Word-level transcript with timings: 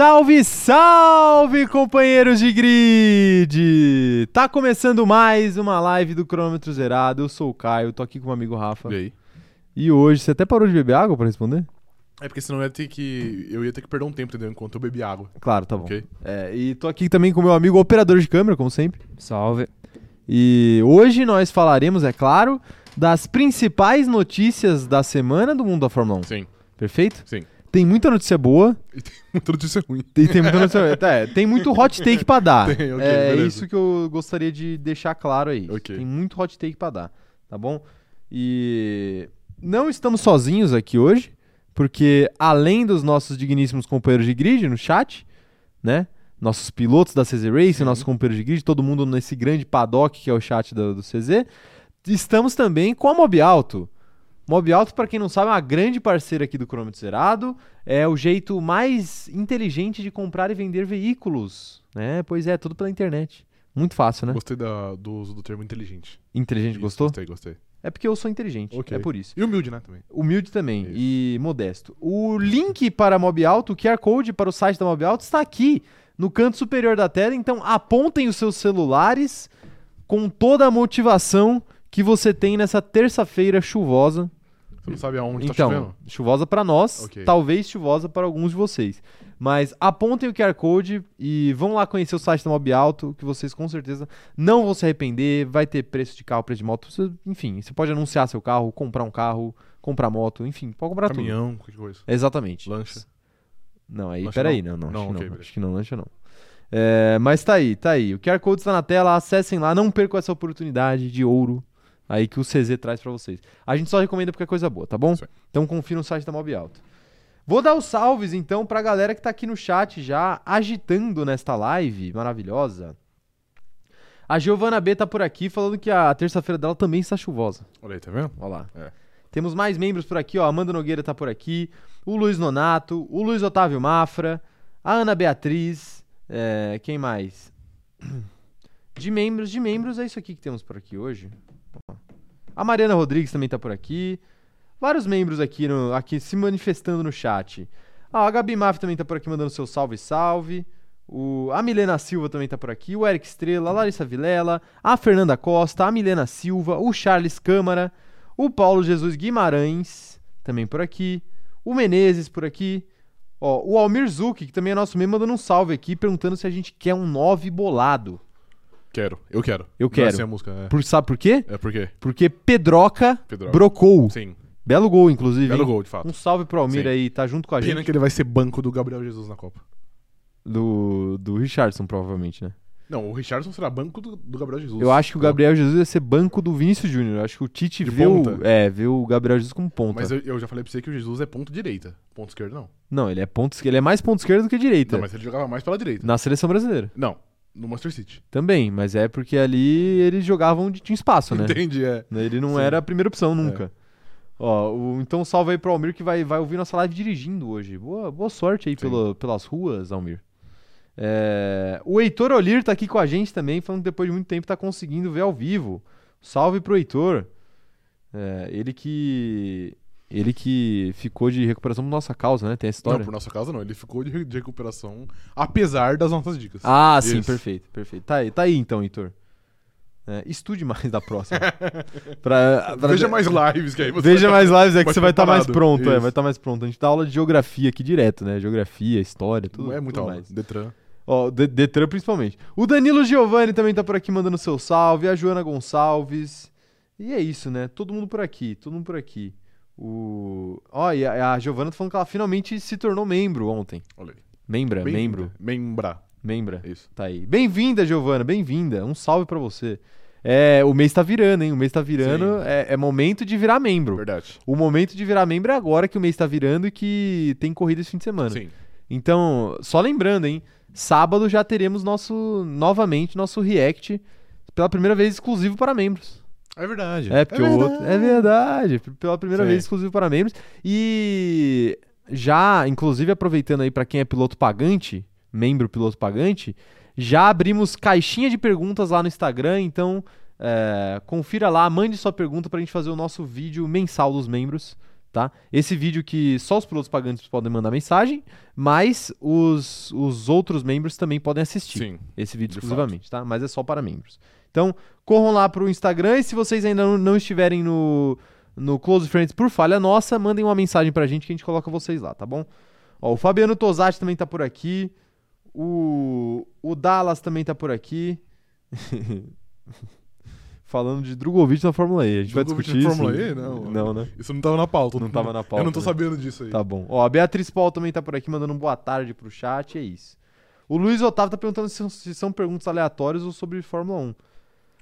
Salve, 0.00 0.42
salve, 0.44 1.66
companheiros 1.66 2.38
de 2.38 2.50
grid! 2.50 4.26
Tá 4.32 4.48
começando 4.48 5.06
mais 5.06 5.58
uma 5.58 5.78
live 5.78 6.14
do 6.14 6.24
Cronômetro 6.24 6.72
Zerado. 6.72 7.20
Eu 7.20 7.28
sou 7.28 7.50
o 7.50 7.54
Caio, 7.54 7.92
tô 7.92 8.02
aqui 8.02 8.18
com 8.18 8.30
o 8.30 8.32
amigo 8.32 8.56
Rafa. 8.56 8.90
E 8.90 8.96
aí? 8.96 9.12
E 9.76 9.92
hoje, 9.92 10.22
você 10.22 10.30
até 10.30 10.46
parou 10.46 10.66
de 10.66 10.72
beber 10.72 10.94
água 10.94 11.18
pra 11.18 11.26
responder? 11.26 11.66
É 12.18 12.28
porque 12.28 12.40
senão 12.40 12.60
eu 12.60 12.62
ia 12.62 12.70
ter 12.70 12.88
que. 12.88 13.46
Eu 13.50 13.62
ia 13.62 13.70
ter 13.74 13.82
que 13.82 13.88
perder 13.88 14.06
um 14.06 14.10
tempo, 14.10 14.30
entendeu? 14.30 14.50
Enquanto 14.50 14.76
eu 14.76 14.80
bebi 14.80 15.02
água. 15.02 15.30
Claro, 15.38 15.66
tá 15.66 15.76
bom. 15.76 15.84
Ok? 15.84 16.02
É, 16.24 16.56
e 16.56 16.74
tô 16.74 16.88
aqui 16.88 17.06
também 17.10 17.30
com 17.30 17.40
o 17.40 17.42
meu 17.42 17.52
amigo 17.52 17.78
operador 17.78 18.18
de 18.20 18.26
câmera, 18.26 18.56
como 18.56 18.70
sempre. 18.70 19.02
Salve. 19.18 19.68
E 20.26 20.80
hoje 20.82 21.26
nós 21.26 21.50
falaremos, 21.50 22.04
é 22.04 22.12
claro, 22.14 22.58
das 22.96 23.26
principais 23.26 24.08
notícias 24.08 24.86
da 24.86 25.02
semana 25.02 25.54
do 25.54 25.62
mundo 25.62 25.82
da 25.82 25.90
Fórmula 25.90 26.20
1. 26.20 26.22
Sim, 26.22 26.46
Perfeito? 26.78 27.22
sim. 27.26 27.42
Tem 27.70 27.86
muita 27.86 28.10
notícia 28.10 28.36
boa 28.36 28.76
E 28.94 29.00
tem 29.00 29.12
muita 29.32 29.52
notícia 29.52 29.84
ruim. 29.88 30.00
e 30.16 30.28
tem 30.28 30.42
muita 30.42 30.58
notícia. 30.58 30.98
é, 31.06 31.26
tem 31.26 31.46
muito 31.46 31.72
hot 31.72 32.02
take 32.02 32.24
pra 32.24 32.40
dar. 32.40 32.74
Tem, 32.74 32.92
ok, 32.92 33.06
é 33.06 33.30
beleza. 33.30 33.46
isso 33.46 33.68
que 33.68 33.74
eu 33.74 34.08
gostaria 34.10 34.50
de 34.50 34.76
deixar 34.78 35.14
claro 35.14 35.50
aí. 35.50 35.68
Ok. 35.70 35.96
Tem 35.96 36.04
muito 36.04 36.40
hot 36.40 36.58
take 36.58 36.76
pra 36.76 36.90
dar, 36.90 37.12
tá 37.48 37.56
bom? 37.56 37.80
E 38.30 39.28
não 39.60 39.88
estamos 39.88 40.20
sozinhos 40.20 40.72
aqui 40.72 40.98
hoje, 40.98 41.32
porque 41.74 42.30
além 42.38 42.84
dos 42.84 43.02
nossos 43.02 43.36
digníssimos 43.36 43.86
companheiros 43.86 44.26
de 44.26 44.34
grid 44.34 44.68
no 44.68 44.76
chat, 44.76 45.26
né? 45.82 46.06
Nossos 46.40 46.70
pilotos 46.70 47.12
da 47.12 47.22
CZ 47.22 47.44
Racing, 47.44 47.84
nossos 47.84 48.02
companheiros 48.02 48.38
de 48.38 48.44
grid, 48.44 48.64
todo 48.64 48.82
mundo 48.82 49.04
nesse 49.04 49.36
grande 49.36 49.64
paddock 49.66 50.18
que 50.18 50.30
é 50.30 50.32
o 50.32 50.40
chat 50.40 50.74
do, 50.74 50.94
do 50.94 51.02
CZ. 51.02 51.44
Estamos 52.06 52.54
também 52.54 52.94
com 52.94 53.08
a 53.08 53.14
Mob 53.14 53.40
Alto. 53.40 53.88
Mob 54.48 54.72
Alto, 54.72 54.94
para 54.94 55.06
quem 55.06 55.18
não 55.18 55.28
sabe, 55.28 55.48
é 55.48 55.52
uma 55.52 55.60
grande 55.60 56.00
parceira 56.00 56.44
aqui 56.44 56.58
do 56.58 56.66
Cronômetro 56.66 56.98
Zerado. 57.00 57.56
É 57.86 58.06
o 58.08 58.16
jeito 58.16 58.60
mais 58.60 59.28
inteligente 59.28 60.02
de 60.02 60.10
comprar 60.10 60.50
e 60.50 60.54
vender 60.54 60.84
veículos. 60.84 61.82
Né? 61.94 62.22
Pois 62.24 62.46
é, 62.46 62.56
tudo 62.58 62.74
pela 62.74 62.90
internet. 62.90 63.46
Muito 63.74 63.94
fácil, 63.94 64.26
né? 64.26 64.32
Gostei 64.32 64.56
da- 64.56 64.96
do 64.96 65.12
uso 65.12 65.32
do 65.32 65.42
termo 65.42 65.62
inteligente. 65.62 66.20
Inteligente, 66.34 66.72
Isso, 66.72 66.80
gostou? 66.80 67.06
Gostei, 67.06 67.26
gostei. 67.26 67.56
É 67.82 67.90
porque 67.90 68.06
eu 68.06 68.14
sou 68.16 68.30
inteligente, 68.30 68.76
Ok. 68.78 68.94
é 68.94 69.00
por 69.00 69.16
isso. 69.16 69.32
E 69.36 69.42
humilde, 69.42 69.70
né, 69.70 69.80
também. 69.80 70.02
Humilde 70.10 70.50
também 70.50 70.82
Isso. 70.82 70.92
e 70.96 71.38
modesto. 71.40 71.96
O 72.00 72.36
link 72.36 72.90
para 72.90 73.16
a 73.16 73.18
Mob 73.18 73.42
Alto, 73.44 73.72
o 73.72 73.76
QR 73.76 73.96
Code 73.98 74.32
para 74.32 74.48
o 74.50 74.52
site 74.52 74.78
da 74.78 74.84
Mob 74.84 75.02
Alto 75.04 75.22
está 75.22 75.40
aqui 75.40 75.82
no 76.18 76.30
canto 76.30 76.56
superior 76.58 76.94
da 76.96 77.08
tela. 77.08 77.34
Então 77.34 77.62
apontem 77.64 78.28
os 78.28 78.36
seus 78.36 78.56
celulares 78.56 79.48
com 80.06 80.28
toda 80.28 80.66
a 80.66 80.70
motivação 80.70 81.62
que 81.90 82.02
você 82.02 82.32
tem 82.32 82.56
nessa 82.56 82.80
terça-feira 82.80 83.60
chuvosa. 83.60 84.30
Você 84.82 84.90
não 84.90 84.96
sabe 84.96 85.18
aonde 85.18 85.46
tá 85.46 85.52
então, 85.52 85.70
chovendo? 85.70 85.94
chuvosa 86.06 86.46
para 86.46 86.64
nós, 86.64 87.04
Ok. 87.04 87.24
talvez 87.24 87.68
chuvosa 87.68 88.08
para 88.08 88.24
alguns 88.26 88.50
de 88.52 88.56
vocês. 88.56 89.02
Mas 89.38 89.74
apontem 89.80 90.28
o 90.28 90.34
QR 90.34 90.54
Code 90.54 91.02
e 91.18 91.52
vão 91.54 91.74
lá 91.74 91.86
conhecer 91.86 92.14
o 92.14 92.18
site 92.18 92.44
da 92.44 92.50
Mob 92.50 92.72
Alto, 92.72 93.14
que 93.18 93.24
vocês 93.24 93.52
com 93.54 93.66
certeza 93.68 94.08
não 94.36 94.64
vão 94.64 94.74
se 94.74 94.84
arrepender. 94.84 95.46
Vai 95.46 95.66
ter 95.66 95.82
preço 95.82 96.16
de 96.16 96.22
carro, 96.24 96.42
preço 96.42 96.58
de 96.58 96.64
moto. 96.64 96.90
Você- 96.90 97.10
enfim, 97.26 97.60
você 97.60 97.72
pode 97.72 97.90
anunciar 97.92 98.28
seu 98.28 98.40
carro, 98.40 98.70
comprar 98.72 99.02
um 99.04 99.10
carro, 99.10 99.54
comprar 99.80 100.08
moto, 100.10 100.46
enfim, 100.46 100.72
pode 100.72 100.90
comprar 100.90 101.08
tudo. 101.08 101.16
Caminhão, 101.16 101.56
qualquer 101.56 101.76
coisa. 101.76 102.00
Exatamente. 102.06 102.68
Lancha. 102.68 103.04
Não, 103.88 104.10
aí, 104.10 104.24
Lancha 104.24 104.34
peraí, 104.34 104.62
não? 104.62 104.76
não, 104.76 104.90
não, 104.90 105.02
acho, 105.10 105.14
que 105.18 105.24
não 105.28 105.36
acho 105.40 105.52
que 105.54 105.60
não, 105.60 105.72
lancha 105.74 105.96
não. 105.96 106.06
É, 106.72 107.18
mas 107.18 107.42
tá 107.42 107.54
aí, 107.54 107.74
tá 107.76 107.90
aí. 107.92 108.14
O 108.14 108.18
QR 108.18 108.38
Code 108.38 108.60
está 108.60 108.72
na 108.72 108.82
tela, 108.82 109.16
acessem 109.16 109.58
lá, 109.58 109.74
não 109.74 109.90
percam 109.90 110.18
essa 110.18 110.30
oportunidade 110.32 111.10
de 111.10 111.24
ouro 111.24 111.62
aí 112.10 112.26
que 112.26 112.40
o 112.40 112.42
CZ 112.42 112.76
traz 112.80 113.00
pra 113.00 113.12
vocês. 113.12 113.40
A 113.64 113.76
gente 113.76 113.88
só 113.88 114.00
recomenda 114.00 114.32
porque 114.32 114.42
é 114.42 114.46
coisa 114.46 114.68
boa, 114.68 114.84
tá 114.84 114.98
bom? 114.98 115.12
Aí. 115.12 115.28
Então 115.48 115.64
confira 115.64 115.98
no 115.98 116.04
site 116.04 116.26
da 116.26 116.32
Mob 116.32 116.52
Alto. 116.52 116.80
Vou 117.46 117.62
dar 117.62 117.74
os 117.74 117.84
salves 117.84 118.32
então 118.32 118.66
pra 118.66 118.82
galera 118.82 119.14
que 119.14 119.22
tá 119.22 119.30
aqui 119.30 119.46
no 119.46 119.56
chat 119.56 120.02
já 120.02 120.40
agitando 120.44 121.24
nesta 121.24 121.54
live 121.54 122.12
maravilhosa. 122.12 122.96
A 124.28 124.38
Giovana 124.38 124.80
B 124.80 124.94
tá 124.94 125.06
por 125.06 125.22
aqui 125.22 125.48
falando 125.48 125.78
que 125.78 125.90
a 125.90 126.12
terça-feira 126.14 126.58
dela 126.58 126.74
também 126.74 127.00
está 127.00 127.16
chuvosa. 127.16 127.64
Olha 127.80 127.94
aí, 127.94 128.00
tá 128.00 128.10
vendo? 128.10 128.30
Olha 128.38 128.48
lá. 128.48 128.66
É. 128.74 128.92
Temos 129.30 129.54
mais 129.54 129.78
membros 129.78 130.04
por 130.04 130.16
aqui, 130.16 130.38
ó. 130.38 130.46
Amanda 130.46 130.72
Nogueira 130.72 131.02
tá 131.02 131.14
por 131.14 131.28
aqui. 131.28 131.70
O 132.04 132.16
Luiz 132.16 132.38
Nonato. 132.38 133.06
O 133.08 133.22
Luiz 133.22 133.42
Otávio 133.42 133.80
Mafra. 133.80 134.40
A 134.82 134.92
Ana 134.92 135.14
Beatriz. 135.14 136.04
é, 136.28 136.80
quem 136.82 136.98
mais? 136.98 137.52
De 138.94 139.10
membros, 139.10 139.50
de 139.50 139.58
membros, 139.58 139.98
é 139.98 140.04
isso 140.04 140.18
aqui 140.18 140.34
que 140.34 140.42
temos 140.42 140.62
por 140.62 140.76
aqui 140.76 140.98
hoje. 140.98 141.30
Ó. 141.88 141.94
A 142.54 142.64
Mariana 142.64 142.94
Rodrigues 142.94 143.32
também 143.32 143.48
tá 143.48 143.58
por 143.58 143.70
aqui. 143.70 144.18
Vários 144.80 145.06
membros 145.06 145.40
aqui, 145.40 145.68
no, 145.68 145.92
aqui 145.92 146.18
se 146.18 146.34
manifestando 146.36 147.02
no 147.02 147.12
chat. 147.12 147.68
Ah, 148.12 148.26
a 148.26 148.30
Gabi 148.30 148.56
Maf 148.56 148.78
também 148.78 148.96
tá 148.96 149.04
por 149.04 149.16
aqui 149.16 149.28
mandando 149.28 149.50
seu 149.50 149.66
salve, 149.66 149.96
salve. 149.98 150.66
O, 151.06 151.50
a 151.52 151.62
Milena 151.62 151.98
Silva 151.98 152.28
também 152.28 152.48
tá 152.48 152.56
por 152.56 152.70
aqui. 152.70 152.96
O 152.96 153.06
Eric 153.06 153.26
Estrela, 153.26 153.70
a 153.70 153.72
Larissa 153.72 154.04
Vilela, 154.04 154.62
a 154.82 154.96
Fernanda 154.96 155.36
Costa, 155.36 155.84
a 155.84 155.92
Milena 155.92 156.26
Silva, 156.26 156.78
o 156.78 156.92
Charles 156.92 157.38
Câmara, 157.38 157.92
o 158.36 158.48
Paulo 158.48 158.82
Jesus 158.82 159.16
Guimarães, 159.16 160.20
também 160.42 160.66
por 160.66 160.80
aqui. 160.80 161.22
O 161.64 161.74
Menezes 161.74 162.28
por 162.28 162.44
aqui. 162.44 162.86
Ó, 163.40 163.62
o 163.64 163.78
Almir 163.78 164.08
Zuc, 164.08 164.46
que 164.46 164.52
também 164.52 164.72
é 164.72 164.74
nosso 164.74 164.96
membro, 164.96 165.12
mandando 165.12 165.32
um 165.32 165.38
salve 165.38 165.74
aqui, 165.74 165.96
perguntando 165.96 166.36
se 166.36 166.46
a 166.46 166.50
gente 166.50 166.72
quer 166.72 166.94
um 166.94 167.06
9 167.06 167.50
bolado. 167.50 168.20
Quero. 168.92 169.18
Eu 169.30 169.42
quero. 169.42 169.66
Eu 169.78 169.86
Não 169.86 169.92
é 169.92 169.94
quero. 169.94 170.08
assim 170.08 170.22
a 170.22 170.26
música, 170.26 170.50
é. 170.50 170.68
Por, 170.68 170.82
sabe 170.82 171.06
por 171.06 171.16
quê? 171.16 171.44
É 171.48 171.56
por 171.58 171.70
quê? 171.72 171.88
Porque 172.00 172.28
Pedroca, 172.28 173.16
Pedroca. 173.28 173.52
brocou. 173.52 174.10
Sim. 174.10 174.34
Belo 174.66 174.90
gol, 174.90 175.10
inclusive. 175.10 175.48
Belo 175.48 175.62
hein? 175.62 175.66
gol, 175.68 175.82
de 175.82 175.88
fato. 175.88 176.08
Um 176.08 176.12
salve 176.12 176.44
pro 176.44 176.60
Almir 176.60 176.82
Sim. 176.82 176.88
aí, 176.88 177.10
tá 177.10 177.26
junto 177.26 177.48
com 177.48 177.54
a 177.54 177.60
Pena 177.60 177.74
gente. 177.76 177.84
que 177.84 177.90
ele 177.90 177.98
vai 177.98 178.10
ser 178.10 178.24
banco 178.24 178.60
do 178.60 178.70
Gabriel 178.70 179.02
Jesus 179.02 179.28
na 179.28 179.36
Copa. 179.36 179.60
Do, 180.44 181.18
do 181.18 181.36
Richardson, 181.36 181.86
provavelmente, 181.86 182.42
né? 182.44 182.52
Não, 182.88 183.08
o 183.08 183.12
Richardson 183.12 183.52
será 183.52 183.70
banco 183.70 184.00
do, 184.00 184.16
do 184.16 184.38
Gabriel 184.38 184.60
Jesus. 184.60 184.80
Eu 184.82 184.90
acho 184.90 185.12
que 185.12 185.18
o 185.18 185.20
Gabriel 185.20 185.54
Jesus 185.54 185.76
ia 185.78 185.84
ser 185.84 186.00
banco 186.00 186.42
do 186.42 186.52
Vinícius 186.52 186.90
Júnior. 186.90 187.18
Eu 187.18 187.24
acho 187.24 187.38
que 187.38 187.44
o 187.44 187.48
Tite 187.48 187.84
De 187.84 187.90
vê 187.90 188.04
o, 188.06 188.22
é, 188.44 188.68
vê 188.68 188.86
o 188.88 189.06
Gabriel 189.06 189.38
Jesus 189.38 189.52
como 189.52 189.70
ponta. 189.70 190.00
Mas 190.00 190.10
eu, 190.10 190.18
eu 190.24 190.38
já 190.40 190.48
falei 190.48 190.64
pra 190.64 190.72
você 190.72 190.82
que 190.82 190.90
o 190.90 190.92
Jesus 190.92 191.20
é 191.20 191.26
ponto 191.26 191.52
direita. 191.52 191.94
Ponto 192.12 192.30
esquerdo, 192.30 192.52
não. 192.52 192.68
Não, 192.90 193.08
ele 193.08 193.20
é 193.20 193.26
ponto, 193.26 193.52
esquerdo- 193.52 193.70
ele 193.70 193.76
é 193.76 193.80
mais 193.80 194.00
ponto 194.00 194.18
esquerdo 194.18 194.42
do 194.44 194.48
que 194.48 194.58
direita. 194.58 194.96
Não, 194.96 195.02
mas 195.02 195.14
ele 195.14 195.22
jogava 195.22 195.46
mais 195.46 195.62
pela 195.62 195.78
direita. 195.78 196.04
Na 196.04 196.18
seleção 196.18 196.48
brasileira. 196.48 196.90
Não, 196.96 197.16
no 197.54 197.66
Manchester 197.68 197.92
City. 197.92 198.22
Também, 198.30 198.70
mas 198.70 198.94
é 198.94 199.08
porque 199.08 199.36
ali 199.36 200.00
eles 200.00 200.24
jogavam 200.24 200.66
onde 200.66 200.80
tinha 200.80 200.94
espaço, 200.94 201.34
né? 201.34 201.44
Entendi, 201.44 201.84
é. 201.84 202.04
Ele 202.12 202.40
não 202.40 202.54
Sim. 202.56 202.60
era 202.62 202.78
a 202.78 202.82
primeira 202.82 203.08
opção 203.08 203.34
nunca. 203.34 203.70
Ó, 204.38 204.72
o- 204.72 205.00
então 205.00 205.24
salve 205.24 205.50
aí 205.52 205.58
pro 205.58 205.70
Almir 205.70 205.92
que 205.94 206.02
vai, 206.02 206.24
vai 206.24 206.38
ouvir 206.38 206.56
nossa 206.56 206.76
live 206.76 206.94
dirigindo 206.94 207.48
hoje. 207.48 207.76
Boa, 207.76 208.10
boa 208.10 208.30
sorte 208.30 208.68
aí 208.68 208.76
pela- 208.76 209.14
pelas 209.14 209.44
ruas, 209.44 209.92
Almir. 209.92 210.20
É, 210.96 211.80
o 211.84 212.00
Heitor 212.00 212.30
Olir 212.32 212.62
tá 212.62 212.72
aqui 212.72 212.86
com 212.86 212.98
a 212.98 213.06
gente 213.06 213.32
também, 213.32 213.60
falando 213.60 213.80
que 213.82 213.84
depois 213.86 214.08
de 214.08 214.12
muito 214.12 214.26
tempo 214.26 214.46
tá 214.46 214.56
conseguindo 214.56 215.10
ver 215.10 215.20
ao 215.22 215.32
vivo. 215.32 215.82
Salve 216.20 216.60
pro 216.60 216.76
Heitor. 216.76 217.26
É, 218.12 218.48
ele 218.52 218.72
que. 218.72 219.76
Ele 220.10 220.32
que 220.32 220.90
ficou 220.94 221.30
de 221.30 221.46
recuperação 221.46 221.84
por 221.84 221.90
nossa 221.90 222.12
causa, 222.14 222.48
né? 222.48 222.56
Tem 222.56 222.68
essa 222.68 222.78
história. 222.78 222.98
Não, 222.98 223.04
por 223.04 223.12
nossa 223.12 223.30
causa 223.30 223.52
não. 223.52 223.60
Ele 223.60 223.74
ficou 223.74 224.02
de, 224.02 224.24
de 224.24 224.36
recuperação, 224.38 225.06
apesar 225.36 225.96
das 225.96 226.10
nossas 226.10 226.36
dicas. 226.36 226.60
Ah, 226.64 226.98
sim, 227.00 227.18
Isso. 227.18 227.26
perfeito, 227.30 227.70
perfeito. 227.70 228.02
Tá 228.04 228.16
aí, 228.16 228.30
tá 228.30 228.42
aí 228.42 228.56
então, 228.56 228.82
Heitor. 228.82 229.12
É, 230.06 230.24
estude 230.26 230.64
mais 230.64 230.82
da 230.90 231.00
próxima. 231.00 231.38
Pra- 232.20 232.76
pra- 232.78 232.88
Veja 232.88 233.06
mais 233.06 233.26
lives 233.26 233.74
que 233.74 233.82
aí 233.82 233.92
você 233.92 234.08
Veja 234.08 234.28
vai 234.28 234.44
mais 234.46 234.64
lives, 234.64 234.76
é 234.76 234.80
que 234.80 234.86
mais 234.86 234.94
você 234.94 235.00
vai 235.00 235.10
estar 235.10 235.26
mais 235.26 235.44
preparado. 235.44 235.76
pronto, 235.78 235.90
é, 235.90 235.98
vai 236.00 236.08
estar 236.08 236.22
mais 236.22 236.38
pronto. 236.38 236.64
A 236.64 236.66
gente 236.66 236.78
dá 236.80 236.88
aula 236.88 237.06
de 237.06 237.12
geografia 237.12 237.68
aqui 237.68 237.82
direto, 237.84 238.24
né? 238.24 238.40
Geografia, 238.40 239.00
história, 239.00 239.48
tá- 239.48 239.56
tudo. 239.56 239.68
Não 239.68 239.72
é 239.76 239.80
muito 239.80 239.94
tudo 239.94 240.02
aula. 240.02 240.14
mais. 240.14 240.30
Detran. 240.30 240.72
Ó, 241.06 241.30
De- 241.30 241.46
Detran 241.46 241.86
principalmente. 241.86 242.36
O 242.56 242.66
Danilo 242.66 243.04
Giovanni 243.04 243.52
também 243.52 243.72
tá 243.72 243.84
por 243.84 243.94
aqui 243.94 244.10
mandando 244.10 244.36
seu 244.38 244.58
salve, 244.58 245.06
a 245.08 245.14
Joana 245.14 245.42
Gonçalves. 245.42 246.50
E 246.98 247.12
é 247.12 247.20
isso, 247.20 247.48
né? 247.50 247.68
Todo 247.68 247.94
mundo 247.94 248.08
por 248.08 248.20
aqui, 248.20 248.56
todo 248.56 248.72
mundo 248.72 248.84
por 248.84 248.96
aqui. 248.96 249.32
O... 249.82 250.60
Ó, 250.70 250.92
e 250.92 251.06
a, 251.06 251.32
a 251.32 251.38
Giovana 251.38 251.70
tá 251.70 251.76
falando 251.76 251.90
que 251.90 251.96
ela 251.96 252.04
finalmente 252.04 252.60
se 252.60 252.76
tornou 252.76 253.06
membro 253.06 253.48
ontem. 253.48 253.82
Olha 253.96 254.10
aí. 254.10 254.16
Membra, 254.46 254.82
Bem- 254.82 254.92
membro, 254.92 255.30
Membra. 255.40 255.98
membra. 256.22 256.60
Isso. 256.64 256.90
Tá 256.94 257.04
aí. 257.04 257.24
Bem-vinda, 257.24 257.86
Giovana, 257.86 258.22
bem-vinda. 258.22 258.84
Um 258.84 258.94
salve 258.94 259.24
pra 259.24 259.38
você. 259.38 259.78
É, 260.22 260.62
o 260.64 260.74
mês 260.74 260.92
tá 260.92 261.02
virando, 261.02 261.44
hein? 261.44 261.52
O 261.52 261.56
mês 261.56 261.72
tá 261.72 261.80
virando. 261.80 262.42
É, 262.42 262.66
é 262.74 262.76
momento 262.76 263.24
de 263.24 263.38
virar 263.38 263.58
membro. 263.58 263.96
Verdade. 263.96 264.38
O 264.46 264.54
momento 264.54 264.94
de 264.94 265.02
virar 265.02 265.24
membro 265.24 265.50
é 265.50 265.56
agora 265.56 265.88
que 265.88 265.96
o 265.96 266.00
mês 266.00 266.14
tá 266.14 266.26
virando 266.26 266.66
e 266.66 266.70
que 266.70 267.34
tem 267.40 267.54
corrida 267.54 267.80
esse 267.80 267.90
fim 267.90 267.96
de 267.98 268.04
semana. 268.04 268.28
Sim. 268.28 268.48
Então, 268.90 269.56
só 269.62 269.80
lembrando, 269.80 270.26
hein? 270.26 270.42
Sábado 270.74 271.26
já 271.28 271.42
teremos 271.42 271.82
nosso 271.82 272.44
novamente 272.46 273.16
nosso 273.16 273.40
react 273.40 274.00
pela 274.54 274.68
primeira 274.68 274.94
vez 274.94 275.14
exclusivo 275.14 275.56
para 275.56 275.72
membros. 275.72 276.19
É 276.62 276.66
verdade. 276.66 277.12
É, 277.12 277.24
porque 277.24 277.42
o 277.42 277.58
outro. 277.58 277.84
É 277.84 277.98
verdade. 277.98 278.78
Pela 278.98 279.16
primeira 279.16 279.44
Sim. 279.44 279.48
vez 279.48 279.62
exclusivo 279.64 279.90
para 279.90 280.10
membros. 280.10 280.34
E 280.64 281.78
já, 282.10 282.66
inclusive, 282.68 283.10
aproveitando 283.12 283.62
aí 283.62 283.70
para 283.70 283.84
quem 283.84 284.00
é 284.00 284.04
piloto 284.04 284.36
pagante, 284.36 285.04
membro 285.32 285.68
piloto 285.68 285.96
pagante, 285.96 286.54
já 286.96 287.28
abrimos 287.28 287.76
caixinha 287.76 288.28
de 288.28 288.36
perguntas 288.36 288.90
lá 288.90 289.02
no 289.02 289.08
Instagram, 289.08 289.60
então 289.60 290.04
é, 290.38 291.00
confira 291.06 291.48
lá, 291.48 291.68
mande 291.70 291.96
sua 291.96 292.12
pergunta 292.12 292.50
pra 292.50 292.60
gente 292.60 292.72
fazer 292.72 292.90
o 292.90 292.96
nosso 292.96 293.24
vídeo 293.24 293.66
mensal 293.68 294.12
dos 294.12 294.26
membros. 294.28 294.76
tá? 295.12 295.30
Esse 295.52 295.76
vídeo 295.76 296.02
que 296.04 296.38
só 296.38 296.58
os 296.58 296.66
pilotos 296.66 296.88
pagantes 296.88 297.26
podem 297.26 297.50
mandar 297.50 297.70
mensagem, 297.70 298.22
mas 298.54 299.12
os, 299.20 299.90
os 299.92 300.28
outros 300.28 300.62
membros 300.62 300.96
também 300.96 301.18
podem 301.20 301.42
assistir 301.42 301.78
Sim. 301.78 301.98
esse 302.16 302.36
vídeo 302.36 302.52
de 302.54 302.58
exclusivamente, 302.58 303.10
tá? 303.10 303.24
Mas 303.24 303.42
é 303.42 303.48
só 303.48 303.62
para 303.62 303.80
membros. 303.82 304.18
Então, 304.50 304.74
corram 305.04 305.32
lá 305.32 305.48
pro 305.48 305.68
Instagram 305.68 306.18
e 306.18 306.22
se 306.22 306.34
vocês 306.34 306.64
ainda 306.64 306.84
não, 306.84 306.98
não 306.98 307.16
estiverem 307.16 307.62
no, 307.62 308.18
no 308.56 308.78
Close 308.78 309.08
Friends 309.08 309.32
por 309.32 309.48
falha 309.50 309.80
nossa, 309.80 310.18
mandem 310.18 310.44
uma 310.44 310.54
mensagem 310.54 310.92
pra 310.92 311.06
gente 311.06 311.26
que 311.26 311.32
a 311.32 311.34
gente 311.34 311.44
coloca 311.44 311.70
vocês 311.70 312.00
lá, 312.00 312.14
tá 312.14 312.26
bom? 312.26 312.44
Ó, 313.00 313.12
o 313.12 313.16
Fabiano 313.16 313.56
Tosati 313.56 313.98
também 313.98 314.14
tá 314.14 314.26
por 314.26 314.42
aqui. 314.42 314.92
O, 315.54 316.46
o 316.62 316.74
Dallas 316.74 317.20
também 317.20 317.44
tá 317.44 317.54
por 317.54 317.70
aqui. 317.70 318.18
Falando 320.64 321.02
de 321.02 321.16
Drogovic 321.16 321.64
na 321.64 321.72
Fórmula 321.72 322.06
E. 322.06 322.20
A 322.20 322.22
gente 322.22 322.34
vai 322.34 322.44
Drogovic 322.44 322.72
discutir 322.72 322.84
na 322.84 322.90
isso? 322.90 323.02
Fórmula 323.02 323.20
E? 323.20 323.34
Não. 323.34 323.70
Não, 323.70 323.94
né? 323.94 324.08
Isso 324.16 324.32
não 324.32 324.40
tava 324.40 324.56
na 324.56 324.68
pauta. 324.68 325.00
Não 325.00 325.10
tava 325.10 325.32
na 325.32 325.42
pauta, 325.42 325.56
Eu 325.62 325.64
não 325.64 325.72
tô 325.72 325.80
né? 325.80 325.84
sabendo 325.84 326.16
disso 326.16 326.44
aí. 326.44 326.50
Tá 326.50 326.62
bom. 326.62 326.86
Ó, 326.88 327.04
a 327.04 327.08
Beatriz 327.08 327.50
Paul 327.50 327.72
também 327.72 327.90
tá 327.90 328.00
por 328.00 328.14
aqui 328.14 328.30
mandando 328.30 328.52
um 328.52 328.58
boa 328.58 328.76
tarde 328.76 329.12
pro 329.12 329.28
chat, 329.30 329.76
é 329.76 329.82
isso. 329.82 330.16
O 330.68 330.76
Luiz 330.76 331.02
Otávio 331.02 331.32
tá 331.32 331.36
perguntando 331.36 331.68
se 331.68 332.14
são 332.14 332.30
perguntas 332.30 332.68
aleatórias 332.68 333.24
ou 333.24 333.32
sobre 333.32 333.60
Fórmula 333.60 333.98
1. 333.98 334.14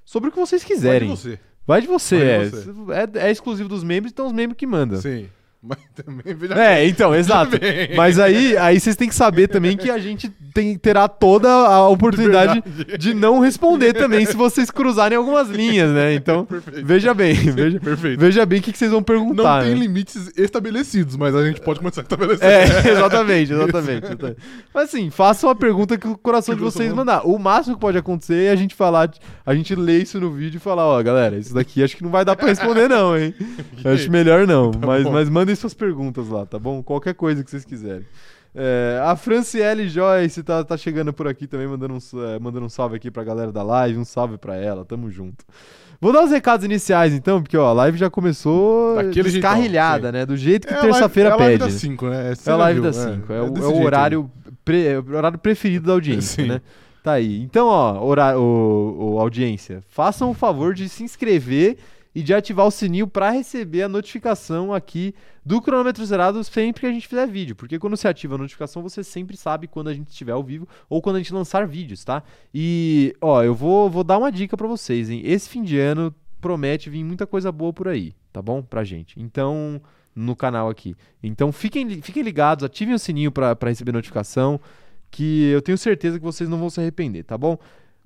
Sobre 0.09 0.31
o 0.31 0.33
que 0.33 0.39
vocês 0.39 0.63
Vai 0.63 0.69
de 0.71 0.75
quiserem. 0.75 1.09
você. 1.11 1.39
Vai 1.67 1.83
de 1.83 1.87
você, 1.87 2.17
Vai 2.17 2.27
é. 2.29 2.45
de 2.45 2.51
você. 2.51 3.21
é. 3.21 3.27
É 3.27 3.31
exclusivo 3.31 3.69
dos 3.69 3.85
membros, 3.85 4.11
então 4.11 4.27
os 4.27 4.33
membros 4.33 4.57
que 4.57 4.67
mandam. 4.67 4.99
Sim. 5.03 5.29
Mas 5.63 5.79
também 5.93 6.35
veja 6.35 6.55
É, 6.55 6.87
então, 6.87 7.13
exato. 7.15 7.59
bem. 7.59 7.91
Mas 7.97 8.19
aí, 8.21 8.57
aí 8.57 8.79
vocês 8.79 8.95
têm 8.95 9.09
que 9.09 9.15
saber 9.15 9.49
também 9.49 9.77
que 9.77 9.91
a 9.91 9.99
gente 9.99 10.31
tem, 10.55 10.77
terá 10.79 11.09
toda 11.09 11.49
a 11.51 11.89
oportunidade 11.89 12.63
Verdade. 12.65 12.97
de 12.99 13.13
não 13.13 13.41
responder 13.41 13.93
também 13.93 14.25
se 14.25 14.37
vocês 14.37 14.71
cruzarem 14.71 15.19
algumas 15.19 15.49
linhas, 15.49 15.91
né? 15.91 16.15
Então, 16.15 16.45
Perfeito. 16.47 16.87
veja 16.87 17.13
bem, 17.13 17.35
veja, 17.35 17.81
Perfeito. 17.81 18.21
veja 18.21 18.47
bem 18.47 18.61
o 18.61 18.63
que, 18.63 18.71
que 18.73 18.79
vocês 18.79 18.91
vão 18.91 19.01
Não 19.01 19.05
perguntar. 19.05 19.63
tem 19.63 19.75
né? 19.75 19.81
limites 19.81 20.31
estabelecidos, 20.37 21.17
mas 21.17 21.35
a 21.35 21.45
gente 21.45 21.61
pode 21.61 21.81
começar 21.81 22.03
a 22.03 22.05
estabelecer. 22.05 22.47
É, 22.49 22.63
exatamente, 22.93 23.53
exatamente, 23.53 24.07
exatamente. 24.07 24.39
Mas 24.73 24.85
assim, 24.85 25.11
façam 25.11 25.51
a 25.51 25.57
pergunta 25.57 25.99
que 25.99 26.07
o 26.07 26.17
coração 26.17 26.55
Que 26.55 26.61
de 26.61 26.65
vocês 26.65 26.93
mandar. 26.93 27.27
O 27.27 27.37
máximo 27.37 27.75
que 27.75 27.81
pode 27.81 27.99
acontecer 27.99 28.45
é 28.47 28.51
a 28.53 28.57
gente 28.57 28.77
falar, 28.77 29.11
a 29.45 29.55
gente 29.57 29.75
ler 29.75 30.03
isso 30.03 30.21
no 30.21 30.31
vídeo 30.31 30.59
e 30.59 30.61
falar, 30.61 30.87
ó, 30.87 31.03
galera, 31.03 31.37
isso 31.37 31.53
daqui 31.53 31.83
acho 31.83 31.97
que 31.97 32.05
não 32.05 32.11
vai 32.11 32.25
dar 32.25 32.37
pra 32.37 32.47
responder 32.47 32.89
não, 32.89 33.19
hein? 33.19 33.35
Acho 33.85 34.11
melhor 34.11 34.47
não, 34.47 34.71
mas, 34.87 35.03
bom. 35.05 35.13
mas 35.13 35.29
mandem 35.49 35.57
suas 35.57 35.73
perguntas 35.75 36.29
lá, 36.29 36.45
tá 36.45 36.59
bom? 36.59 36.83
Qualquer 36.83 37.15
coisa 37.15 37.43
que 37.43 37.51
vocês 37.51 37.65
quiserem. 37.65 38.05
É, 38.55 39.01
a 39.05 39.15
Franciele 39.17 39.89
Joyce 39.89 40.43
tá, 40.43 40.63
tá 40.65 40.77
chegando 40.77 41.13
por 41.13 41.27
aqui 41.29 41.47
também, 41.47 41.67
mandando 41.67 41.95
um, 41.95 42.25
é, 42.25 42.39
mandando 42.39 42.67
um 42.67 42.69
salve 42.69 42.97
aqui 42.97 43.11
pra 43.11 43.23
galera 43.25 43.51
da 43.53 43.63
live, 43.63 43.99
um 43.99 44.05
salve 44.05 44.37
pra 44.37 44.57
ela, 44.57 44.85
tamo 44.85 45.11
junto. 45.11 45.45
Vou 46.01 46.13
dar 46.13 46.25
os 46.25 46.31
recados 46.31 46.65
iniciais 46.65 47.13
então, 47.13 47.43
porque 47.43 47.57
ó, 47.57 47.67
a 47.69 47.73
live 47.73 47.97
já 47.99 48.09
começou 48.11 48.97
Daquele 48.97 49.31
jeitão, 49.31 49.51
descarrilhada, 49.51 50.09
sim. 50.09 50.13
né? 50.13 50.27
Do 50.27 50.37
jeito 50.37 50.67
que 50.69 50.75
É 50.75 50.81
terça-feira 50.81 51.31
é 51.31 51.33
a 51.33 51.37
live 51.37 51.59
pede. 51.59 51.73
das 51.73 51.81
5, 51.81 52.07
né? 52.09 52.35
Você 52.35 52.51
É 52.51 52.53
a 52.53 52.57
live 52.57 52.81
das 52.81 52.97
5. 52.97 53.33
É, 53.33 53.41
o, 53.43 53.51
desse 53.51 53.65
é 53.65 53.69
o 53.69 53.73
jeito 53.73 53.87
horário, 53.87 54.31
pre- 54.65 54.87
é 54.87 54.99
o 54.99 55.17
horário 55.17 55.39
preferido 55.39 55.87
da 55.87 55.93
audiência, 55.95 56.45
né? 56.47 56.61
Tá 57.03 57.13
aí. 57.13 57.43
Então, 57.43 57.67
ó, 57.69 58.05
hora- 58.05 58.39
o, 58.39 59.15
o- 59.15 59.21
audiência, 59.21 59.83
façam 59.89 60.31
o 60.31 60.35
favor 60.35 60.75
de 60.75 60.89
se 60.89 61.03
inscrever 61.05 61.79
e 62.15 62.23
de 62.23 62.35
ativar 62.35 62.67
o 62.67 62.71
sininho 62.71 63.07
para 63.07 63.31
receber 63.31 63.83
a 63.83 63.89
notificação 63.89 64.73
aqui 64.73 65.15
do 65.45 65.61
cronômetro 65.61 66.05
zerado 66.05 66.43
sempre 66.43 66.81
que 66.81 66.87
a 66.87 66.93
gente 66.93 67.07
fizer 67.07 67.27
vídeo. 67.27 67.55
Porque 67.55 67.79
quando 67.79 67.97
você 67.97 68.09
ativa 68.09 68.35
a 68.35 68.39
notificação, 68.39 68.83
você 68.83 69.05
sempre 69.05 69.37
sabe 69.37 69.67
quando 69.67 69.89
a 69.89 69.95
gente 69.95 70.09
estiver 70.09 70.33
ao 70.33 70.43
vivo 70.43 70.69
ou 70.89 71.01
quando 71.01 71.17
a 71.17 71.19
gente 71.19 71.33
lançar 71.33 71.67
vídeos, 71.67 72.05
tá? 72.05 72.23
E, 72.53 73.15
ó, 73.21 73.43
eu 73.43 73.55
vou, 73.55 73.89
vou 73.89 74.05
dar 74.05 74.19
uma 74.19 74.33
dica 74.33 74.57
para 74.57 74.67
vocês, 74.67 75.11
hein? 75.11 75.23
Esse 75.25 75.49
fim 75.49 75.63
de 75.63 75.79
ano 75.79 76.15
promete 76.41 76.91
vir 76.91 77.05
muita 77.05 77.27
coisa 77.27 77.51
boa 77.53 77.73
por 77.73 77.89
aí, 77.89 78.15
tá 78.33 78.41
bom? 78.41 78.63
Pra 78.63 78.85
gente. 78.85 79.21
Então, 79.21 79.81
no 80.15 80.35
canal 80.35 80.69
aqui. 80.69 80.97
Então, 81.23 81.53
fiquem, 81.53 82.03
fiquem 82.03 82.23
ligados, 82.23 82.65
ativem 82.65 82.95
o 82.95 82.99
sininho 82.99 83.31
para 83.31 83.57
receber 83.63 83.93
notificação, 83.93 84.61
que 85.11 85.45
eu 85.51 85.63
tenho 85.63 85.79
certeza 85.79 86.19
que 86.19 86.25
vocês 86.25 86.49
não 86.49 86.59
vão 86.59 86.69
se 86.69 86.81
arrepender, 86.81 87.25
tá 87.25 87.39
bom? 87.39 87.59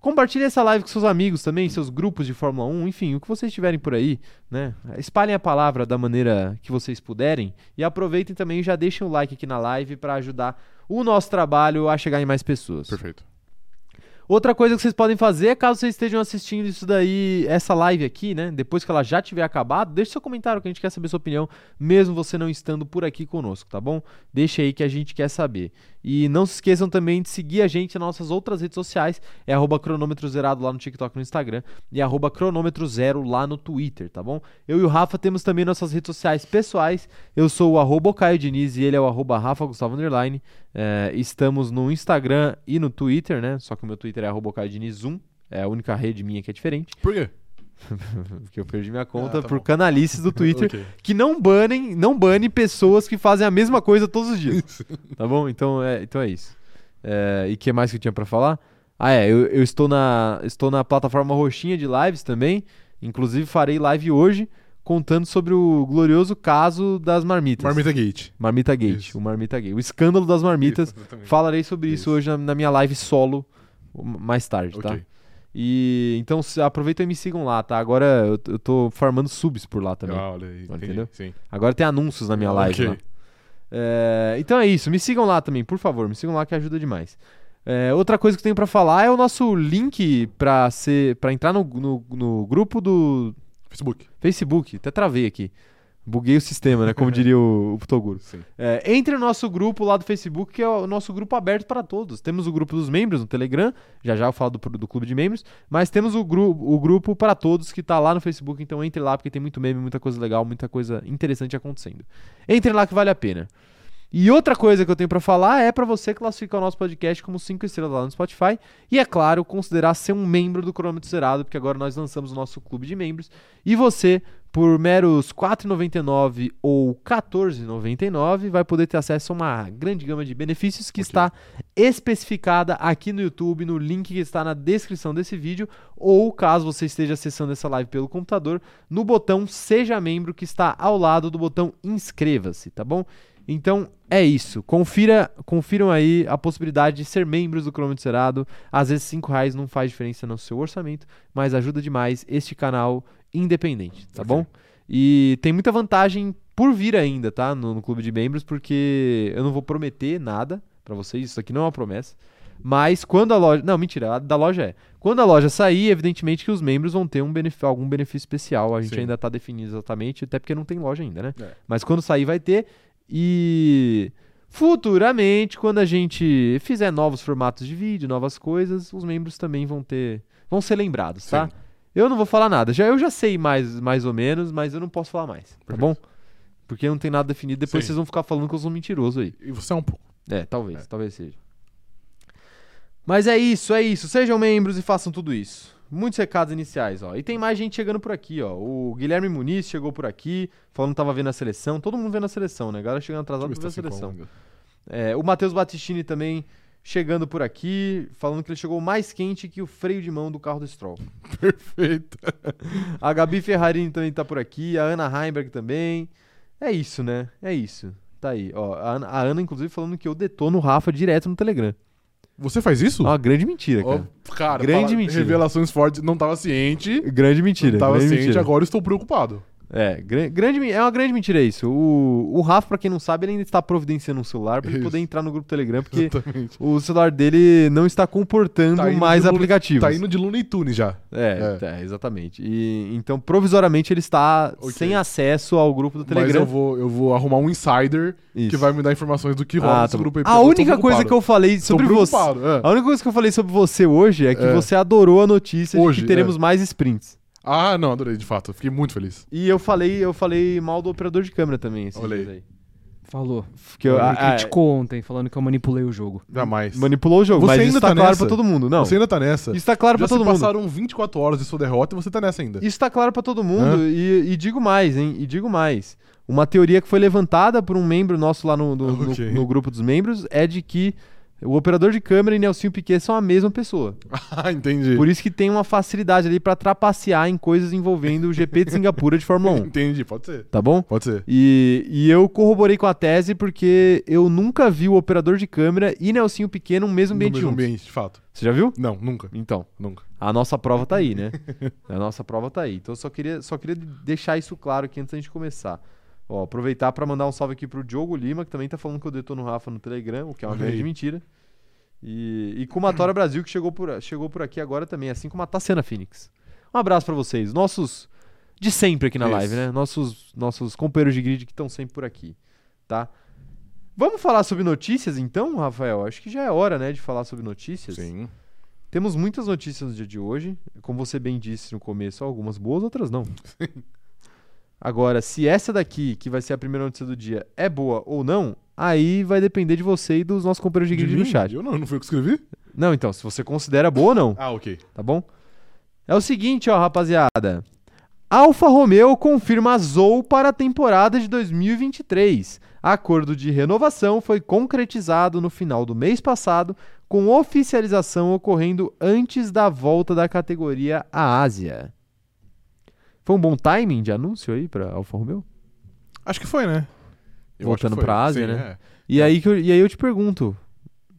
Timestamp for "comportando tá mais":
238.07-239.23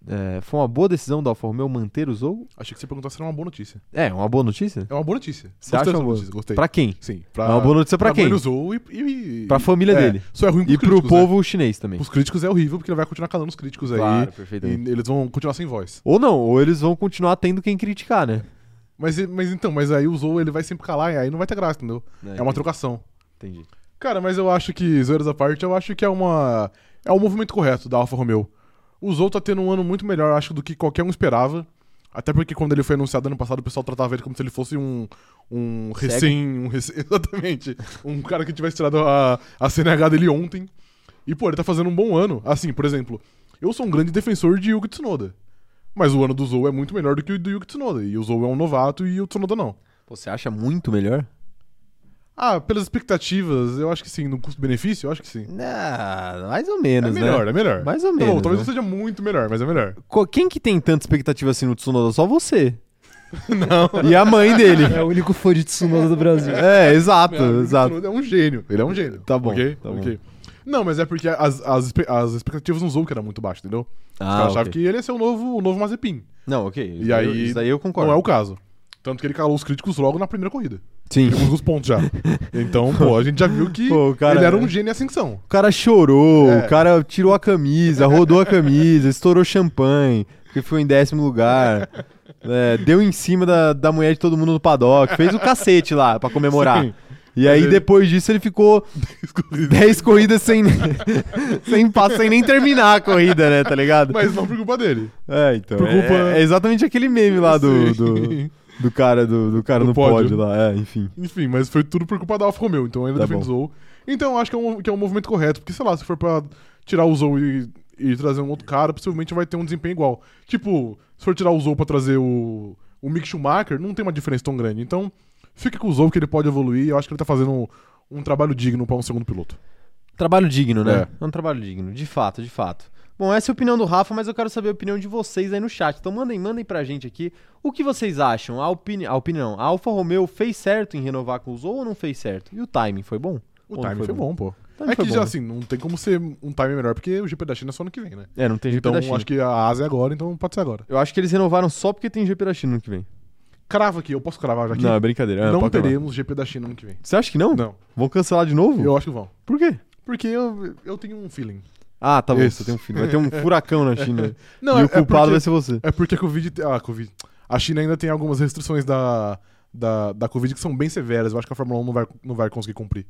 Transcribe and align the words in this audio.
é, 0.05 0.39
foi 0.41 0.59
uma 0.59 0.67
boa 0.67 0.89
decisão 0.89 1.23
da 1.23 1.29
Alfa 1.31 1.47
Romeo 1.47 1.69
manter 1.69 2.09
o 2.09 2.13
Zou? 2.13 2.45
Achei 2.57 2.73
que 2.73 2.79
você 2.81 2.87
perguntou 2.87 3.09
se 3.09 3.15
era 3.17 3.25
uma 3.25 3.31
boa 3.31 3.45
notícia. 3.45 3.81
É, 3.93 4.11
uma 4.13 4.27
boa 4.27 4.43
notícia? 4.43 4.85
É 4.89 4.93
uma 4.93 5.03
boa 5.03 5.15
notícia. 5.15 5.49
Você 5.59 5.75
acha 5.75 5.89
uma 5.91 5.99
boa? 6.01 6.13
notícia, 6.15 6.31
Gostei. 6.33 6.55
Pra 6.55 6.67
quem? 6.67 6.95
Sim. 6.99 7.23
É 7.37 7.41
uma 7.41 7.61
boa 7.61 7.75
notícia 7.75 7.97
pra 7.97 8.11
quem? 8.13 8.25
Ele 8.25 8.33
usou 8.33 8.73
e, 8.75 8.81
e, 8.91 9.43
e- 9.43 9.47
Pra 9.47 9.59
família 9.59 9.93
é, 9.93 9.95
dele. 9.95 10.21
Só 10.33 10.47
é 10.47 10.49
ruim 10.49 10.65
pros 10.65 10.73
E 10.75 10.77
pro 10.77 10.89
críticos, 10.89 11.09
povo 11.09 11.43
chinês 11.43 11.79
também. 11.79 11.97
Né? 11.99 12.01
Os 12.01 12.09
críticos 12.09 12.43
é 12.43 12.49
horrível, 12.49 12.77
porque 12.79 12.91
ele 12.91 12.97
vai 12.97 13.05
continuar 13.05 13.29
calando 13.29 13.49
os 13.49 13.55
críticos 13.55 13.91
aí. 13.93 13.97
Claro, 13.99 14.29
E 14.29 14.33
perfeitamente. 14.33 14.89
eles 14.89 15.07
vão 15.07 15.29
continuar 15.29 15.53
sem 15.53 15.65
voz. 15.65 16.01
Ou 16.03 16.19
não, 16.19 16.37
ou 16.37 16.61
eles 16.61 16.81
vão 16.81 16.95
continuar 16.95 17.35
tendo 17.37 17.61
quem 17.61 17.77
criticar, 17.77 18.27
né? 18.27 18.41
Mas, 18.97 19.17
mas 19.27 19.51
então, 19.51 19.71
mas 19.71 19.91
aí 19.91 20.07
usou, 20.07 20.39
ele 20.39 20.51
vai 20.51 20.63
sempre 20.63 20.85
calar 20.85 21.13
e 21.13 21.17
aí 21.17 21.29
não 21.29 21.37
vai 21.37 21.47
ter 21.47 21.55
graça, 21.55 21.79
entendeu? 21.79 22.03
É, 22.23 22.27
uma 22.27 22.33
entendi, 22.35 22.53
trocação. 22.53 22.99
Entendi. 23.37 23.65
Cara, 23.99 24.21
mas 24.21 24.37
eu 24.37 24.49
acho 24.49 24.73
que, 24.73 25.03
zoeiras 25.03 25.27
à 25.27 25.33
parte, 25.33 25.63
eu 25.63 25.75
acho 25.75 25.95
que 25.95 26.05
é 26.05 26.09
uma. 26.09 26.69
É 27.05 27.11
um 27.11 27.19
movimento 27.19 27.53
correto 27.53 27.89
da 27.89 27.97
Alfa 27.97 28.15
Romeo. 28.15 28.49
O 29.01 29.13
Zou 29.13 29.29
tá 29.29 29.41
tendo 29.41 29.61
um 29.61 29.71
ano 29.71 29.83
muito 29.83 30.05
melhor, 30.05 30.37
acho, 30.37 30.53
do 30.53 30.63
que 30.63 30.75
qualquer 30.75 31.03
um 31.03 31.09
esperava. 31.09 31.67
Até 32.13 32.31
porque 32.31 32.53
quando 32.53 32.73
ele 32.73 32.83
foi 32.83 32.93
anunciado 32.93 33.27
ano 33.27 33.35
passado, 33.35 33.59
o 33.59 33.63
pessoal 33.63 33.83
tratava 33.83 34.13
ele 34.13 34.21
como 34.21 34.35
se 34.35 34.41
ele 34.41 34.49
fosse 34.49 34.77
um. 34.77 35.07
Um 35.51 35.91
Cego? 35.95 36.13
recém. 36.13 36.47
Um 36.47 36.67
recém 36.67 36.95
exatamente. 37.03 37.75
Um 38.05 38.21
cara 38.21 38.45
que 38.45 38.53
tivesse 38.53 38.77
tirado 38.77 38.99
a, 38.99 39.39
a 39.59 39.69
CNH 39.69 40.09
dele 40.09 40.29
ontem. 40.29 40.69
E, 41.25 41.33
pô, 41.33 41.49
ele 41.49 41.57
tá 41.57 41.63
fazendo 41.63 41.89
um 41.89 41.95
bom 41.95 42.15
ano. 42.15 42.41
Assim, 42.45 42.71
por 42.71 42.85
exemplo, 42.85 43.19
eu 43.61 43.73
sou 43.73 43.85
um 43.85 43.89
grande 43.89 44.11
defensor 44.11 44.59
de 44.59 44.71
Yuki 44.71 44.87
Tsunoda. 44.87 45.33
Mas 45.95 46.13
o 46.13 46.23
ano 46.23 46.33
do 46.33 46.45
Zou 46.45 46.67
é 46.67 46.71
muito 46.71 46.93
melhor 46.93 47.15
do 47.15 47.23
que 47.23 47.33
o 47.33 47.39
do 47.39 47.49
Yuki 47.51 47.67
Tsunoda. 47.67 48.03
E 48.03 48.17
o 48.17 48.23
Zou 48.23 48.43
é 48.43 48.47
um 48.47 48.55
novato 48.55 49.05
e 49.05 49.21
o 49.21 49.27
Tsunoda 49.27 49.55
não. 49.55 49.75
Você 50.07 50.29
acha 50.29 50.49
muito 50.49 50.91
melhor? 50.91 51.25
Ah, 52.35 52.59
pelas 52.59 52.83
expectativas, 52.83 53.77
eu 53.77 53.91
acho 53.91 54.03
que 54.03 54.09
sim. 54.09 54.27
No 54.27 54.39
custo-benefício, 54.39 55.05
eu 55.07 55.11
acho 55.11 55.21
que 55.21 55.27
sim. 55.27 55.45
Ah, 55.59 56.47
mais 56.49 56.67
ou 56.67 56.81
menos, 56.81 57.15
é 57.15 57.19
melhor, 57.19 57.45
né? 57.45 57.51
é 57.51 57.53
melhor. 57.53 57.83
Mais 57.83 58.03
ou 58.03 58.09
Tá 58.11 58.17
menos. 58.17 58.33
bom, 58.35 58.41
talvez 58.41 58.59
né? 58.59 58.65
não 58.65 58.73
seja 58.73 58.81
muito 58.81 59.21
melhor, 59.21 59.47
mas 59.49 59.61
é 59.61 59.65
melhor. 59.65 59.93
Co- 60.07 60.25
Quem 60.25 60.49
que 60.49 60.59
tem 60.59 60.79
tanta 60.81 61.03
expectativa 61.03 61.51
assim 61.51 61.67
no 61.67 61.75
Tsunoda? 61.75 62.11
Só 62.11 62.25
você. 62.25 62.73
Não. 63.49 64.09
E 64.09 64.15
a 64.15 64.25
mãe 64.25 64.55
dele. 64.57 64.83
É 64.95 65.01
o 65.03 65.07
único 65.07 65.31
fã 65.33 65.53
de 65.53 65.63
Tsunoda 65.63 66.09
do 66.09 66.15
Brasil. 66.15 66.55
É, 66.55 66.93
exato, 66.93 67.35
Meu 67.35 67.43
amigo 67.43 67.61
exato. 67.61 67.87
Tsunoda 67.89 68.07
É 68.07 68.09
um 68.11 68.21
gênio. 68.23 68.65
Ele 68.69 68.81
é 68.81 68.85
um 68.85 68.93
gênio. 68.95 69.21
Tá 69.25 69.37
bom, 69.37 69.51
Ok? 69.51 69.75
tá 69.81 69.89
bom. 69.89 69.97
Ok. 69.99 70.19
Não, 70.65 70.83
mas 70.83 70.99
é 70.99 71.05
porque 71.05 71.27
as, 71.27 71.61
as, 71.61 71.93
as 72.07 72.31
expectativas 72.33 72.81
no 72.81 72.89
Zou 72.89 73.05
que 73.05 73.13
era 73.13 73.21
muito 73.21 73.41
baixo, 73.41 73.61
entendeu? 73.61 73.81
Os 73.81 74.21
Ah, 74.21 74.25
caras 74.25 74.41
achavam 74.47 74.61
ok. 74.61 74.71
que 74.71 74.79
ele 74.87 74.97
ia 74.97 75.03
ser 75.03 75.11
o 75.11 75.17
novo, 75.17 75.57
o 75.57 75.61
novo 75.61 75.79
Mazepin. 75.79 76.23
Não, 76.47 76.67
ok. 76.67 76.83
E 76.83 77.01
Isso 77.03 77.13
aí- 77.13 77.45
Isso 77.45 77.55
daí 77.55 77.69
eu 77.69 77.79
concordo. 77.79 78.09
Não 78.09 78.15
é 78.15 78.19
o 78.19 78.23
caso. 78.23 78.57
Tanto 79.01 79.19
que 79.19 79.27
ele 79.27 79.33
calou 79.33 79.53
os 79.55 79.63
críticos 79.63 79.97
logo 79.97 80.17
na 80.17 80.27
primeira 80.27 80.49
corrida. 80.49 80.79
Sim. 81.09 81.29
Pegou 81.29 81.53
os 81.53 81.61
pontos 81.61 81.87
já. 81.87 81.99
Então, 82.53 82.93
pô, 82.95 83.17
a 83.17 83.23
gente 83.23 83.39
já 83.39 83.47
viu 83.47 83.69
que 83.71 83.89
Pô, 83.89 84.15
cara- 84.17 84.35
ele 84.35 84.45
era 84.45 84.55
um 84.55 84.67
gênio 84.67 84.89
em 84.89 84.91
ascensão. 84.91 85.39
O 85.43 85.47
cara 85.49 85.71
chorou, 85.71 86.49
É. 86.49 86.59
o 86.65 86.69
cara 86.69 87.03
tirou 87.03 87.33
a 87.33 87.39
camisa, 87.39 88.05
rodou 88.07 88.39
a 88.39 88.45
camisa, 88.45 89.09
estourou 89.09 89.43
champanhe. 89.43 90.25
porque 90.45 90.61
ficou 90.61 90.77
em 90.79 90.85
décimo 90.85 91.23
lugar. 91.23 91.89
É, 92.41 92.77
deu 92.77 93.01
em 93.01 93.11
cima 93.11 93.43
da, 93.45 93.73
da 93.73 93.91
mulher 93.91 94.13
de 94.13 94.19
todo 94.19 94.37
mundo 94.37 94.51
no 94.53 94.59
paddock. 94.59 95.15
Fez 95.15 95.33
o 95.33 95.39
cacete 95.39 95.95
lá 95.95 96.19
pra 96.19 96.29
comemorar. 96.29 96.83
Sim. 96.83 96.93
E 97.35 97.47
aí, 97.47 97.67
depois 97.67 98.09
disso, 98.09 98.31
ele 98.31 98.39
ficou 98.39 98.85
10 99.69 100.01
corridas 100.01 100.41
sem, 100.41 100.63
sem, 101.67 101.89
passo, 101.91 102.17
sem 102.17 102.29
nem 102.29 102.43
terminar 102.43 102.95
a 102.97 103.01
corrida, 103.01 103.49
né? 103.49 103.63
Tá 103.63 103.73
ligado? 103.75 104.13
Mas 104.13 104.33
não 104.33 104.45
por 104.45 104.55
culpa 104.57 104.77
dele. 104.77 105.09
É, 105.27 105.55
então. 105.55 105.77
Por 105.77 105.87
é- 105.87 105.91
culpa- 106.01 106.13
É, 106.35 106.41
exatamente 106.41 106.85
aquele 106.85 107.09
meme 107.09 107.39
lá 107.39 107.57
do, 107.57 107.93
do, 107.93 108.49
do 108.79 108.91
cara, 108.91 109.25
do, 109.25 109.51
do 109.51 109.63
cara 109.63 109.83
Do 109.83 109.87
no 109.87 109.93
pódio. 109.93 110.15
pódio 110.15 110.37
lá. 110.37 110.69
É, 110.71 110.75
enfim. 110.75 111.09
Enfim, 111.17 111.47
mas 111.47 111.69
foi 111.69 111.83
tudo 111.83 112.05
por 112.05 112.17
culpa 112.17 112.37
da 112.37 112.45
Alfa 112.45 112.59
Romeo, 112.59 112.85
então 112.85 113.07
ele 113.07 113.17
Tá 113.17 113.23
defende 113.25 113.39
bom. 113.41 113.45
Zou. 113.45 113.71
Então 114.07 114.33
eu 114.33 114.37
acho 114.37 114.51
que 114.51 114.55
é, 114.55 114.59
um, 114.59 114.81
que 114.81 114.89
é 114.89 114.93
um 114.93 114.97
movimento 114.97 115.27
correto, 115.29 115.59
porque 115.61 115.73
sei 115.73 115.85
lá, 115.85 115.95
se 115.97 116.03
for 116.03 116.17
pra 116.17 116.43
tirar 116.85 117.05
o 117.05 117.15
Zou 117.15 117.39
e, 117.39 117.69
e 117.97 118.15
trazer 118.17 118.41
um 118.41 118.49
outro 118.49 118.65
cara, 118.65 118.93
possivelmente 118.93 119.33
vai 119.33 119.45
ter 119.45 119.55
um 119.57 119.63
desempenho 119.63 119.93
igual. 119.93 120.21
Tipo, 120.47 120.97
se 121.17 121.23
for 121.25 121.33
tirar 121.33 121.51
o 121.51 121.59
Zou 121.59 121.75
pra 121.75 121.85
trazer 121.85 122.17
o, 122.17 122.75
o 123.01 123.09
Mick 123.09 123.27
Schumacher, 123.27 123.79
não 123.79 123.93
tem 123.93 124.03
uma 124.03 124.11
diferença 124.11 124.43
tão 124.43 124.55
grande. 124.57 124.81
Então, 124.81 125.11
fica 125.55 125.77
com 125.79 125.87
o 125.87 125.93
Zou 125.93 126.09
que 126.11 126.17
ele 126.19 126.27
pode 126.27 126.47
evoluir, 126.47 126.87
eu 126.89 126.97
acho 126.97 127.07
que 127.07 127.13
ele 127.13 127.19
tá 127.19 127.25
fazendo 127.25 127.51
um, 127.51 127.67
um 128.11 128.21
trabalho 128.23 128.53
digno 128.55 128.85
pra 128.85 128.95
um 128.95 129.01
segundo 129.01 129.25
piloto. 129.25 129.57
Trabalho 130.17 130.47
digno, 130.47 130.83
né? 130.83 131.07
É. 131.19 131.23
É. 131.23 131.25
um 131.25 131.31
trabalho 131.31 131.59
digno, 131.61 131.91
de 131.91 132.05
fato, 132.05 132.41
de 132.41 132.49
fato. 132.49 132.91
Bom, 133.17 133.31
essa 133.33 133.49
é 133.49 133.51
a 133.51 133.53
opinião 133.53 133.77
do 133.77 133.85
Rafa, 133.85 134.13
mas 134.13 134.27
eu 134.27 134.33
quero 134.33 134.49
saber 134.49 134.69
a 134.69 134.71
opinião 134.71 134.97
de 134.97 135.07
vocês 135.07 135.53
aí 135.53 135.59
no 135.59 135.69
chat. 135.69 135.97
Então 135.99 136.11
mandem, 136.11 136.39
mandem 136.39 136.65
pra 136.65 136.83
gente 136.83 137.05
aqui 137.05 137.31
o 137.61 137.71
que 137.71 137.83
vocês 137.83 138.19
acham. 138.19 138.61
A, 138.61 138.67
opini 138.69 139.05
a 139.05 139.15
opinião, 139.15 139.55
a 139.59 139.63
Alfa 139.63 139.91
Romeo 139.91 140.25
fez 140.25 140.57
certo 140.57 140.97
em 140.97 141.01
renovar 141.01 141.39
com 141.39 141.51
o 141.53 141.57
Zou 141.57 141.75
ou 141.77 141.85
não 141.85 141.93
fez 141.95 142.17
certo? 142.17 142.53
E 142.53 142.59
o 142.59 142.65
timing 142.67 143.03
foi 143.03 143.19
bom? 143.19 143.39
O 143.69 143.75
Ou 143.77 143.81
timing 143.81 144.03
foi 144.03 144.13
bom, 144.15 144.35
pô. 144.35 144.53
É 144.79 144.85
foi 144.85 144.95
que 144.95 145.03
bom, 145.03 145.13
já 145.13 145.19
né? 145.19 145.23
assim, 145.23 145.39
não 145.39 145.61
tem 145.61 145.77
como 145.79 145.97
ser 145.97 146.19
um 146.41 146.51
timing 146.51 146.75
melhor, 146.75 146.95
porque 146.95 147.21
o 147.21 147.27
GP 147.27 147.45
da 147.45 147.55
China 147.55 147.69
é 147.69 147.71
só 147.71 147.83
ano 147.83 147.91
que 147.91 148.01
vem, 148.01 148.15
né? 148.15 148.25
É, 148.35 148.49
não 148.49 148.57
tem 148.57 148.71
GP 148.71 148.79
Então 148.79 148.91
da 148.91 149.01
China. 149.01 149.15
acho 149.15 149.25
que 149.25 149.39
a 149.39 149.67
asa 149.67 149.83
é 149.83 149.85
agora, 149.85 150.13
então 150.13 150.35
pode 150.35 150.55
ser 150.55 150.61
agora. 150.61 150.83
Eu 150.89 150.97
acho 150.97 151.13
que 151.13 151.19
eles 151.19 151.31
renovaram 151.31 151.69
só 151.69 151.93
porque 151.93 152.09
tem 152.09 152.25
GP 152.25 152.43
da 152.45 152.53
China 152.53 152.73
no 152.73 152.81
que 152.81 152.89
vem. 152.89 153.05
Crava 153.73 154.01
aqui, 154.01 154.11
eu 154.11 154.21
posso 154.21 154.39
cravar 154.39 154.67
já 154.67 154.75
aqui? 154.75 154.83
Não, 154.83 154.93
é 154.93 154.99
brincadeira. 154.99 155.41
É, 155.41 155.51
não 155.51 155.59
pode 155.59 155.71
cravar. 155.71 155.89
teremos 155.89 156.13
GP 156.13 156.35
da 156.35 156.45
China 156.45 156.67
ano 156.67 156.75
que 156.75 156.85
vem. 156.85 156.95
Você 157.01 157.15
acha 157.15 157.31
que 157.31 157.39
não? 157.39 157.55
Não, 157.55 157.73
Vão 157.95 158.07
cancelar 158.07 158.45
de 158.45 158.53
novo? 158.53 158.83
eu 158.83 158.95
acho 158.95 159.07
que 159.07 159.11
vão. 159.11 159.27
Por 159.43 159.57
quê? 159.57 159.79
Porque 160.05 160.27
eu, 160.27 160.75
eu 160.85 160.95
tenho 160.95 161.17
um 161.17 161.27
feeling. 161.27 161.59
Ah, 161.99 162.21
tá 162.21 162.35
bom, 162.35 162.41
Isso. 162.43 162.57
você 162.57 162.65
tem 162.65 162.75
um 162.75 162.77
filho. 162.77 162.99
Vai 162.99 163.07
ter 163.07 163.17
um 163.17 163.31
furacão 163.31 163.83
na 163.83 163.95
China. 163.95 164.35
Não, 164.61 164.77
e 164.77 164.81
é, 164.83 164.85
o 164.85 164.89
culpado 164.89 165.01
é 165.01 165.17
porque, 165.21 165.31
vai 165.31 165.39
ser 165.39 165.49
você. 165.49 165.79
é 165.81 165.91
porque 165.91 166.13
a 166.13 166.17
Covid. 166.19 166.61
Ah, 166.61 166.79
Covid. 166.79 167.11
A 167.49 167.57
China 167.57 167.81
ainda 167.81 167.97
tem 167.97 168.11
algumas 168.11 168.39
restrições 168.39 168.85
da, 168.85 169.39
da, 169.73 170.13
da 170.13 170.29
Covid 170.29 170.53
que 170.53 170.59
são 170.59 170.77
bem 170.77 170.87
severas. 170.87 171.33
Eu 171.33 171.39
acho 171.39 171.47
que 171.47 171.53
a 171.53 171.55
Fórmula 171.55 171.81
1 171.81 171.83
não 171.83 171.93
vai, 171.93 172.07
não 172.23 172.35
vai 172.35 172.51
conseguir 172.51 172.75
cumprir. 172.75 173.07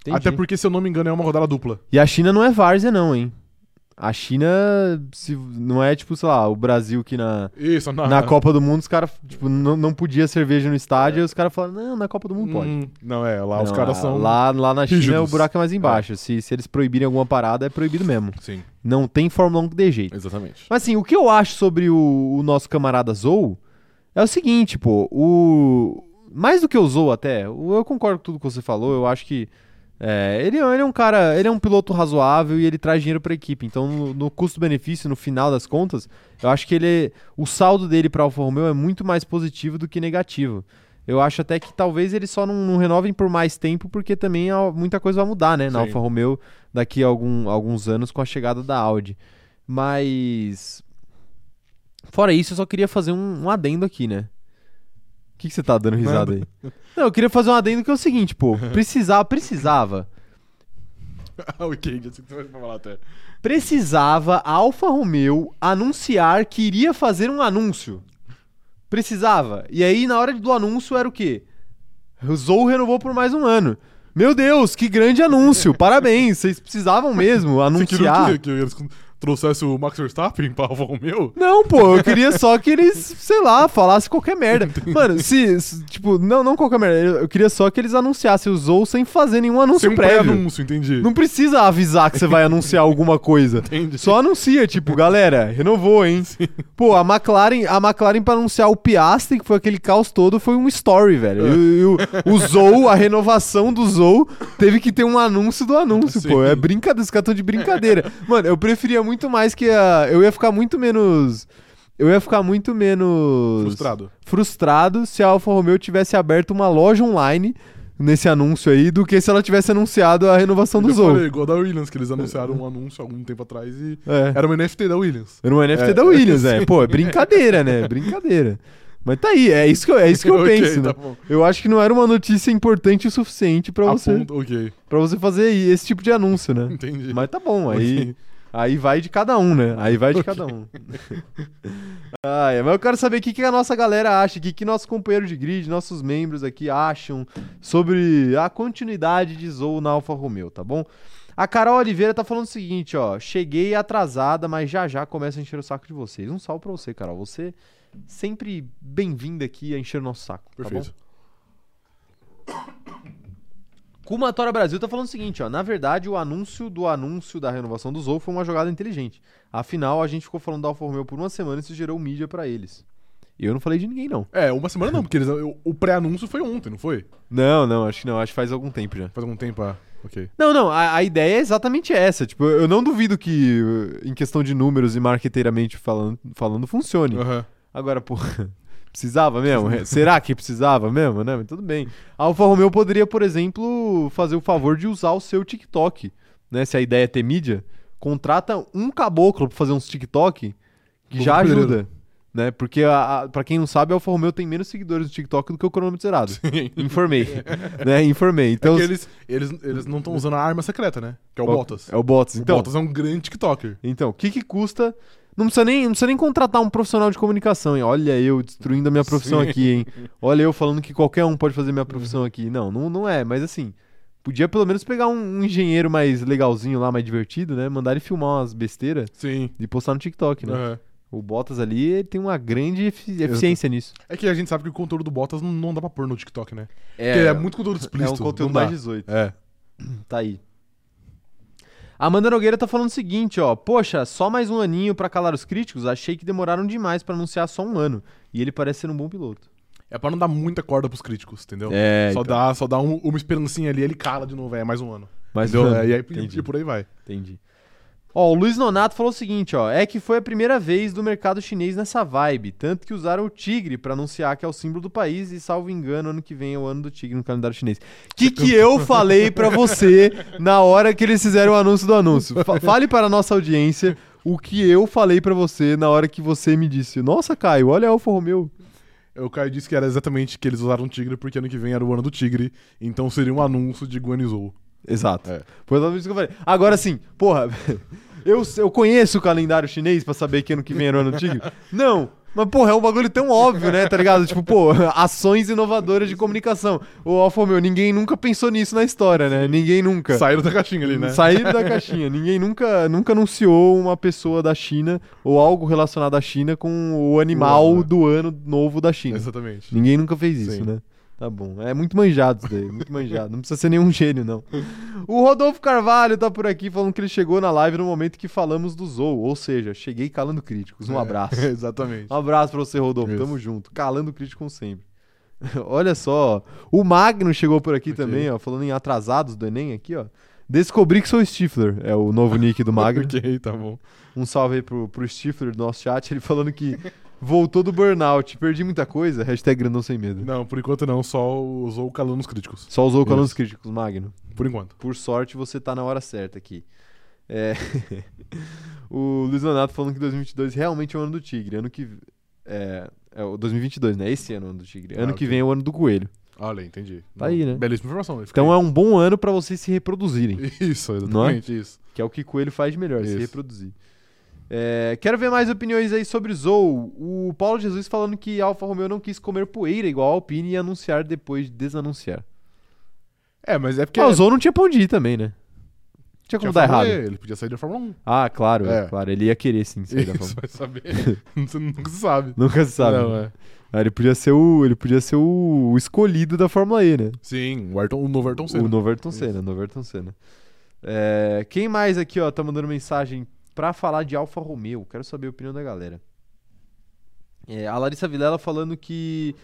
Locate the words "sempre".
158.06-158.68, 324.50-324.84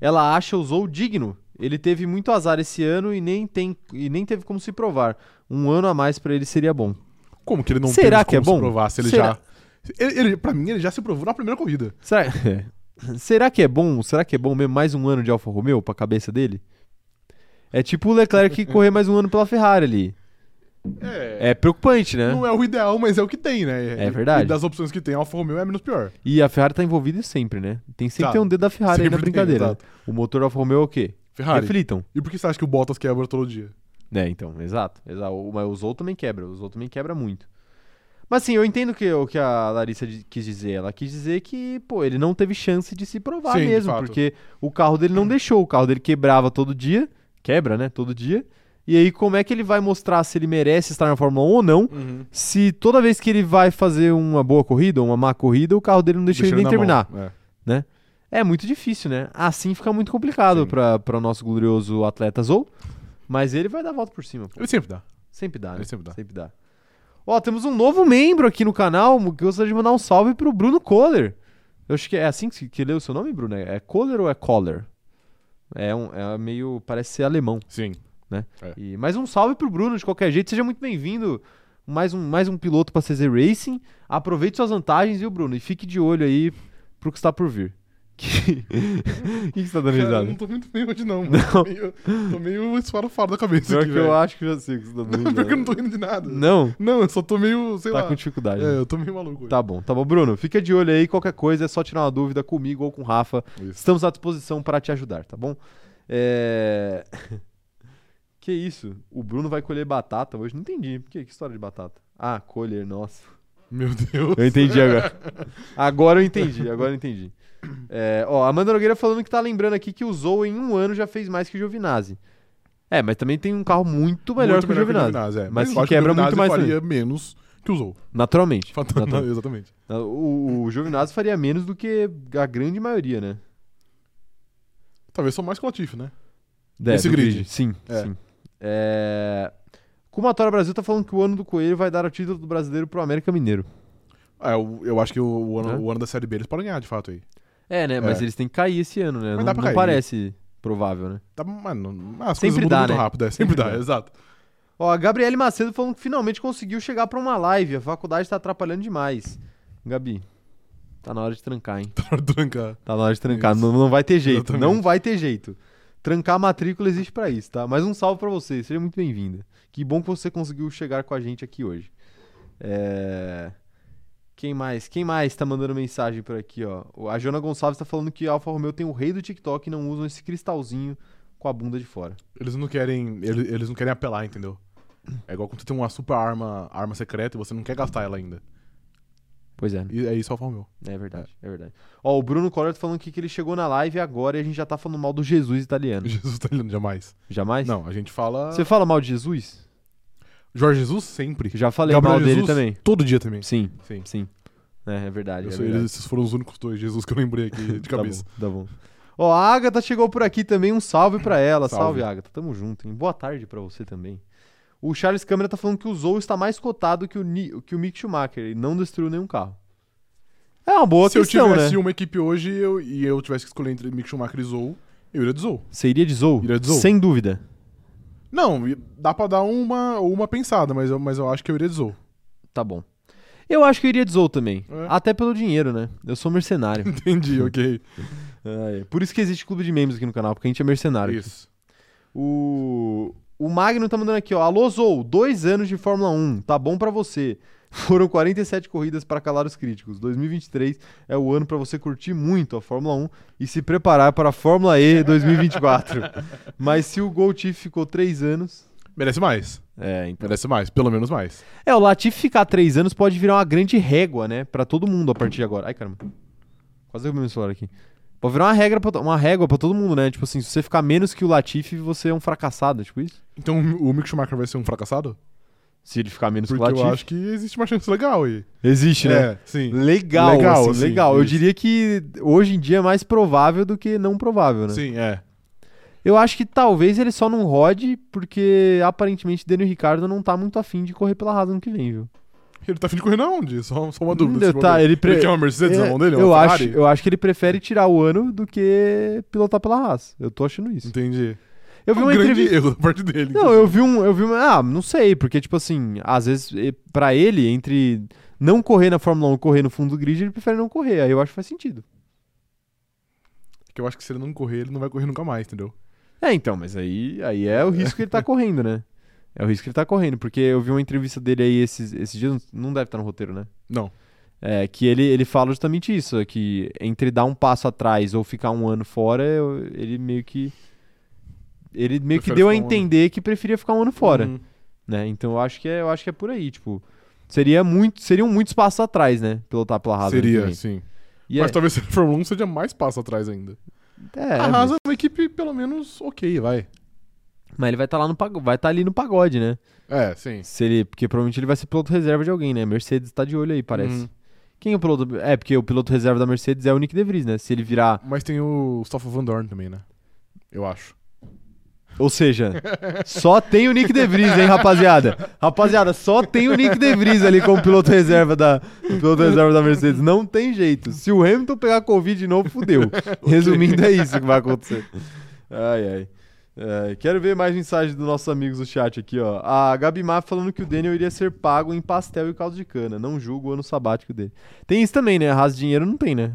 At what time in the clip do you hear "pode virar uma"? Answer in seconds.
262.92-263.44, 268.20-268.52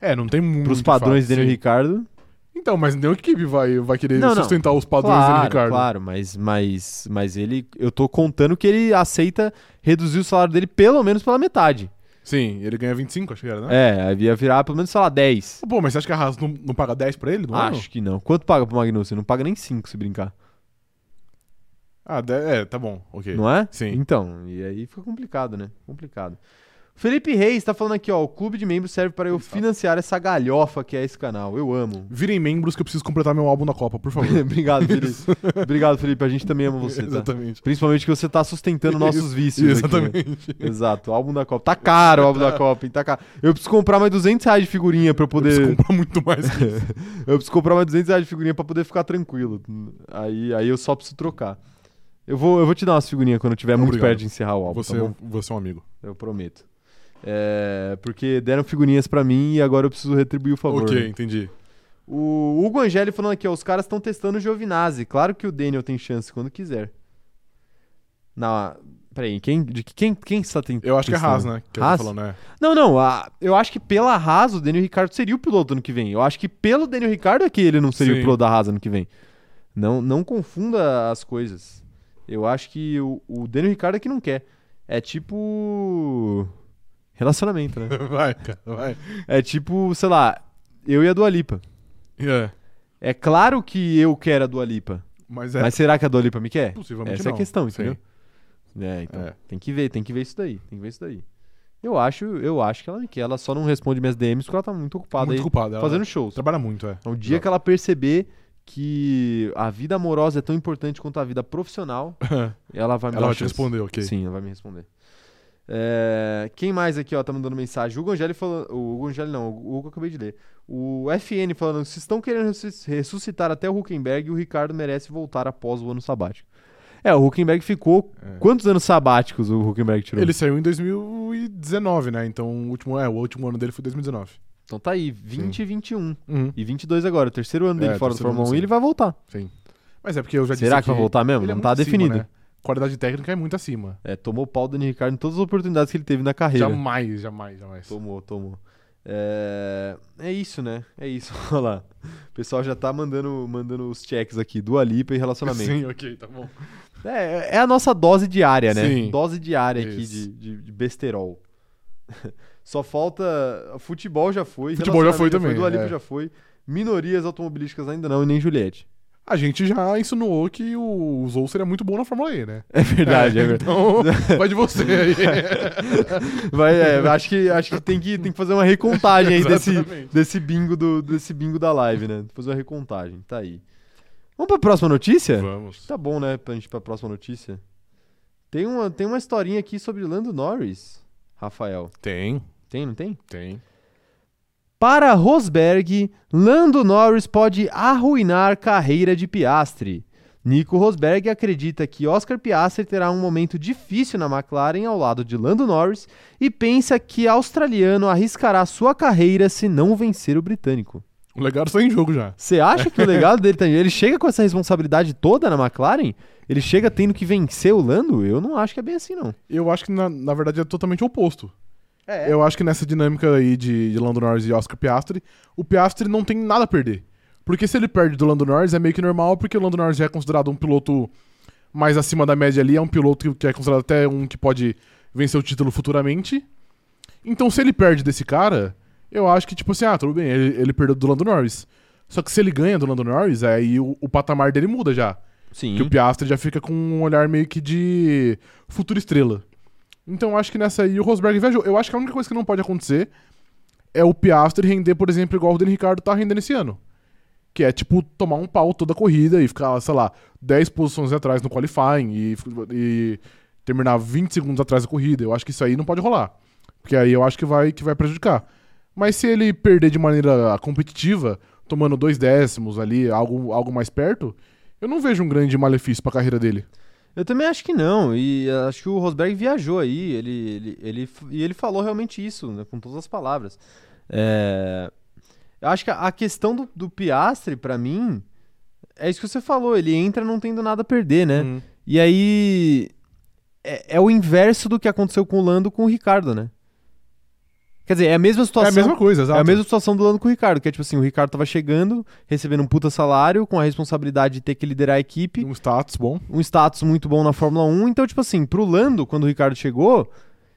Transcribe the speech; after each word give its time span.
É, 0.00 0.14
não 0.14 0.26
tem 0.26 0.40
muito. 0.40 0.64
Pros 0.66 0.82
padrões 0.82 1.26
de 1.26 1.34
Daniel. 1.34 1.48
Ricardo. 1.50 2.06
Então, 2.54 2.76
mas 2.76 2.94
nenhuma 2.94 3.14
equipe 3.14 3.44
vai, 3.44 3.78
vai 3.78 3.96
querer 3.96 4.18
Não, 4.18 4.28
não. 4.34 4.36
sustentar 4.36 4.72
os 4.72 4.84
padrões 4.84 5.14
do 5.14 5.18
Claro, 5.18 5.32
Daniel 5.32 5.44
Ricardo. 5.48 5.70
claro, 5.70 6.00
mas, 6.00 6.36
mas, 6.36 7.08
mas 7.10 7.36
ele. 7.36 7.66
Eu 7.78 7.90
tô 7.90 8.08
contando 8.08 8.56
que 8.56 8.66
ele 8.66 8.92
aceita 8.92 9.52
reduzir 9.80 10.18
o 10.18 10.24
salário 10.24 10.52
dele 10.52 10.66
pelo 10.66 11.02
menos 11.02 11.22
pela 11.22 11.38
metade. 11.38 11.90
Sim, 12.28 12.60
ele 12.62 12.76
ganha 12.76 12.94
25, 12.94 13.32
acho 13.32 13.40
que 13.40 13.48
era, 13.48 13.62
né? 13.62 13.68
É, 14.10 14.14
ia 14.14 14.36
virar 14.36 14.62
pelo 14.62 14.76
menos, 14.76 14.90
sei 14.90 15.00
lá, 15.00 15.08
10. 15.08 15.62
Pô, 15.66 15.80
mas 15.80 15.94
você 15.94 15.98
acha 15.98 16.06
que 16.06 16.12
a 16.12 16.16
Haas 16.16 16.36
não, 16.36 16.48
não 16.48 16.74
paga 16.74 16.94
10 16.94 17.16
pra 17.16 17.32
ele 17.32 17.46
no 17.46 17.54
ano? 17.54 17.74
Acho 17.74 17.88
que 17.88 18.02
não. 18.02 18.20
Quanto 18.20 18.44
paga 18.44 18.66
pro 18.66 18.76
Magnussen? 18.76 19.16
Não 19.16 19.24
paga 19.24 19.42
nem 19.42 19.56
5 19.56 19.88
se 19.88 19.96
brincar. 19.96 20.30
Ah, 22.04 22.22
é, 22.28 22.66
tá 22.66 22.78
bom, 22.78 23.00
ok. 23.14 23.34
Não 23.34 23.48
é? 23.50 23.66
Sim. 23.70 23.92
Então, 23.94 24.46
e 24.46 24.62
aí 24.62 24.86
fica 24.86 25.00
complicado, 25.00 25.56
né? 25.56 25.70
Complicado. 25.86 26.36
Felipe 26.98 27.32
Reis 27.32 27.62
tá 27.62 27.72
falando 27.72 27.92
aqui, 27.92 28.10
ó. 28.10 28.24
O 28.24 28.26
clube 28.26 28.58
de 28.58 28.66
membros 28.66 28.90
serve 28.90 29.14
para 29.14 29.28
eu 29.28 29.36
Exato. 29.36 29.54
financiar 29.54 29.96
essa 29.98 30.18
galhofa 30.18 30.82
que 30.82 30.96
é 30.96 31.04
esse 31.04 31.16
canal. 31.16 31.56
Eu 31.56 31.72
amo. 31.72 32.04
Virem 32.10 32.40
membros 32.40 32.74
que 32.74 32.82
eu 32.82 32.84
preciso 32.84 33.04
completar 33.04 33.32
meu 33.32 33.46
álbum 33.46 33.64
da 33.64 33.72
Copa, 33.72 34.00
por 34.00 34.10
favor. 34.10 34.28
Obrigado, 34.40 34.84
Felipe. 34.84 35.14
Obrigado, 35.62 35.96
Felipe. 35.96 36.24
A 36.24 36.28
gente 36.28 36.44
também 36.44 36.66
ama 36.66 36.78
você, 36.78 37.02
tá? 37.06 37.06
Exatamente. 37.08 37.62
Principalmente 37.62 38.04
que 38.04 38.10
você 38.10 38.28
tá 38.28 38.42
sustentando 38.42 38.98
nossos 39.00 39.26
Isso, 39.26 39.34
vícios. 39.34 39.78
aqui, 39.78 39.94
né? 39.94 40.10
Exatamente. 40.10 40.56
Exato. 40.58 41.10
O 41.12 41.14
álbum 41.14 41.32
da 41.32 41.46
Copa. 41.46 41.64
Tá 41.64 41.76
caro 41.76 42.24
o 42.24 42.26
álbum 42.26 42.40
da 42.40 42.50
Copa, 42.50 42.84
hein? 42.84 42.90
Tá 42.90 43.04
caro. 43.04 43.20
Eu 43.40 43.52
preciso 43.52 43.70
comprar 43.70 44.00
mais 44.00 44.10
200 44.10 44.44
reais 44.44 44.64
de 44.64 44.68
figurinha 44.68 45.14
pra 45.14 45.22
eu 45.22 45.28
Eu 45.32 45.40
preciso 45.40 45.60
poder. 45.62 45.76
comprar 45.76 45.96
muito 45.96 46.22
mais. 46.26 46.46
Eu 47.28 47.34
preciso 47.36 47.52
comprar 47.52 47.74
mais 47.76 47.86
200 47.86 48.08
reais 48.08 48.24
de 48.24 48.28
figurinha 48.28 48.54
pra 48.54 48.64
poder 48.64 48.82
ficar 48.82 49.04
tranquilo. 49.04 49.62
Aí, 50.10 50.52
aí 50.52 50.66
eu 50.68 50.76
só 50.76 50.96
preciso 50.96 51.14
trocar. 51.14 51.56
Eu 52.26 52.36
vou, 52.36 52.58
eu 52.58 52.66
vou 52.66 52.74
te 52.74 52.84
dar 52.84 52.94
umas 52.94 53.08
figurinhas 53.08 53.38
quando 53.38 53.52
eu 53.52 53.56
estiver 53.56 53.76
muito 53.76 53.90
Obrigado. 53.90 54.08
perto 54.10 54.18
de 54.18 54.26
encerrar 54.26 54.56
o 54.56 54.64
álbum, 54.66 54.82
Você, 54.82 54.94
tá 54.94 54.98
bom? 55.04 55.14
você 55.22 55.52
é 55.52 55.54
um 55.54 55.58
amigo. 55.58 55.82
Eu 56.02 56.14
prometo. 56.14 56.66
É, 57.24 57.98
porque 58.02 58.40
deram 58.40 58.62
figurinhas 58.64 59.06
pra 59.06 59.24
mim 59.24 59.54
e 59.54 59.62
agora 59.62 59.86
eu 59.86 59.90
preciso 59.90 60.14
retribuir 60.14 60.54
o 60.54 60.56
favor. 60.56 60.82
ok, 60.84 60.94
né? 61.02 61.08
entendi. 61.08 61.50
O 62.06 62.62
Hugo 62.64 62.80
Angeli 62.80 63.12
falando 63.12 63.32
aqui, 63.32 63.46
ó, 63.46 63.52
os 63.52 63.62
caras 63.62 63.84
estão 63.84 64.00
testando 64.00 64.38
o 64.38 64.40
Giovinazzi. 64.40 65.04
Claro 65.04 65.34
que 65.34 65.46
o 65.46 65.52
Daniel 65.52 65.82
tem 65.82 65.98
chance 65.98 66.32
quando 66.32 66.50
quiser. 66.50 66.90
Não, 68.34 68.76
peraí, 69.14 69.40
quem, 69.40 69.62
de 69.64 69.82
que- 69.82 69.92
quem, 69.94 70.14
quem 70.14 70.40
está 70.40 70.62
tentando? 70.62 70.88
Eu 70.88 70.96
acho 70.96 71.10
que 71.10 71.14
é 71.14 71.18
Haas, 71.18 71.44
né? 71.44 71.62
Que 71.72 71.80
Haas? 71.80 71.98
falando, 72.00 72.20
né? 72.22 72.34
Não, 72.60 72.74
não, 72.74 72.98
a- 72.98 73.30
eu 73.40 73.54
acho 73.54 73.72
que 73.72 73.80
pela 73.80 74.14
Haas 74.14 74.54
o 74.54 74.60
Daniel 74.60 74.82
Ricardo 74.82 75.12
seria 75.12 75.34
o 75.34 75.38
piloto 75.38 75.74
ano 75.74 75.82
que 75.82 75.92
vem. 75.92 76.10
Eu 76.12 76.22
acho 76.22 76.38
que 76.38 76.48
pelo 76.48 76.86
Daniel 76.86 77.10
Ricardo 77.10 77.44
é 77.44 77.50
que 77.50 77.60
ele 77.60 77.80
não 77.80 77.90
seria 77.92 78.14
Sim. 78.14 78.20
o 78.20 78.22
piloto 78.22 78.38
da 78.38 78.48
Haas 78.48 78.68
ano 78.68 78.80
que 78.80 78.88
vem. 78.88 79.08
Não, 79.74 80.00
não 80.00 80.22
confunda 80.24 81.10
as 81.10 81.24
coisas. 81.24 81.82
Eu 82.26 82.46
acho 82.46 82.70
que 82.70 83.00
o, 83.00 83.20
o 83.28 83.46
Daniel 83.48 83.70
Ricardo 83.72 83.96
é 83.96 84.00
que 84.00 84.08
não 84.08 84.20
quer. 84.20 84.46
É 84.86 85.00
tipo. 85.00 86.48
Relacionamento, 87.18 87.78
né? 87.80 87.88
Vai, 88.08 88.32
cara, 88.34 88.58
vai. 88.64 88.96
É 89.26 89.42
tipo, 89.42 89.94
sei 89.94 90.08
lá, 90.08 90.40
eu 90.86 91.02
e 91.04 91.08
a 91.08 91.12
Dua 91.12 91.28
Lipa. 91.28 91.60
É, 92.18 92.50
É 93.00 93.12
claro 93.12 93.62
que 93.62 93.98
eu 93.98 94.16
quero 94.16 94.44
a 94.44 94.46
Dua 94.46 94.64
Lipa. 94.64 95.04
mas 95.28 95.54
é. 95.54 95.60
Mas 95.60 95.74
será 95.74 95.98
que 95.98 96.04
a 96.04 96.08
Dua 96.08 96.22
Lipa 96.22 96.40
me 96.40 96.48
quer? 96.48 96.72
Possivelmente 96.74 97.20
Essa 97.20 97.28
é 97.28 97.30
a 97.30 97.32
não. 97.32 97.36
questão, 97.38 97.68
Sim. 97.68 97.82
entendeu? 97.82 97.96
É, 98.80 99.02
então. 99.02 99.20
É. 99.20 99.34
Tem 99.48 99.58
que 99.58 99.72
ver, 99.72 99.88
tem 99.90 100.02
que 100.02 100.12
ver 100.12 100.22
isso 100.22 100.36
daí. 100.36 100.58
Tem 100.70 100.78
que 100.78 100.82
ver 100.82 100.88
isso 100.88 101.00
daí. 101.00 101.22
Eu 101.82 101.96
acho, 101.98 102.24
eu 102.24 102.60
acho 102.62 102.82
que 102.84 102.90
ela 102.90 102.98
me 103.00 103.08
quer. 103.08 103.20
Ela 103.22 103.36
só 103.38 103.54
não 103.54 103.64
responde 103.64 104.00
minhas 104.00 104.16
DMs 104.16 104.44
porque 104.44 104.56
ela 104.56 104.62
tá 104.62 104.72
muito 104.72 104.96
ocupada 104.96 105.26
Muito 105.26 105.38
aí 105.38 105.42
culpada. 105.42 105.74
ela 105.76 105.80
fazendo 105.80 106.04
shows. 106.04 106.34
Trabalha 106.34 106.58
muito, 106.58 106.86
é. 106.86 106.98
É 107.04 107.08
um 107.08 107.16
dia 107.16 107.38
que 107.40 107.46
ela 107.48 107.58
perceber 107.60 108.28
que 108.64 109.50
a 109.56 109.70
vida 109.70 109.94
amorosa 109.96 110.40
é 110.40 110.42
tão 110.42 110.54
importante 110.54 111.00
quanto 111.00 111.18
a 111.18 111.24
vida 111.24 111.42
profissional, 111.42 112.16
ela 112.74 112.96
vai 112.96 113.10
me 113.10 113.14
dar 113.14 113.20
Ela 113.20 113.26
vai 113.28 113.34
te 113.36 113.42
responder, 113.44 113.80
ok. 113.80 114.02
Sim, 114.02 114.22
ela 114.24 114.32
vai 114.32 114.40
me 114.42 114.48
responder. 114.50 114.84
É, 115.70 116.50
quem 116.56 116.72
mais 116.72 116.96
aqui, 116.96 117.14
ó, 117.14 117.22
tá 117.22 117.32
mandando 117.32 117.54
mensagem? 117.54 117.98
O 117.98 118.00
Hugo 118.00 118.12
Angeli 118.12 118.32
falando. 118.32 118.72
O 118.72 118.94
Hugo 118.94 119.08
Angeli 119.08 119.30
não, 119.30 119.50
o 119.50 119.76
Hugo 119.76 119.88
eu 119.88 119.90
acabei 119.90 120.08
de 120.10 120.16
ler. 120.16 120.34
O 120.66 121.06
FN 121.18 121.54
falando: 121.54 121.84
se 121.84 121.98
estão 121.98 122.20
querendo 122.20 122.46
ressus- 122.46 122.84
ressuscitar 122.86 123.50
até 123.50 123.68
o 123.68 123.76
Huckenberg, 123.78 124.30
o 124.30 124.34
Ricardo 124.34 124.72
merece 124.74 125.12
voltar 125.12 125.46
após 125.46 125.82
o 125.82 125.90
ano 125.90 126.00
sabático. 126.00 126.48
É, 127.04 127.14
o 127.14 127.24
Huckenberg 127.26 127.62
ficou. 127.62 128.12
É. 128.22 128.38
Quantos 128.38 128.66
anos 128.66 128.82
sabáticos 128.82 129.50
o 129.50 129.60
Huckenberg 129.60 130.02
tirou? 130.02 130.22
Ele 130.22 130.32
saiu 130.32 130.58
em 130.58 130.62
2019, 130.62 132.10
né? 132.10 132.26
Então 132.26 132.48
o 132.50 132.68
último, 132.70 132.98
é, 132.98 133.08
o 133.08 133.12
último 133.12 133.48
ano 133.48 133.58
dele 133.58 133.72
foi 133.72 133.82
2019. 133.82 134.32
Então 134.64 134.78
tá 134.78 134.90
aí, 134.92 135.10
20 135.10 135.60
e 135.60 135.64
21. 135.64 136.16
Uhum. 136.28 136.52
E 136.56 136.64
22 136.64 137.04
agora, 137.04 137.28
o 137.28 137.32
terceiro 137.32 137.66
ano 137.66 137.80
dele 137.80 137.92
É, 137.94 137.98
fora 137.98 138.10
terceiro 138.12 138.28
Fórmula 138.30 138.46
ano, 138.46 138.52
1 138.52 138.54
e 138.54 138.56
sim. 138.56 138.60
ele 138.60 138.66
vai 138.66 138.80
voltar. 138.80 139.14
Sim. 139.28 139.50
Mas 140.02 140.16
é 140.16 140.22
porque 140.22 140.38
eu 140.38 140.46
já 140.46 140.54
disse 140.54 140.64
Será 140.66 140.82
que 140.82 140.88
vai 140.88 140.96
voltar 140.98 141.24
mesmo? 141.24 141.44
é 141.44 141.46
Não 141.48 141.54
muito 141.54 141.62
tá 141.62 141.74
definido. 141.74 142.16
né? 142.16 142.26
Qualidade 142.68 142.98
técnica 142.98 143.32
é 143.32 143.34
muito 143.34 143.56
acima. 143.56 143.98
É, 144.04 144.14
tomou 144.14 144.46
pau 144.46 144.68
do 144.68 144.72
Daniel 144.72 144.90
Ricardo 144.90 145.14
em 145.14 145.16
todas 145.16 145.38
as 145.38 145.42
oportunidades 145.42 145.90
que 145.90 145.96
ele 145.96 146.04
teve 146.04 146.22
na 146.22 146.34
carreira. 146.34 146.68
Jamais, 146.68 147.18
jamais, 147.18 147.58
jamais. 147.58 147.88
Tomou, 147.88 148.20
tomou. 148.20 148.58
É... 149.06 149.96
é 150.18 150.30
isso, 150.30 150.60
né? 150.60 150.84
É 150.98 151.08
isso. 151.08 151.32
Olha 151.50 151.60
lá. 151.60 151.84
O 152.04 152.34
pessoal 152.34 152.62
já 152.62 152.76
tá 152.76 152.92
mandando, 152.92 153.46
mandando 153.48 153.88
os 153.88 154.02
checks 154.02 154.36
aqui 154.36 154.60
do 154.60 154.76
Alipa 154.76 155.14
e 155.14 155.16
relacionamento. 155.16 155.64
Sim, 155.64 155.86
ok, 155.86 156.14
tá 156.18 156.26
bom. 156.26 156.46
É, 157.06 157.56
é 157.56 157.58
a 157.58 157.66
nossa 157.66 157.94
dose 157.94 158.28
diária, 158.28 158.74
né? 158.74 158.86
Sim. 158.86 159.10
Dose 159.10 159.38
diária 159.38 159.80
aqui 159.80 160.02
Isso. 160.02 160.28
de, 160.28 160.28
de, 160.28 160.62
de 160.64 160.70
besterol. 160.70 161.40
Só 162.62 162.82
falta. 162.82 163.24
Futebol 163.78 164.30
já 164.30 164.44
foi. 164.44 164.76
Futebol 164.76 165.06
já 165.06 165.14
foi 165.14 165.30
relacionamento 165.30 165.40
também, 165.40 165.56
Do 165.56 165.64
Alipa 165.64 165.84
é. 165.84 165.88
já 165.88 165.98
foi. 165.98 166.30
Minorias 166.66 167.24
automobilísticas 167.24 167.88
ainda 167.88 168.10
não, 168.10 168.22
e 168.22 168.26
nem 168.26 168.38
Juliette. 168.38 168.86
A 169.28 169.36
gente 169.36 169.66
já 169.66 169.98
insinuou 169.98 170.48
que 170.48 170.74
o 170.74 171.26
Zou 171.28 171.46
seria 171.46 171.66
muito 171.66 171.84
bom 171.84 171.98
na 171.98 172.04
Fórmula 172.04 172.34
E, 172.34 172.46
né? 172.46 172.64
É 172.72 172.82
verdade, 172.82 173.38
é, 173.38 173.44
verdade. 173.44 173.70
Então, 173.70 174.02
vai 174.38 174.48
de 174.48 174.54
você 174.54 174.82
aí. 174.82 175.14
Vai, 176.50 176.80
é, 176.80 177.06
acho 177.06 177.28
que, 177.28 177.50
acho 177.50 177.70
que, 177.70 177.80
tem, 177.80 178.00
que 178.00 178.16
tem 178.16 178.32
que 178.32 178.38
fazer 178.38 178.54
uma 178.54 178.64
recontagem 178.64 179.34
aí 179.36 179.44
desse, 179.44 179.82
desse, 180.10 180.40
bingo 180.40 180.74
do, 180.74 181.02
desse 181.02 181.34
bingo 181.34 181.58
da 181.58 181.70
live, 181.72 182.08
né? 182.08 182.24
Fazer 182.32 182.48
uma 182.48 182.56
recontagem. 182.56 183.22
Tá 183.28 183.36
aí. 183.38 183.60
Vamos 184.36 184.48
pra 184.48 184.58
próxima 184.58 184.88
notícia? 184.88 185.42
Vamos. 185.42 185.86
Tá 185.86 185.98
bom, 185.98 186.18
né? 186.18 186.38
Pra 186.38 186.54
gente 186.54 186.64
ir 186.64 186.68
pra 186.70 186.80
próxima 186.80 187.10
notícia. 187.10 187.60
Tem 188.50 188.64
uma, 188.66 188.88
tem 188.88 189.06
uma 189.06 189.18
historinha 189.18 189.60
aqui 189.60 189.78
sobre 189.78 190.04
Lando 190.04 190.32
Norris, 190.32 191.04
Rafael. 191.36 191.90
Tem, 192.00 192.42
Tem, 192.70 192.86
não 192.86 192.94
tem? 192.94 193.18
tem. 193.28 193.60
Para 194.80 195.12
Rosberg, 195.12 196.08
Lando 196.32 196.84
Norris 196.84 197.26
pode 197.26 197.68
arruinar 197.72 198.56
carreira 198.56 199.16
de 199.16 199.26
Piastri. 199.26 200.06
Nico 200.44 200.78
Rosberg 200.78 201.28
acredita 201.28 201.84
que 201.84 202.06
Oscar 202.06 202.38
Piastri 202.38 202.84
terá 202.84 203.10
um 203.10 203.18
momento 203.18 203.58
difícil 203.58 204.20
na 204.20 204.26
McLaren 204.26 204.84
ao 204.86 204.96
lado 204.96 205.24
de 205.24 205.36
Lando 205.36 205.66
Norris 205.66 206.06
e 206.40 206.48
pensa 206.48 206.96
que 206.96 207.26
australiano 207.26 208.06
arriscará 208.06 208.64
sua 208.64 208.94
carreira 208.94 209.48
se 209.48 209.68
não 209.68 209.96
vencer 209.96 210.38
o 210.38 210.42
britânico. 210.42 211.02
O 211.34 211.42
legado 211.42 211.66
está 211.66 211.82
em 211.82 211.90
jogo 211.90 212.14
já. 212.14 212.32
Você 212.36 212.60
acha 212.60 212.88
que 212.88 213.02
o 213.02 213.06
legado 213.06 213.42
dele 213.42 213.58
tá... 213.58 213.66
Ele 213.66 213.90
chega 213.90 214.16
com 214.16 214.28
essa 214.28 214.44
responsabilidade 214.44 215.12
toda 215.12 215.50
na 215.50 215.60
McLaren? 215.60 216.14
Ele 216.48 216.60
chega 216.60 216.88
tendo 216.88 217.12
que 217.12 217.24
vencer 217.24 217.74
o 217.74 217.80
Lando? 217.80 218.24
Eu 218.24 218.40
não 218.40 218.56
acho 218.56 218.74
que 218.74 218.80
é 218.80 218.82
bem 218.84 218.94
assim, 218.94 219.16
não. 219.16 219.34
Eu 219.50 219.72
acho 219.72 219.84
que, 219.84 219.90
na, 219.90 220.08
na 220.08 220.34
verdade, 220.34 220.60
é 220.60 220.64
totalmente 220.64 221.02
oposto. 221.02 221.50
É. 222.08 222.32
Eu 222.32 222.42
acho 222.42 222.56
que 222.56 222.64
nessa 222.64 222.86
dinâmica 222.86 223.34
aí 223.34 223.54
de, 223.54 223.92
de 223.92 223.98
Lando 223.98 224.18
Norris 224.18 224.46
e 224.46 224.52
Oscar 224.52 224.78
Piastri, 224.78 225.22
o 225.54 225.62
Piastri 225.62 226.08
não 226.08 226.24
tem 226.24 226.38
nada 226.38 226.64
a 226.64 226.66
perder. 226.66 227.04
Porque 227.44 227.68
se 227.68 227.76
ele 227.76 227.86
perde 227.86 228.16
do 228.16 228.24
Lando 228.24 228.46
Norris 228.46 228.72
é 228.72 228.78
meio 228.78 228.94
que 228.94 229.02
normal, 229.02 229.36
porque 229.36 229.58
o 229.58 229.60
Lando 229.60 229.76
Norris 229.76 229.98
já 229.98 230.06
é 230.06 230.08
considerado 230.08 230.50
um 230.50 230.56
piloto 230.56 231.08
mais 231.70 231.98
acima 231.98 232.24
da 232.24 232.34
média 232.34 232.62
ali, 232.62 232.76
é 232.76 232.80
um 232.80 232.86
piloto 232.86 233.34
que, 233.34 233.46
é 233.46 233.52
considerado 233.52 233.80
até 233.80 234.08
um 234.08 234.26
que 234.26 234.38
pode 234.38 234.74
vencer 235.14 235.38
o 235.38 235.42
título 235.42 235.70
futuramente. 235.70 236.42
Então 237.22 237.50
se 237.50 237.60
ele 237.60 237.74
perde 237.74 238.02
desse 238.02 238.24
cara, 238.24 238.74
eu 239.12 239.28
acho 239.28 239.46
que, 239.46 239.54
tipo 239.54 239.72
assim, 239.72 239.84
ah, 239.84 239.98
tudo 239.98 240.14
bem, 240.14 240.26
ele, 240.26 240.62
ele 240.62 240.72
perdeu 240.72 240.94
do 240.94 241.06
Lando 241.06 241.24
Norris. 241.24 241.66
Só 242.08 242.22
que 242.22 242.32
se 242.32 242.40
ele 242.40 242.50
ganha 242.50 242.78
do 242.78 242.86
Lando 242.86 243.04
Norris, 243.04 243.42
aí 243.42 243.78
o, 243.78 243.98
o 244.00 244.08
patamar 244.08 244.50
dele 244.50 244.66
muda 244.66 244.94
já. 244.94 245.14
Sim. 245.52 245.76
Que 245.76 245.82
o 245.82 245.90
Piastri 245.90 246.26
já 246.26 246.38
fica 246.38 246.58
com 246.58 246.72
um 246.72 247.02
olhar 247.02 247.28
meio 247.28 247.46
que 247.46 247.60
de 247.60 248.38
futura 248.66 248.98
estrela. 248.98 249.42
Então 250.08 250.36
acho 250.38 250.50
que 250.50 250.56
nessa 250.56 250.84
aí 250.84 250.98
o 250.98 251.02
Rosberg 251.02 251.38
viajou. 251.38 251.62
Eu 251.64 251.76
acho 251.76 251.90
que 251.90 251.96
a 251.96 251.98
única 251.98 252.14
coisa 252.14 252.26
que 252.26 252.34
não 252.34 252.44
pode 252.44 252.62
acontecer 252.62 253.10
é 253.92 254.02
o 254.02 254.14
Piastri 254.14 254.66
render, 254.66 254.94
por 254.94 255.10
exemplo, 255.10 255.36
igual 255.36 255.54
o 255.54 255.58
Daniel 255.58 255.72
Ricardo 255.72 256.00
tá 256.00 256.14
rendendo 256.14 256.38
esse 256.38 256.52
ano. 256.54 256.78
Que 257.52 257.64
é, 257.64 257.72
tipo, 257.72 258.02
tomar 258.16 258.36
um 258.36 258.46
pau 258.46 258.72
toda 258.72 258.92
a 258.92 258.96
corrida 258.96 259.42
e 259.42 259.48
ficar, 259.48 259.78
sei 259.80 259.94
lá, 259.94 260.10
10 260.40 260.70
posições 260.70 261.12
atrás 261.12 261.42
no 261.42 261.50
qualifying 261.50 262.12
e, 262.12 262.36
e 262.70 263.20
terminar 263.64 263.98
20 263.98 264.32
segundos 264.32 264.60
atrás 264.60 264.84
da 264.84 264.88
corrida. 264.88 265.24
Eu 265.24 265.34
acho 265.34 265.44
que 265.44 265.50
isso 265.50 265.62
aí 265.62 265.76
não 265.76 265.84
pode 265.84 266.00
rolar. 266.00 266.32
Porque 266.80 266.96
aí 266.96 267.12
eu 267.12 267.22
acho 267.22 267.36
que 267.36 267.44
vai, 267.44 267.70
que 267.70 267.84
vai 267.84 267.94
prejudicar. 267.94 268.46
Mas 268.94 269.16
se 269.16 269.26
ele 269.26 269.52
perder 269.52 269.90
de 269.90 269.98
maneira 269.98 270.58
competitiva, 270.60 271.38
tomando 271.66 271.96
dois 271.96 272.16
décimos 272.16 272.78
ali, 272.78 273.10
algo, 273.10 273.52
algo 273.52 273.72
mais 273.72 273.90
perto, 273.90 274.34
eu 274.80 274.88
não 274.88 275.00
vejo 275.00 275.22
um 275.22 275.28
grande 275.28 275.56
malefício 275.58 276.02
pra 276.02 276.12
carreira 276.12 276.38
dele. 276.38 276.64
Eu 277.18 277.24
também 277.24 277.48
acho 277.48 277.64
que 277.64 277.74
não. 277.74 278.14
E 278.14 278.48
acho 278.68 278.80
que 278.80 278.88
o 278.88 279.00
Rosberg 279.00 279.34
viajou 279.34 279.80
aí. 279.80 280.12
Ele, 280.12 280.30
ele, 280.30 280.78
ele, 280.80 281.08
e 281.32 281.42
ele 281.42 281.52
falou 281.52 281.82
realmente 281.82 282.24
isso, 282.24 282.52
né, 282.52 282.64
com 282.64 282.78
todas 282.78 282.96
as 282.96 283.08
palavras. 283.08 283.58
É, 284.08 284.88
eu 285.60 285.68
acho 285.68 285.84
que 285.84 285.90
a, 285.90 286.12
questão 286.12 286.54
do, 286.54 286.68
do 286.76 286.88
Piastri, 286.88 287.56
pra 287.56 287.76
mim, 287.76 288.22
é 288.96 289.10
isso 289.10 289.20
que 289.20 289.26
você 289.26 289.40
falou. 289.40 289.76
Ele 289.76 289.92
entra 289.96 290.24
não 290.24 290.38
tendo 290.38 290.62
nada 290.62 290.82
a 290.82 290.84
perder, 290.84 291.26
né? 291.26 291.42
Uhum. 291.42 291.62
E 291.84 291.98
aí. 291.98 292.88
É, 293.64 293.96
é 293.96 294.00
o 294.00 294.08
inverso 294.08 294.68
do 294.68 294.78
que 294.78 294.86
aconteceu 294.86 295.26
com 295.26 295.40
o 295.40 295.44
Lando 295.44 295.72
com 295.72 295.82
o 295.82 295.88
Ricardo, 295.88 296.32
né? 296.36 296.48
Quer 297.88 297.94
dizer, 297.94 298.06
é 298.08 298.14
a 298.14 298.18
mesma 298.18 298.42
É 298.42 298.46
situação. 298.46 298.70
a 298.70 298.74
mesma 298.74 298.96
coisa, 298.96 299.22
É 299.22 299.24
exato. 299.24 299.40
a 299.40 299.44
mesma 299.44 299.64
situação 299.64 299.96
do 299.96 300.04
Lando 300.04 300.18
com 300.18 300.28
o 300.28 300.30
Ricardo, 300.30 300.60
que 300.60 300.68
é 300.68 300.70
tipo 300.70 300.82
assim, 300.82 300.96
o 300.96 301.00
Ricardo 301.00 301.30
tava 301.30 301.46
chegando, 301.46 302.04
recebendo 302.26 302.62
um 302.62 302.66
puta 302.66 302.90
salário, 302.90 303.46
com 303.46 303.58
a 303.58 303.64
responsabilidade 303.64 304.34
de 304.34 304.40
ter 304.42 304.54
que 304.54 304.66
liderar 304.66 304.96
a 304.96 305.00
equipe, 305.00 305.42
Um 305.44 305.52
status 305.52 305.96
bom. 305.96 306.20
um 306.30 306.38
status 306.40 306.82
muito 306.82 307.08
bom 307.08 307.24
na 307.24 307.32
Fórmula 307.32 307.64
1. 307.64 307.88
Então, 307.88 308.06
tipo 308.06 308.20
assim, 308.20 308.44
pro 308.44 308.64
Lando, 308.64 309.06
quando 309.06 309.24
o 309.24 309.26
Ricardo 309.26 309.56
chegou, 309.56 310.08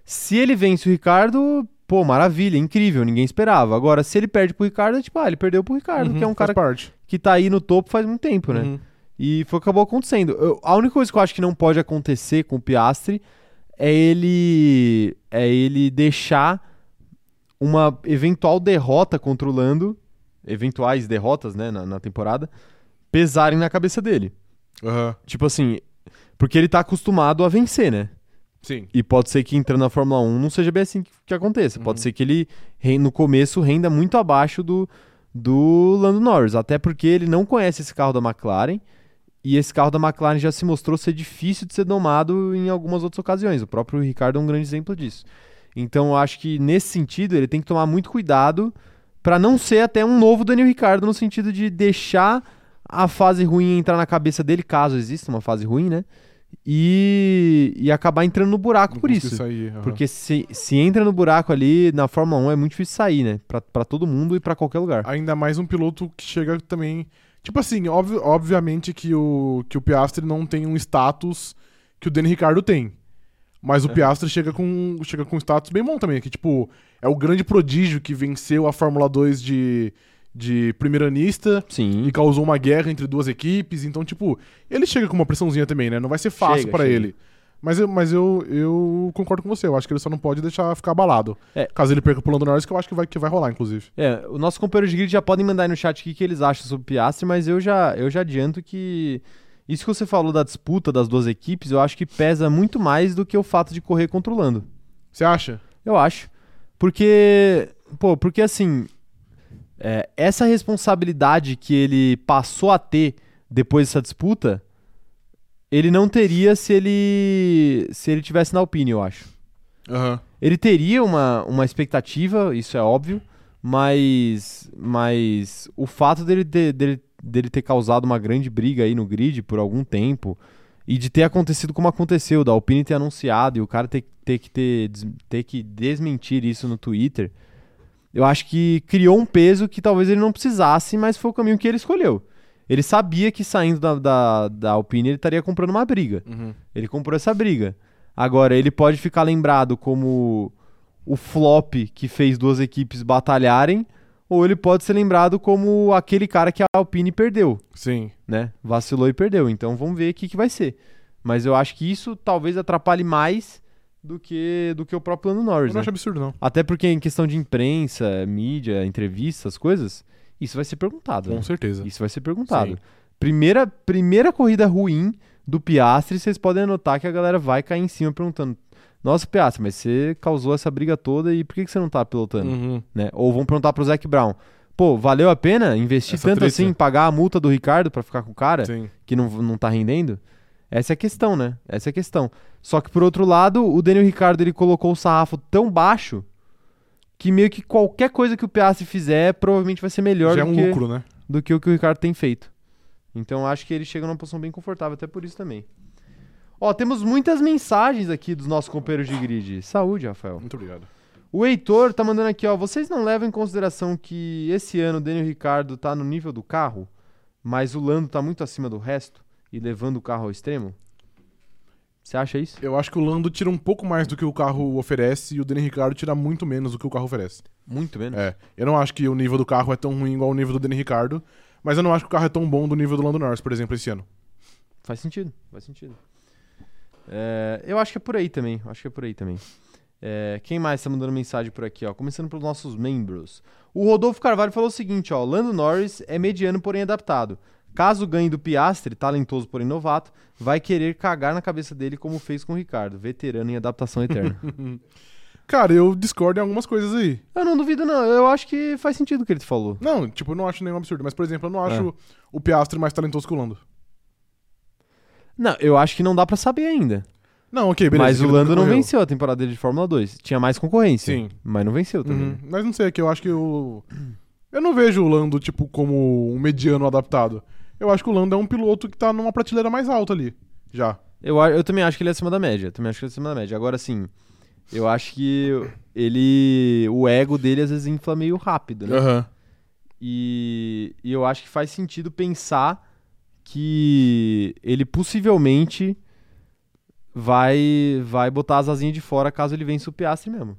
se 0.03 0.36
ele 0.36 0.55
vence 0.55 0.88
o 0.89 0.91
Ricardo, 0.91 1.65
pô, 1.88 2.03
maravilha, 2.03 2.57
incrível, 2.57 3.05
ninguém 3.05 3.23
esperava. 3.23 3.75
Agora, 3.77 4.03
se 4.03 4.17
ele 4.17 4.27
perde 4.27 4.53
pro 4.53 4.65
Ricardo, 4.65 4.97
é 4.97 5.01
tipo, 5.01 5.17
ah, 5.17 5.27
ele 5.27 5.38
perdeu 5.38 5.63
pro 5.63 5.75
Ricardo, 5.75 6.11
Uhum, 6.11 6.17
que 6.17 6.23
é 6.23 6.27
um 6.27 6.34
cara 6.36 6.53
parte. 6.53 6.93
que 7.07 7.17
tá 7.17 7.32
aí 7.34 7.49
no 7.49 7.61
topo 7.61 7.89
faz 7.89 8.05
muito 8.05 8.19
tempo, 8.21 8.51
né? 8.51 8.61
Uhum. 8.61 8.79
E 9.17 9.45
foi 9.47 9.57
o 9.57 9.61
que 9.61 9.65
acabou 9.69 9.84
acontecendo. 9.84 10.32
Eu- 10.34 10.59
a 10.63 10.75
única 10.75 10.93
coisa 10.93 11.09
que 11.11 11.17
eu 11.17 11.21
acho 11.21 11.34
que 11.34 11.39
não 11.41 11.53
pode 11.55 11.79
acontecer 11.79 12.43
com 12.43 12.57
o 12.57 12.59
Piastri 12.61 13.21
é 13.77 13.93
ele 13.93 15.15
é 15.29 15.47
ele 15.47 15.89
deixar 15.91 16.70
uma 17.62 17.95
eventual 18.05 18.59
derrota 18.59 19.20
contra 19.20 19.47
o 19.47 19.51
Lando, 19.51 19.95
eventuais 20.45 21.07
derrotas, 21.07 21.53
né, 21.53 21.70
na, 21.70 21.86
na 21.86 21.99
temporada, 21.99 22.49
pesarem 23.12 23.59
na 23.59 23.70
cabeça 23.70 24.01
dele. 24.01 24.34
Aham. 24.84 25.16
Tipo 25.28 25.45
assim, 25.45 25.78
porque 26.39 26.57
ele 26.57 26.68
tá 26.68 26.80
acostumado 26.80 27.43
a 27.45 27.47
vencer, 27.49 27.91
né? 27.91 28.09
Sim. 28.64 28.88
E 28.93 29.03
pode 29.03 29.30
ser 29.30 29.43
que 29.43 29.55
entrando 29.55 29.82
na 29.82 29.89
Fórmula 29.89 30.20
1 30.22 30.39
não 30.39 30.49
seja 30.49 30.72
bem 30.72 30.82
assim 30.84 31.03
que, 31.03 31.12
que 31.28 31.34
aconteça. 31.36 31.80
Pode 31.80 31.99
Uhum. 31.99 32.03
ser 32.03 32.12
que 32.14 32.24
ele, 32.24 32.47
no 32.99 33.12
começo, 33.12 33.62
renda 33.62 33.89
muito 33.89 34.18
abaixo 34.18 34.64
do, 34.64 34.88
do 35.34 35.97
Lando 35.99 36.20
Norris. 36.20 36.55
Até 36.55 36.78
porque 36.80 37.05
ele 37.07 37.28
não 37.28 37.45
conhece 37.45 37.82
esse 37.84 37.93
carro 37.93 38.14
da 38.14 38.20
McLaren. 38.20 38.80
E 39.43 39.57
esse 39.57 39.74
carro 39.74 39.89
da 39.89 39.97
McLaren 39.99 40.38
já 40.38 40.51
se 40.51 40.64
mostrou 40.66 40.95
ser 40.97 41.14
difícil 41.14 41.68
de 41.68 41.74
ser 41.74 41.84
domado 41.84 42.55
em 42.55 42.70
algumas 42.70 43.03
outras 43.03 43.18
ocasiões. 43.20 43.62
O 43.64 43.68
próprio 43.68 43.99
Ricardo 44.01 44.38
é 44.38 44.41
um 44.41 44.45
grande 44.45 44.62
exemplo 44.64 44.95
disso. 44.95 45.26
Então 45.76 46.09
eu 46.09 46.15
acho 46.17 46.39
que 46.39 46.59
nesse 46.59 46.88
sentido 46.89 47.36
ele 47.36 47.47
tem 47.47 47.61
que 47.61 47.67
tomar 47.67 47.86
muito 47.86 48.09
cuidado 48.09 48.74
para 49.24 49.38
não 49.38 49.57
ser 49.57 49.82
até 49.82 50.03
um 50.03 50.19
novo 50.19 50.43
Daniel 50.43 50.67
Ricardo 50.67 51.05
no 51.05 51.13
sentido 51.13 51.53
de 51.53 51.69
deixar 51.69 52.43
a 52.88 53.07
fase 53.07 53.43
ruim 53.43 53.78
entrar 53.78 53.95
na 53.95 54.05
cabeça 54.05 54.43
dele, 54.43 54.63
caso 54.63 54.97
exista 54.97 55.32
uma 55.32 55.41
fase 55.41 55.65
ruim, 55.65 55.89
né? 55.89 56.03
E, 56.65 57.74
e 57.78 57.91
acabar 57.91 58.26
entrando 58.26 58.49
no 58.49 58.57
buraco 58.57 58.95
Não 58.95 59.01
por 59.01 59.09
isso. 59.09 59.36
Sair, 59.36 59.72
aham. 59.72 59.82
Porque 59.82 60.05
se, 60.07 60.45
se 60.51 60.76
entra 60.76 61.03
no 61.03 61.13
buraco 61.13 61.53
ali 61.53 61.91
na 61.93 62.07
Fórmula 62.07 62.41
1 62.47 62.51
é 62.51 62.55
muito 62.55 62.72
difícil 62.72 62.95
sair, 62.95 63.24
né? 63.24 63.39
Pra, 63.47 63.61
pra 63.61 63.86
todo 63.86 64.05
mundo 64.05 64.36
e 64.36 64.39
pra 64.39 64.55
qualquer 64.55 64.80
lugar. 64.80 65.03
Ainda 65.07 65.36
mais 65.36 65.57
um 65.57 65.65
piloto 65.65 66.11
que 66.17 66.26
chega 66.26 66.59
também. 66.59 67.07
Tipo 67.41 67.59
assim, 67.59 67.88
óbvio, 67.88 68.22
obviamente 68.24 68.93
que 68.93 69.15
o, 69.15 69.63
que 69.69 69.78
o 69.78 69.82
Piastri 69.82 70.26
não 70.26 70.45
tem 70.45 70.67
um 70.67 70.76
status 70.76 71.55
que 71.99 72.07
o 72.07 72.11
Danny 72.11 72.30
Ricardo 72.30 72.61
tem. 72.61 72.91
Mas 73.62 73.86
o 73.86 73.91
É. 73.91 73.93
Piastri 73.93 74.28
chega 74.28 74.51
com, 74.51 74.97
chega 75.03 75.24
com 75.24 75.36
um 75.36 75.39
status 75.39 75.70
bem 75.72 75.84
bom 75.84 75.97
também. 75.99 76.20
Que, 76.20 76.30
tipo, 76.30 76.70
é 77.01 77.07
o 77.07 77.16
grande 77.16 77.43
prodígio 77.43 78.01
que 78.01 78.14
venceu 78.14 78.66
a 78.66 78.74
Fórmula 78.74 79.07
2 79.07 79.41
de, 79.41 79.93
de 80.34 80.74
primeiranista 80.80 81.64
Sim. 81.70 82.05
e 82.07 82.12
causou 82.12 82.43
uma 82.43 82.57
guerra 82.57 82.89
entre 82.89 83.05
duas 83.05 83.28
equipes. 83.28 83.84
Então, 83.84 84.03
tipo, 84.03 84.39
ele 84.70 84.86
chega 84.88 85.07
com 85.07 85.14
uma 85.14 85.26
pressãozinha 85.26 85.66
também, 85.66 85.89
né? 85.89 85.99
Não 85.99 86.09
vai 86.09 86.18
ser 86.18 86.32
fácil 86.32 86.70
chega. 86.72 86.88
ele. 86.88 87.16
Mas, 87.62 87.78
eu, 87.78 87.88
mas 87.88 88.12
eu, 88.12 88.43
eu 88.49 89.12
concordo 89.14 89.43
com 89.43 89.49
você. 89.49 89.68
Eu 89.68 89.76
acho 89.78 89.88
que 89.88 89.93
ele 89.93 89.99
só 89.99 90.09
não 90.09 90.18
pode 90.18 90.41
deixar 90.41 90.76
ficar 90.76 90.91
abalado. 90.93 91.38
É. 91.53 91.68
Caso 91.76 91.93
ele 91.93 92.01
perca 92.01 92.20
pro 92.20 92.32
Lando 92.32 92.45
Norris, 92.45 92.66
que 92.66 92.74
eu 92.74 92.78
acho 92.78 92.88
que 92.88 92.95
vai, 92.95 93.05
que 93.05 93.20
vai 93.20 93.30
rolar, 93.30 93.51
inclusive. 93.51 93.86
É, 93.95 94.26
o 94.28 94.39
nosso 94.39 94.59
companheiro 94.59 94.89
de 94.89 94.97
grid 94.97 95.12
já 95.12 95.22
podem 95.22 95.45
mandar 95.45 95.64
aí 95.64 95.70
no 95.70 95.76
chat 95.76 95.99
o 96.01 96.03
que, 96.03 96.16
que 96.16 96.24
eles 96.24 96.41
acham 96.41 96.66
sobre 96.66 96.82
o 96.82 96.86
Piastri, 96.86 97.28
mas 97.28 97.47
eu 97.47 97.62
já, 97.62 97.93
eu 97.95 98.09
já 98.09 98.22
adianto 98.22 98.64
que 98.64 99.22
isso 99.68 99.86
que 99.86 99.93
você 99.93 100.05
falou 100.05 100.32
da 100.32 100.43
disputa 100.43 100.91
das 100.91 101.07
duas 101.07 101.28
equipes, 101.28 101.72
eu 101.72 101.80
acho 101.80 101.97
que 101.97 102.05
pesa 102.05 102.49
muito 102.49 102.80
mais 102.80 103.16
do 103.16 103.26
que 103.26 103.38
o 103.38 103.43
fato 103.43 103.74
de 103.74 103.82
correr 103.82 104.07
contra 104.07 104.34
o 104.34 104.38
Lando. 104.38 104.64
Você 105.12 105.24
acha? 105.24 105.62
Eu 105.86 105.97
acho. 105.97 106.30
Porque, 106.78 107.70
pô, 107.99 108.18
porque 108.18 108.41
assim, 108.41 108.88
é, 109.80 110.09
essa 110.18 110.45
responsabilidade 110.45 111.55
que 111.55 111.74
ele 111.74 112.18
passou 112.18 112.72
a 112.72 112.80
ter 112.80 113.16
depois 113.49 113.88
dessa 113.88 114.01
disputa, 114.01 114.64
ele 115.72 115.91
não 115.91 116.07
teria 116.07 116.55
se 116.55 116.74
ele 116.74 117.89
se 117.91 118.12
ele 118.12 118.22
tivesse 118.22 118.53
na 118.53 118.59
Alpine, 118.59 118.91
eu 118.91 119.01
acho. 119.01 119.26
Aham. 119.89 120.20
Ele 120.41 120.57
teria 120.57 121.03
uma, 121.03 121.43
uma 121.43 121.66
expectativa, 121.66 122.55
isso 122.55 122.76
é 122.76 122.82
óbvio, 122.82 123.22
mas, 123.62 124.70
mas 124.76 125.70
o 125.76 125.86
fato 125.86 126.26
dele 126.26 126.43
ter, 126.43 126.74
dele, 126.74 126.99
dele 127.22 127.49
ter 127.49 127.61
causado 127.61 128.05
uma 128.05 128.17
grande 128.17 128.49
briga 128.49 128.84
aí 128.84 128.95
no 128.95 129.05
grid 129.05 129.41
por 129.41 129.59
algum 129.59 129.84
tempo 129.84 130.38
e 130.88 130.97
de 130.97 131.09
ter 131.09 131.24
acontecido 131.24 131.74
como 131.74 131.88
aconteceu, 131.88 132.43
da 132.43 132.51
Alpine 132.51 132.84
ter 132.84 132.95
anunciado 132.95 133.57
e 133.57 133.61
o 133.61 133.67
cara 133.67 133.88
ter, 133.88 134.03
ter, 134.26 134.39
que, 134.39 134.49
ter, 134.49 134.91
ter 135.30 135.43
que 135.43 135.63
desmentir 135.63 136.43
isso 136.43 136.67
no 136.67 136.78
Twitter, 136.78 137.32
eu 138.13 138.26
acho 138.26 138.45
que 138.45 138.84
criou 138.88 139.17
um 139.17 139.26
peso 139.26 139.69
que 139.69 139.82
talvez 139.82 140.09
ele 140.09 140.19
não 140.19 140.32
precisasse, 140.32 140.97
mas 140.97 141.17
foi 141.17 141.32
o 141.32 141.34
caminho 141.34 141.57
que 141.57 141.67
ele 141.67 141.78
escolheu. 141.78 142.22
Ele 142.67 142.84
sabia 142.84 143.32
que 143.32 143.43
saindo 143.43 143.80
da, 143.80 143.95
da, 143.95 144.47
da 144.47 144.72
Alpine 144.72 145.09
ele 145.09 145.15
estaria 145.15 145.41
comprando 145.41 145.69
uma 145.69 145.86
briga. 145.86 146.24
Uhum. 146.26 146.53
Ele 146.74 146.88
comprou 146.88 147.15
essa 147.15 147.34
briga. 147.34 147.76
Agora, 148.15 148.55
ele 148.55 148.72
pode 148.72 148.97
ficar 148.97 149.24
lembrado 149.24 149.78
como 149.78 150.51
o 151.05 151.15
flop 151.15 151.74
que 151.93 152.07
fez 152.07 152.38
duas 152.38 152.59
equipes 152.59 153.03
batalharem, 153.03 153.86
ou 154.34 154.45
ele 154.45 154.55
pode 154.55 154.86
ser 154.86 154.93
lembrado 154.93 155.38
como 155.38 155.91
aquele 155.93 156.25
cara 156.25 156.53
que 156.53 156.63
a 156.63 156.67
Alpine 156.73 157.11
perdeu, 157.11 157.59
Sim. 157.75 158.09
né? 158.25 158.53
Vacilou 158.63 159.09
e 159.09 159.13
perdeu. 159.13 159.49
Então 159.49 159.75
vamos 159.75 159.97
ver 159.97 160.09
o 160.11 160.13
que, 160.13 160.29
que 160.29 160.38
vai 160.38 160.47
ser. 160.47 160.77
Mas 161.21 161.45
eu 161.45 161.53
acho 161.53 161.75
que 161.75 161.91
isso 161.91 162.15
talvez 162.15 162.55
atrapalhe 162.55 163.03
mais 163.03 163.61
do 164.01 164.17
que, 164.17 164.73
do 164.77 164.86
que 164.86 164.95
o 164.95 165.01
próprio 165.01 165.34
Lando 165.34 165.41
Eu 165.41 165.45
Norris. 165.53 165.73
não 165.73 165.79
Né? 165.79 165.82
acho 165.82 165.89
absurdo, 165.89 166.19
não. 166.21 166.34
Até 166.39 166.63
porque 166.63 166.88
em 166.88 166.97
questão 166.97 167.27
de 167.27 167.36
imprensa, 167.36 168.25
mídia, 168.25 168.86
entrevistas, 168.86 169.57
coisas, 169.57 170.01
isso 170.39 170.55
vai 170.55 170.63
ser 170.63 170.77
perguntado. 170.77 171.29
Com 171.29 171.36
né? 171.36 171.41
certeza. 171.41 171.86
Isso 171.86 171.99
vai 171.99 172.07
ser 172.07 172.21
perguntado. 172.21 172.71
Sim. 172.71 172.77
Primeira, 173.19 173.67
primeira 173.67 174.32
corrida 174.32 174.65
ruim 174.65 175.13
do 175.45 175.59
Piastri, 175.59 176.17
vocês 176.17 176.38
podem 176.38 176.63
anotar 176.63 177.01
que 177.01 177.05
a 177.07 177.11
galera 177.11 177.38
vai 177.38 177.61
cair 177.61 177.82
em 177.82 177.88
cima 177.89 178.13
perguntando: 178.13 178.57
Nossa, 179.04 179.26
Piastri, 179.26 179.64
mas 179.64 179.76
você 179.76 180.16
causou 180.22 180.54
essa 180.54 180.70
briga 180.70 180.95
toda 180.95 181.34
e 181.34 181.43
por 181.43 181.56
que, 181.56 181.66
que 181.66 181.72
você 181.72 181.80
não 181.80 181.89
tá 181.89 182.06
pilotando? 182.06 182.49
Uhum. 182.49 182.84
Né? 182.93 183.10
Ou 183.14 183.34
vão 183.34 183.45
perguntar 183.45 183.74
pro 183.74 183.84
Zac 183.84 184.08
Brown: 184.08 184.36
Pô, 184.78 184.97
valeu 184.97 185.30
a 185.30 185.36
pena 185.36 185.76
investir 185.76 186.16
Essa 186.16 186.30
tanto 186.30 186.45
assim, 186.45 186.72
pagar 186.74 187.08
a 187.08 187.12
multa 187.12 187.39
do 187.39 187.49
Ricardo 187.49 187.89
pra 187.89 188.04
ficar 188.04 188.22
com 188.22 188.32
o 188.32 188.36
cara 188.36 188.66
Sim. 188.66 188.89
que 189.06 189.16
não, 189.16 189.30
não 189.30 189.58
tá 189.58 189.70
rendendo? 189.70 190.20
Essa 190.70 190.93
é 190.93 190.95
a 190.95 190.97
questão, 190.97 191.36
né? 191.36 191.58
Essa 191.68 191.89
é 191.89 191.91
a 191.91 191.93
questão. 191.93 192.32
Só 192.62 192.80
que 192.80 192.89
por 192.89 193.04
outro 193.04 193.26
lado, 193.26 193.66
o 193.66 193.82
Daniel 193.82 194.06
Ricardo 194.06 194.41
ele 194.41 194.54
colocou 194.54 194.91
o 194.91 194.95
sarrafo 194.95 195.38
tão 195.38 195.70
baixo 195.70 196.24
que 197.18 197.32
meio 197.32 197.49
que 197.49 197.62
qualquer 197.62 198.10
coisa 198.10 198.38
que 198.38 198.45
o 198.45 198.47
Piastri 198.47 198.86
fizer 198.86 199.34
provavelmente 199.34 199.82
vai 199.82 199.89
ser 199.89 200.02
melhor 200.02 200.36
Já 200.36 200.41
é 200.41 200.45
do 200.45 200.52
um 200.52 200.56
que 200.56 200.66
lucro, 200.68 200.88
né? 200.88 201.04
do 201.30 201.41
que 201.41 201.54
o 201.54 201.60
que 201.60 201.70
o 201.70 201.74
Ricardo 201.74 201.97
tem 201.97 202.14
feito. 202.14 202.52
Então 203.14 203.45
acho 203.45 203.66
que 203.68 203.74
ele 203.74 203.86
chega 203.86 204.08
numa 204.08 204.16
posição 204.16 204.39
bem 204.39 204.52
confortável, 204.52 204.93
até 204.93 205.06
por 205.06 205.26
isso 205.26 205.36
também. 205.36 205.66
Ó, 206.64 206.72
temos 206.76 207.01
muitas 207.01 207.41
mensagens 207.41 208.07
aqui 208.07 208.36
dos 208.36 208.45
nossos 208.45 208.70
companheiros 208.70 209.07
de 209.07 209.18
grid. 209.18 209.64
Saúde, 209.64 210.05
Rafael. 210.05 210.39
Muito 210.39 210.53
obrigado. 210.53 210.88
O 211.32 211.43
Heitor 211.43 211.91
tá 211.91 212.03
mandando 212.03 212.30
aqui, 212.30 212.45
ó. 212.45 212.55
Vocês 212.55 212.88
não 212.88 213.03
levam 213.03 213.28
em 213.28 213.32
consideração 213.32 213.97
que 213.97 214.47
esse 214.51 214.80
ano 214.80 214.99
o 214.99 215.01
Daniel 215.01 215.26
Ricardo 215.26 215.76
tá 215.76 215.95
no 215.95 216.03
nível 216.03 216.32
do 216.32 216.43
carro, 216.43 216.88
mas 217.43 217.74
o 217.74 217.80
Lando 217.80 218.07
tá 218.07 218.22
muito 218.22 218.43
acima 218.43 218.70
do 218.70 218.78
resto 218.78 219.26
e 219.51 219.59
levando 219.59 219.97
o 219.97 220.01
carro 220.01 220.26
ao 220.26 220.30
extremo? 220.30 220.72
Você 222.03 222.16
acha 222.16 222.38
isso? 222.38 222.59
Eu 222.62 222.78
acho 222.78 222.91
que 222.91 222.99
o 222.99 223.03
Lando 223.03 223.32
tira 223.32 223.49
um 223.49 223.57
pouco 223.57 223.84
mais 223.84 224.05
do 224.05 224.16
que 224.16 224.24
o 224.24 224.32
carro 224.32 224.78
oferece 224.78 225.36
e 225.36 225.41
o 225.41 225.45
Danny 225.45 225.62
Ricardo 225.62 225.95
tira 225.95 226.14
muito 226.14 226.45
menos 226.45 226.74
do 226.74 226.78
que 226.78 226.86
o 226.86 226.91
carro 226.91 227.05
oferece. 227.05 227.41
Muito 227.66 227.97
menos. 227.97 228.20
É. 228.20 228.36
Eu 228.55 228.68
não 228.68 228.78
acho 228.78 228.93
que 228.93 229.07
o 229.07 229.16
nível 229.16 229.38
do 229.38 229.45
carro 229.47 229.74
é 229.74 229.76
tão 229.76 229.97
ruim 229.97 230.14
igual 230.14 230.30
o 230.30 230.36
nível 230.36 230.53
do 230.53 230.59
Danny 230.59 230.76
Ricardo, 230.76 231.24
mas 231.64 231.78
eu 231.78 231.82
não 231.82 231.91
acho 231.91 232.05
que 232.05 232.09
o 232.09 232.12
carro 232.12 232.26
é 232.26 232.30
tão 232.30 232.47
bom 232.47 232.68
do 232.68 232.76
nível 232.76 232.97
do 232.97 233.03
Lando 233.03 233.18
Norris, 233.18 233.41
por 233.41 233.51
exemplo, 233.51 233.74
esse 233.74 233.89
ano. 233.89 234.05
Faz 234.84 234.99
sentido, 234.99 235.34
faz 235.51 235.64
sentido. 235.64 235.95
É, 237.08 237.64
eu 237.66 237.78
acho 237.80 237.91
que 237.91 237.97
é 237.97 238.02
por 238.02 238.16
aí 238.16 238.30
também. 238.30 238.62
Acho 238.66 238.82
que 238.82 238.88
é 238.88 238.91
por 238.91 239.04
aí 239.04 239.14
também. 239.14 239.38
É, 240.02 240.39
quem 240.43 240.58
mais 240.58 240.82
tá 240.82 240.89
mandando 240.89 241.12
mensagem 241.12 241.52
por 241.52 241.64
aqui, 241.64 241.86
ó? 241.86 241.93
Começando 241.93 242.28
pelos 242.30 242.43
nossos 242.43 242.76
membros. 242.76 243.43
O 243.74 243.86
Rodolfo 243.86 244.20
Carvalho 244.20 244.52
falou 244.52 244.70
o 244.70 244.72
seguinte, 244.72 245.14
ó. 245.14 245.24
Lando 245.24 245.54
Norris 245.54 246.02
é 246.08 246.18
mediano, 246.18 246.60
porém 246.60 246.82
adaptado. 246.82 247.38
Caso 247.74 248.06
ganhe 248.06 248.30
do 248.30 248.38
Piastre, 248.39 248.95
talentoso, 248.95 249.47
porém 249.47 249.66
novato, 249.66 250.12
vai 250.38 250.60
querer 250.60 250.95
cagar 250.95 251.34
na 251.34 251.41
cabeça 251.41 251.74
dele 251.74 251.95
como 251.95 252.20
fez 252.20 252.43
com 252.43 252.52
o 252.54 252.56
Ricardo, 252.58 252.99
veterano 252.99 253.49
em 253.52 253.56
adaptação 253.56 254.04
eterna. 254.04 254.38
Cara, 255.47 255.74
eu 255.74 255.93
discordo 255.95 256.39
em 256.39 256.41
algumas 256.41 256.66
coisas 256.66 256.93
aí. 256.95 257.20
eu 257.36 257.43
não 257.45 257.58
duvido, 257.58 257.86
não. 257.86 258.04
Eu 258.06 258.28
acho 258.28 258.47
que 258.47 258.76
faz 258.78 258.95
sentido 258.95 259.22
o 259.22 259.26
que 259.26 259.34
ele 259.34 259.39
falou. 259.41 259.78
Não, 259.82 260.10
tipo, 260.10 260.32
eu 260.32 260.36
não 260.36 260.47
acho 260.47 260.64
nenhum 260.64 260.78
absurdo, 260.78 261.04
mas, 261.04 261.14
por 261.14 261.24
exemplo, 261.26 261.47
eu 261.47 261.52
não 261.52 261.64
acho 261.64 261.89
É. 261.89 261.93
o 262.32 262.39
Piastri 262.39 262.80
mais 262.80 262.93
talentoso 262.93 263.28
que 263.28 263.34
o 263.34 263.38
Lando. 263.38 263.58
Não, 265.38 265.55
eu 265.59 265.77
acho 265.77 265.95
que 265.95 266.03
não 266.03 266.15
dá 266.15 266.25
pra 266.25 266.38
saber 266.38 266.65
ainda. 266.65 267.03
Não, 267.51 267.69
ok, 267.69 267.89
beleza. 267.89 268.07
mas 268.07 268.21
o 268.21 268.34
Lando 268.34 268.55
não 268.55 268.65
venceu 268.65 269.01
a 269.01 269.05
temporada 269.05 269.38
dele 269.38 269.51
de 269.51 269.57
Fórmula 269.57 269.86
2. 269.88 270.19
Tinha 270.21 270.39
mais 270.39 270.57
concorrência. 270.57 271.13
Sim. 271.13 271.29
Mas 271.43 271.65
não 271.65 271.73
venceu 271.73 272.03
também. 272.03 272.29
Uhum. 272.29 272.38
Mas 272.49 272.63
não 272.63 272.71
sei, 272.71 272.88
é 272.88 272.91
que 272.91 273.01
eu 273.01 273.09
acho 273.09 273.21
que 273.21 273.29
o. 273.29 273.84
Eu 274.51 274.61
não 274.61 274.73
vejo 274.73 275.03
o 275.03 275.07
Lando, 275.07 275.39
tipo, 275.39 275.67
como 275.67 276.34
um 276.34 276.39
mediano 276.39 276.86
adaptado. 276.86 277.43
Eu 277.79 277.89
acho 277.89 278.03
que 278.03 278.09
o 278.09 278.13
Lando 278.13 278.36
é 278.36 278.38
um 278.38 278.45
piloto 278.45 278.88
que 278.88 278.97
tá 278.97 279.11
numa 279.11 279.34
prateleira 279.34 279.69
mais 279.69 279.89
alta 279.89 280.13
ali. 280.13 280.34
Já. 280.71 280.97
Eu, 281.21 281.38
eu 281.39 281.63
também 281.63 281.84
acho 281.84 281.97
que 281.97 282.03
ele 282.03 282.09
é 282.09 282.11
acima 282.11 282.29
da 282.29 282.39
média. 282.39 282.71
Também 282.71 282.89
acho 282.89 282.99
que 282.99 283.05
ele 283.05 283.09
é 283.09 283.13
acima 283.13 283.29
da 283.29 283.36
média. 283.36 283.55
Agora, 283.55 283.77
sim, 283.77 284.07
eu 284.71 284.88
acho 284.88 285.13
que 285.13 285.51
ele. 285.93 286.88
O 286.89 287.07
ego 287.07 287.38
dele 287.38 287.61
às 287.61 287.69
vezes 287.69 287.88
infla 287.88 288.15
meio 288.15 288.38
rápido, 288.38 288.88
né? 288.88 288.97
Aham. 288.97 289.25
E, 290.01 290.95
e 291.03 291.11
eu 291.11 291.25
acho 291.25 291.43
que 291.43 291.49
faz 291.49 291.69
sentido 291.69 292.09
pensar 292.09 292.90
que 293.43 294.55
ele 294.63 294.85
possivelmente 294.85 295.97
vai 297.13 298.01
vai 298.05 298.31
botar 298.31 298.59
as 298.59 298.69
asinhas 298.69 298.93
de 298.93 299.01
fora 299.01 299.31
caso 299.31 299.53
ele 299.53 299.65
vença 299.65 299.89
o 299.89 299.93
Piastri 299.93 300.29
mesmo. 300.31 300.57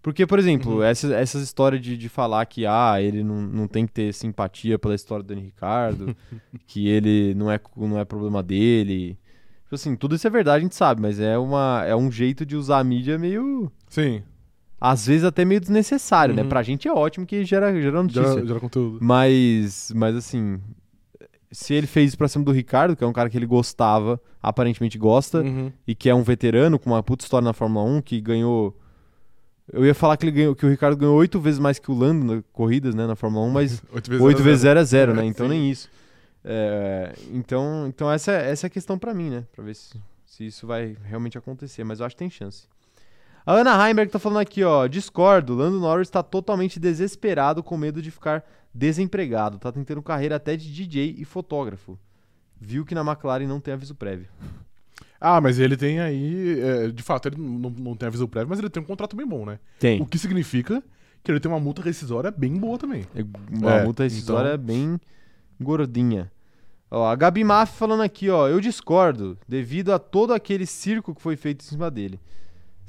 Porque, 0.00 0.26
por 0.26 0.38
exemplo, 0.38 0.76
Uhum. 0.76 0.82
essa- 0.82 1.14
essas 1.14 1.42
histórias 1.42 1.82
de, 1.82 1.96
de 1.96 2.08
falar 2.08 2.46
que 2.46 2.64
ah, 2.64 3.00
ele 3.00 3.22
não, 3.22 3.42
não 3.42 3.68
tem 3.68 3.84
que 3.86 3.92
ter 3.92 4.14
simpatia 4.14 4.78
pela 4.78 4.94
história 4.94 5.22
do 5.22 5.28
Dani 5.28 5.42
Ricardo, 5.42 6.16
que 6.66 6.88
ele 6.88 7.34
não 7.34 7.50
é, 7.50 7.60
não 7.76 7.98
é 7.98 8.04
problema 8.04 8.42
dele. 8.42 9.18
Tipo 9.64 9.74
assim, 9.74 9.96
tudo 9.96 10.14
isso 10.14 10.26
é 10.26 10.30
verdade, 10.30 10.58
a 10.58 10.62
gente 10.62 10.74
sabe, 10.76 11.02
mas 11.02 11.20
é, 11.20 11.36
uma, 11.36 11.84
é 11.86 11.94
um 11.94 12.10
jeito 12.10 12.46
de 12.46 12.56
usar 12.56 12.78
a 12.78 12.84
mídia 12.84 13.18
meio. 13.18 13.70
Sim. 13.88 14.22
Às 14.80 15.06
vezes 15.06 15.24
até 15.24 15.44
meio 15.44 15.60
desnecessário, 15.60 16.34
né? 16.34 16.42
Uhum. 16.42 16.48
Pra 16.48 16.62
gente 16.62 16.86
é 16.86 16.92
ótimo 16.92 17.26
que 17.26 17.44
gera, 17.44 17.72
gera 17.80 18.02
notícia. 18.02 18.22
Gera, 18.22 18.46
gera 18.46 18.60
conteúdo. 18.60 18.98
Mas, 19.00 19.92
mas 19.96 20.14
assim, 20.14 20.60
se 21.50 21.74
ele 21.74 21.86
fez 21.86 22.08
isso 22.10 22.18
pra 22.18 22.28
cima 22.28 22.44
do 22.44 22.52
Ricardo, 22.52 22.94
que 22.94 23.02
é 23.02 23.06
um 23.06 23.12
cara 23.12 23.28
que 23.28 23.36
ele 23.36 23.46
gostava, 23.46 24.20
aparentemente 24.40 24.96
gosta, 24.96 25.40
Uhum. 25.40 25.72
e 25.86 25.94
que 25.94 26.08
é 26.08 26.14
um 26.14 26.22
veterano 26.22 26.78
com 26.78 26.90
uma 26.90 27.02
puta 27.02 27.24
história 27.24 27.44
na 27.44 27.52
Fórmula 27.52 27.84
1, 27.84 28.00
que 28.02 28.20
ganhou. 28.20 28.76
Eu 29.72 29.84
ia 29.84 29.94
falar 29.94 30.16
que 30.16 30.24
ele 30.24 30.32
ganhou, 30.32 30.54
que 30.54 30.64
o 30.64 30.68
Ricardo 30.70 30.96
ganhou 30.96 31.16
oito 31.16 31.38
vezes 31.40 31.58
mais 31.58 31.78
que 31.78 31.90
o 31.90 31.94
Lando 31.94 32.24
nas 32.34 32.44
corridas, 32.52 32.94
né, 32.94 33.06
na 33.06 33.16
Fórmula 33.16 33.44
1, 33.46 33.50
mas 33.50 33.82
Oito 33.92 34.08
vezes. 34.10 34.20
zero 34.22 34.44
vezes 34.44 34.60
zero. 34.60 34.80
0 34.80 34.80
a 34.80 34.84
0, 34.84 35.14
né? 35.14 35.22
É, 35.24 35.26
Então 35.28 35.46
sim. 35.46 35.52
nem 35.52 35.70
isso. 35.70 35.90
É, 36.44 37.12
então, 37.32 37.86
então 37.88 38.10
essa, 38.10 38.30
é- 38.32 38.50
essa 38.50 38.66
é 38.66 38.68
a 38.68 38.70
questão 38.70 38.96
pra 38.98 39.12
mim, 39.12 39.28
né? 39.28 39.44
Pra 39.52 39.62
ver 39.64 39.74
se, 39.74 39.90
se 40.24 40.46
isso 40.46 40.66
vai 40.68 40.96
realmente 41.04 41.36
acontecer, 41.36 41.82
mas 41.84 41.98
eu 42.00 42.06
acho 42.06 42.14
que 42.14 42.20
tem 42.20 42.30
chance. 42.30 42.66
A 43.48 43.52
Ana 43.54 43.88
Heimberg 43.88 44.12
tá 44.12 44.18
falando 44.18 44.40
aqui, 44.40 44.62
ó, 44.62 44.86
discordo, 44.86 45.54
Lando 45.54 45.80
Norris 45.80 46.10
tá 46.10 46.22
totalmente 46.22 46.78
desesperado 46.78 47.62
com 47.62 47.78
medo 47.78 48.02
de 48.02 48.10
ficar 48.10 48.44
desempregado, 48.74 49.58
tá 49.58 49.72
tentando 49.72 50.02
carreira 50.02 50.36
até 50.36 50.54
de 50.54 50.70
DJ 50.70 51.14
e 51.16 51.24
fotógrafo. 51.24 51.98
Viu 52.60 52.84
que 52.84 52.94
na 52.94 53.00
McLaren 53.00 53.46
não 53.46 53.58
tem 53.58 53.72
aviso 53.72 53.94
prévio. 53.94 54.28
Ah, 55.20 55.40
mas 55.40 55.58
ele 55.58 55.76
tem 55.76 55.98
aí. 55.98 56.60
é, 56.60 56.88
de 56.92 57.02
fato, 57.02 57.26
ele 57.26 57.36
não, 57.36 57.70
não 57.70 57.96
tem 57.96 58.06
aviso 58.06 58.28
prévio, 58.28 58.50
mas 58.50 58.60
ele 58.60 58.70
tem 58.70 58.80
um 58.80 58.86
contrato 58.86 59.16
bem 59.16 59.26
bom, 59.26 59.44
né? 59.44 59.58
Tem. 59.76 60.00
O 60.00 60.06
que 60.06 60.16
significa 60.16 60.80
que 61.24 61.32
ele 61.32 61.40
tem 61.40 61.50
uma 61.50 61.58
multa 61.58 61.82
rescisória 61.82 62.30
bem 62.30 62.54
boa 62.56 62.78
também. 62.78 63.04
É 63.16 63.24
Uma 63.50 63.74
É, 63.78 63.84
multa 63.84 64.04
rescisória 64.04 64.54
então- 64.54 64.64
bem 64.64 65.00
gordinha. 65.60 66.30
Ó, 66.88 67.04
a 67.04 67.16
Gabi 67.16 67.42
Maff 67.42 67.76
falando 67.76 68.02
aqui, 68.04 68.30
ó, 68.30 68.46
eu 68.46 68.60
discordo, 68.60 69.36
devido 69.48 69.92
a 69.92 69.98
todo 69.98 70.32
aquele 70.32 70.66
circo 70.66 71.12
que 71.12 71.20
foi 71.20 71.34
feito 71.34 71.62
em 71.62 71.68
cima 71.68 71.90
dele. 71.90 72.20